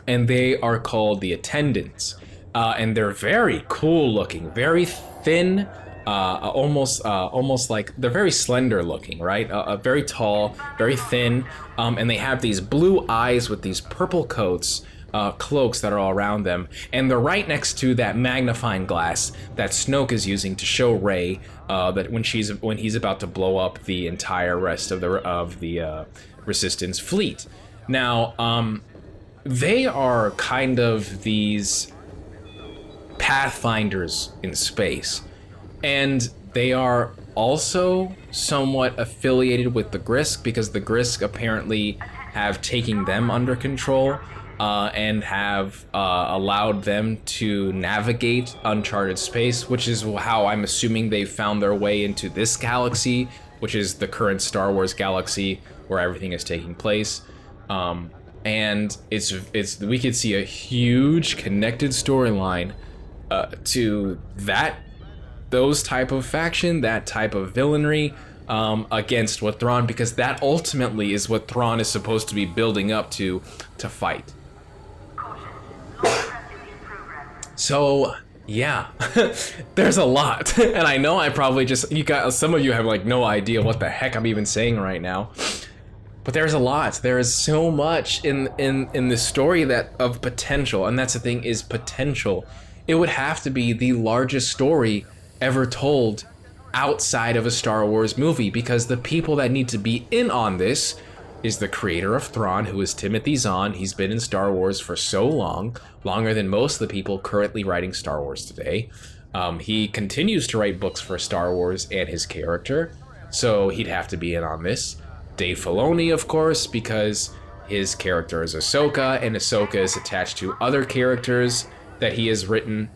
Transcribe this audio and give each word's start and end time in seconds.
and 0.08 0.28
they 0.28 0.58
are 0.60 0.80
called 0.80 1.20
the 1.20 1.34
Attendants. 1.34 2.16
Uh, 2.54 2.76
and 2.78 2.96
they're 2.96 3.12
very 3.12 3.66
cool 3.70 4.14
looking, 4.14 4.52
very 4.52 4.86
thin, 4.86 5.68
uh, 6.06 6.52
almost 6.54 7.04
uh, 7.06 7.28
almost 7.28 7.70
like 7.70 7.94
they're 7.98 8.12
very 8.12 8.32
slender 8.32 8.84
looking, 8.84 9.20
right? 9.20 9.50
Uh, 9.50 9.62
uh, 9.62 9.78
very 9.78 10.04
tall, 10.04 10.56
very 10.78 10.96
thin, 10.96 11.46
um, 11.78 11.98
and 11.98 12.10
they 12.10 12.18
have 12.18 12.42
these 12.42 12.60
blue 12.62 13.06
eyes 13.10 13.50
with 13.50 13.62
these 13.62 13.82
purple 13.82 14.26
coats. 14.26 14.84
Uh, 15.14 15.32
cloaks 15.34 15.82
that 15.82 15.92
are 15.92 16.00
all 16.00 16.12
around 16.12 16.44
them, 16.44 16.70
and 16.94 17.12
they're 17.12 17.20
right 17.20 17.46
next 17.46 17.78
to 17.78 17.94
that 17.96 18.16
magnifying 18.16 18.86
glass 18.86 19.34
that 19.56 19.72
Snoke 19.72 20.14
is 20.14 20.26
using 20.26 20.56
to 20.56 20.66
show 20.66 20.94
Rey 20.94 21.42
uh, 21.68 21.92
that 21.92 22.12
when 22.12 22.24
she's 22.24 22.50
when 22.62 22.78
he's 22.78 22.96
about 22.96 23.20
to 23.20 23.28
blow 23.28 23.58
up 23.58 23.84
the 23.84 24.08
entire 24.08 24.58
rest 24.58 24.90
of 24.90 25.02
the 25.02 25.16
of 25.16 25.60
the 25.60 25.82
uh, 25.82 26.06
Resistance 26.46 26.98
fleet. 26.98 27.46
Now, 27.88 28.34
um, 28.40 28.84
they 29.44 29.86
are 29.86 30.32
kind 30.32 30.80
of 30.80 31.24
these 31.24 31.92
pathfinders 33.18 34.32
in 34.44 34.56
space. 34.56 35.22
And 35.84 36.28
they 36.54 36.74
are 36.74 37.12
also 37.36 38.16
somewhat 38.32 39.00
affiliated 39.00 39.74
with 39.74 39.92
the 39.92 40.00
Grysk 40.00 40.44
because 40.44 40.72
the 40.72 40.82
Grysk 40.82 41.22
apparently 41.22 41.98
have 42.34 42.62
taken 42.62 43.06
them 43.06 43.32
under 43.32 43.56
control 43.56 44.20
uh, 44.62 44.92
and 44.94 45.24
have 45.24 45.84
uh, 45.92 46.28
allowed 46.30 46.84
them 46.84 47.18
to 47.26 47.74
navigate 47.74 48.56
uncharted 48.64 49.18
space, 49.18 49.68
which 49.68 49.88
is 49.88 50.04
how 50.04 50.46
I'm 50.46 50.64
assuming 50.64 51.10
they 51.10 51.26
found 51.26 51.64
their 51.64 51.74
way 51.74 52.04
into 52.04 52.30
this 52.30 52.56
galaxy, 52.58 53.28
which 53.60 53.74
is 53.74 53.96
the 53.96 54.08
current 54.08 54.40
Star 54.40 54.72
Wars 54.72 54.94
galaxy 54.94 55.62
where 55.88 56.00
everything 56.00 56.34
is 56.34 56.44
taking 56.44 56.76
place. 56.76 57.24
Um, 57.72 58.12
and 58.46 58.96
it's 59.10 59.34
it's 59.52 59.80
we 59.80 59.98
could 59.98 60.16
see 60.16 60.36
a 60.36 60.44
huge 60.44 61.38
connected 61.38 61.90
storyline 61.90 62.74
uh, 63.32 63.48
to 63.64 64.22
that 64.36 64.76
those 65.50 65.82
type 65.82 66.12
of 66.12 66.24
faction, 66.24 66.82
that 66.82 67.08
type 67.08 67.34
of 67.34 67.52
villainry 67.52 68.14
um, 68.48 68.86
against 68.92 69.42
what 69.42 69.60
Thrawn, 69.60 69.88
because 69.88 70.14
that 70.18 70.44
ultimately 70.44 71.14
is 71.14 71.28
what 71.28 71.48
Thrawn 71.48 71.80
is 71.80 71.88
supposed 71.88 72.30
to 72.30 72.36
be 72.36 72.46
building 72.46 72.92
up 72.92 73.10
to 73.12 73.42
to 73.80 73.90
fight. 73.90 74.32
So 77.56 78.16
yeah, 78.48 78.88
there's 79.76 79.98
a 79.98 80.06
lot, 80.06 80.58
and 80.60 80.88
I 80.88 80.98
know 80.98 81.18
I 81.18 81.30
probably 81.30 81.66
just 81.66 81.92
you 81.92 82.04
got 82.04 82.34
some 82.34 82.54
of 82.54 82.64
you 82.64 82.74
have 82.74 82.86
like 82.86 83.06
no 83.06 83.24
idea 83.24 83.62
what 83.62 83.80
the 83.80 83.90
heck 83.90 84.16
I'm 84.16 84.28
even 84.28 84.46
saying 84.46 84.80
right 84.80 85.02
now. 85.02 85.32
But 86.24 86.36
there's 86.36 86.54
a 86.54 86.60
lot. 86.60 87.00
There 87.02 87.18
is 87.18 87.34
so 87.34 87.72
much 87.72 88.24
in 88.26 88.50
in 88.58 88.90
in 88.94 89.08
the 89.08 89.18
story 89.18 89.64
that 89.66 89.94
of 90.00 90.22
potential, 90.22 90.86
and 90.86 90.98
that's 90.98 91.14
the 91.14 91.20
thing 91.20 91.44
is 91.44 91.62
potential. 91.62 92.46
It 92.88 92.96
would 92.96 93.10
have 93.10 93.42
to 93.44 93.50
be 93.50 93.74
the 93.74 93.94
largest 93.94 94.52
story 94.52 95.06
ever 95.40 95.66
told 95.66 96.26
outside 96.74 97.36
of 97.36 97.46
a 97.46 97.52
Star 97.52 97.86
Wars 97.86 98.18
movie 98.18 98.50
because 98.50 98.88
the 98.88 98.98
people 98.98 99.36
that 99.38 99.52
need 99.52 99.68
to 99.70 99.78
be 99.78 100.08
in 100.12 100.32
on 100.32 100.58
this 100.58 100.96
is 101.44 101.58
the 101.58 101.68
creator 101.68 102.16
of 102.16 102.24
Thrawn, 102.24 102.66
who 102.66 102.82
is 102.82 102.94
Timothy 102.94 103.36
Zahn. 103.36 103.74
He's 103.74 103.94
been 103.94 104.12
in 104.12 104.20
Star 104.20 104.52
Wars 104.52 104.80
for 104.80 104.96
so 104.96 105.28
long, 105.28 105.78
longer 106.04 106.34
than 106.34 106.48
most 106.48 106.80
of 106.80 106.88
the 106.88 106.94
people 106.94 107.20
currently 107.20 107.64
writing 107.64 107.94
Star 107.94 108.22
Wars 108.22 108.46
today. 108.46 108.90
Um, 109.34 109.60
he 109.60 109.88
continues 109.88 110.46
to 110.48 110.58
write 110.58 110.80
books 110.80 111.00
for 111.00 111.18
Star 111.18 111.54
Wars 111.54 111.88
and 111.92 112.08
his 112.08 112.26
character, 112.26 112.92
so 113.30 113.70
he'd 113.70 113.88
have 113.88 114.08
to 114.10 114.18
be 114.18 114.36
in 114.36 114.44
on 114.44 114.64
this. 114.64 114.98
Dave 115.38 115.58
Filoni, 115.58 116.14
of 116.14 116.28
course, 116.28 116.68
because 116.68 117.32
his 117.68 117.96
character 117.96 118.44
is 118.44 118.54
Ahsoka, 118.54 119.22
and 119.22 119.36
Ahsoka 119.36 119.76
is 119.76 119.96
attached 119.96 120.38
to 120.38 120.54
other 120.62 120.84
characters 120.84 121.68
that 122.00 122.14
he 122.14 122.28
has 122.28 122.46
written 122.46 122.90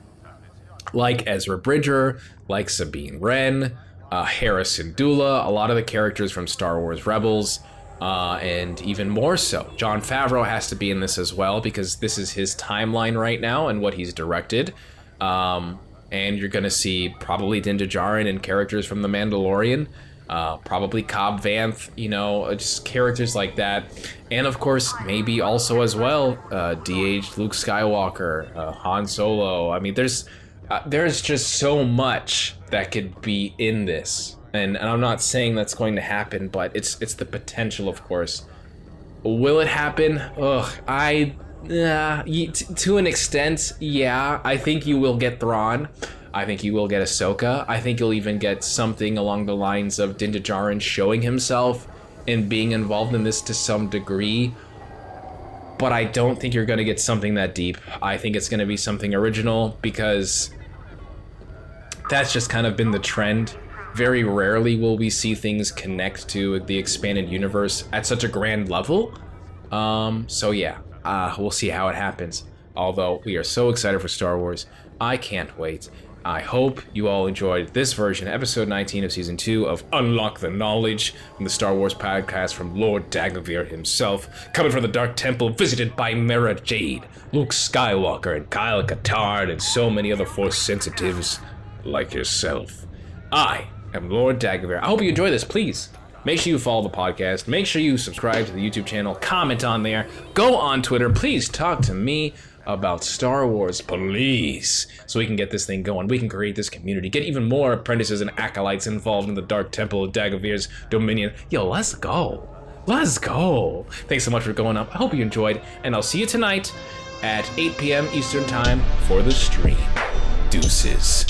like 0.94 1.26
Ezra 1.26 1.58
Bridger, 1.58 2.20
like 2.48 2.70
Sabine 2.70 3.20
Wren, 3.20 3.78
uh, 4.12 4.26
Hera 4.26 4.64
Syndulla, 4.64 5.46
a 5.46 5.50
lot 5.50 5.70
of 5.70 5.76
the 5.76 5.84
characters 5.84 6.32
from 6.32 6.48
Star 6.48 6.80
Wars 6.80 7.06
Rebels, 7.06 7.60
uh, 8.02 8.40
and 8.42 8.82
even 8.82 9.10
more 9.10 9.38
so. 9.38 9.72
Jon 9.78 10.02
Favreau 10.02 10.46
has 10.46 10.68
to 10.70 10.76
be 10.76 10.92
in 10.92 11.00
this 11.00 11.18
as 11.18 11.34
well 11.34 11.62
because 11.62 11.98
this 11.98 12.18
is 12.18 12.32
his 12.32 12.56
timeline 12.56 13.20
right 13.20 13.40
now 13.40 13.68
and 13.68 13.82
what 13.82 13.94
he's 13.94 14.14
directed. 14.14 14.74
Um, 15.22 15.80
and 16.12 16.38
you're 16.38 16.50
going 16.50 16.64
to 16.64 16.70
see 16.70 17.16
probably 17.20 17.60
Din 17.62 17.78
Djarin 17.78 18.28
and 18.30 18.42
characters 18.44 18.86
from 18.86 19.02
The 19.02 19.08
Mandalorian. 19.08 19.88
uh, 20.30 20.58
probably 20.58 21.04
Cobb 21.04 21.42
Vanth, 21.42 21.90
you 21.96 22.10
know, 22.10 22.54
just 22.56 22.84
characters 22.86 23.36
like 23.36 23.56
that, 23.58 23.86
and 24.32 24.48
of 24.48 24.60
course 24.60 24.94
maybe 25.06 25.42
also 25.42 25.82
as 25.82 25.96
well 25.96 26.38
uh, 26.52 26.74
DH 26.76 27.38
Luke 27.38 27.54
Skywalker, 27.54 28.56
uh, 28.56 28.72
Han 28.72 29.06
Solo. 29.08 29.70
I 29.72 29.80
mean, 29.80 29.94
there's 29.94 30.28
uh, 30.70 30.82
there's 30.88 31.22
just 31.22 31.54
so 31.60 31.84
much 31.86 32.56
that 32.72 32.92
could 32.92 33.22
be 33.22 33.54
in 33.60 33.86
this, 33.86 34.35
and, 34.56 34.78
and 34.78 34.90
I'm 34.90 35.02
not 35.02 35.22
saying 35.22 35.56
that's 35.56 35.76
going 35.76 35.96
to 35.96 36.02
happen, 36.02 36.48
but 36.48 36.76
it's 36.76 37.00
it's 37.02 37.14
the 37.14 37.26
potential, 37.26 37.90
of 37.90 38.04
course. 38.04 38.46
Will 39.24 39.60
it 39.60 39.68
happen? 39.68 40.20
Ugh, 40.38 40.72
I. 40.88 41.36
Uh, 41.66 42.22
to 42.24 42.98
an 42.98 43.08
extent, 43.08 43.74
yeah. 43.80 44.40
I 44.44 44.56
think 44.56 44.86
you 44.86 45.00
will 45.00 45.18
get 45.18 45.40
Thrawn. 45.40 45.90
I 46.32 46.46
think 46.46 46.64
you 46.64 46.74
will 46.74 46.88
get 46.88 47.02
Ahsoka. 47.02 47.66
I 47.68 47.80
think 47.80 48.00
you'll 48.00 48.14
even 48.14 48.38
get 48.38 48.64
something 48.64 49.18
along 49.18 49.46
the 49.46 49.56
lines 49.56 49.98
of 50.00 50.18
Din 50.18 50.34
Djarin 50.34 50.80
showing 50.80 51.22
himself 51.22 51.88
and 52.28 52.50
being 52.50 52.74
involved 52.74 53.16
in 53.16 53.24
this 53.24 53.42
to 53.44 53.54
some 53.54 53.90
degree. 53.90 54.54
But 55.80 55.92
I 55.92 56.04
don't 56.04 56.40
think 56.40 56.54
you're 56.54 56.66
going 56.66 56.78
to 56.78 56.84
get 56.84 57.00
something 57.00 57.36
that 57.36 57.56
deep. 57.56 57.78
I 58.02 58.18
think 58.18 58.36
it's 58.36 58.50
going 58.50 58.60
to 58.60 58.66
be 58.66 58.78
something 58.78 59.16
original 59.16 59.78
because 59.82 60.52
that's 62.10 62.32
just 62.34 62.50
kind 62.50 62.68
of 62.68 62.76
been 62.76 62.92
the 62.92 63.00
trend. 63.00 63.56
Very 63.96 64.26
rarely 64.26 64.78
will 64.78 64.98
we 64.98 65.10
see 65.10 65.36
things 65.36 65.72
connect 65.72 66.28
to 66.28 66.60
the 66.60 66.78
expanded 66.78 67.30
universe 67.30 67.88
at 67.94 68.06
such 68.06 68.26
a 68.26 68.28
grand 68.28 68.68
level. 68.68 69.14
Um, 69.72 70.28
so 70.28 70.52
yeah, 70.52 70.80
uh, 71.06 71.34
we'll 71.40 71.50
see 71.50 71.70
how 71.70 71.88
it 71.88 71.96
happens. 71.96 72.44
Although 72.76 73.22
we 73.24 73.38
are 73.38 73.44
so 73.44 73.70
excited 73.70 74.02
for 74.02 74.10
Star 74.10 74.38
Wars, 74.38 74.66
I 75.00 75.16
can't 75.16 75.58
wait. 75.58 75.90
I 76.26 76.42
hope 76.42 76.82
you 76.92 77.08
all 77.08 77.28
enjoyed 77.28 77.74
this 77.74 77.94
version, 77.94 78.28
episode 78.28 78.68
19 78.68 79.06
of 79.06 79.14
season 79.14 79.38
2 79.38 79.66
of 79.66 79.86
Unlock 79.94 80.40
the 80.40 80.50
Knowledge 80.50 81.14
from 81.38 81.46
the 81.46 81.50
Star 81.50 81.74
Wars 81.74 81.94
podcast 81.94 82.54
from 82.54 82.76
Lord 82.76 83.10
Dagovere 83.10 83.70
himself, 83.70 84.28
coming 84.52 84.74
from 84.74 84.82
the 84.82 84.90
Dark 84.90 85.16
Temple, 85.16 85.52
visited 85.52 85.96
by 85.96 86.14
Mara 86.16 86.60
Jade, 86.60 87.06
Luke 87.32 87.52
Skywalker, 87.52 88.36
and 88.36 88.50
Kyle 88.50 88.84
Katarn, 88.84 89.50
and 89.50 89.62
so 89.62 89.90
many 89.90 90.12
other 90.12 90.26
Force 90.26 90.58
sensitives 90.58 91.40
like 91.86 92.14
yourself. 92.14 92.86
I 93.32 93.70
am 93.96 94.10
Lord 94.10 94.40
Dagovere. 94.40 94.82
I 94.82 94.88
hope 94.88 95.02
you 95.02 95.10
enjoy 95.10 95.30
this, 95.30 95.44
please. 95.44 95.90
Make 96.24 96.40
sure 96.40 96.52
you 96.52 96.60
follow 96.60 96.82
the 96.82 96.90
podcast. 96.90 97.48
Make 97.48 97.66
sure 97.66 97.82
you 97.82 97.98
subscribe 97.98 98.48
to 98.48 98.52
the 98.52 98.60
YouTube 98.60 98.86
channel. 98.86 99.16
Comment 99.16 99.64
on 99.64 99.84
there. 99.84 100.08
Go 100.34 100.56
on 100.56 100.82
Twitter. 100.82 101.10
Please 101.10 101.48
talk 101.48 101.82
to 101.84 101.94
me 101.94 102.34
about 102.66 103.04
Star 103.04 103.48
Wars, 103.48 103.80
please, 103.80 104.88
so 105.06 105.20
we 105.20 105.28
can 105.28 105.36
get 105.36 105.52
this 105.52 105.68
thing 105.68 105.84
going. 105.84 106.08
We 106.08 106.18
can 106.18 106.28
create 106.28 106.56
this 106.56 106.68
community, 106.68 107.10
get 107.10 107.22
even 107.22 107.48
more 107.48 107.74
apprentices 107.74 108.22
and 108.22 108.32
acolytes 108.40 108.88
involved 108.88 109.30
in 109.30 109.36
the 109.36 109.42
Dark 109.44 109.72
Temple 109.72 110.04
of 110.04 110.14
Dagovere's 110.14 110.68
Dominion. 110.90 111.34
Yo, 111.52 111.68
let's 111.68 111.94
go. 111.94 112.50
Let's 112.88 113.20
go. 113.20 113.86
Thanks 114.08 114.24
so 114.24 114.32
much 114.32 114.44
for 114.44 114.54
going 114.54 114.78
up. 114.78 114.94
I 114.96 114.98
hope 114.98 115.14
you 115.14 115.22
enjoyed, 115.22 115.62
and 115.84 115.94
I'll 115.94 116.02
see 116.02 116.20
you 116.20 116.26
tonight 116.26 116.74
at 117.22 117.48
8 117.58 117.78
p.m. 117.78 118.08
Eastern 118.14 118.46
Time 118.46 118.80
for 119.08 119.22
the 119.22 119.32
stream. 119.32 119.78
Deuces. 120.50 121.26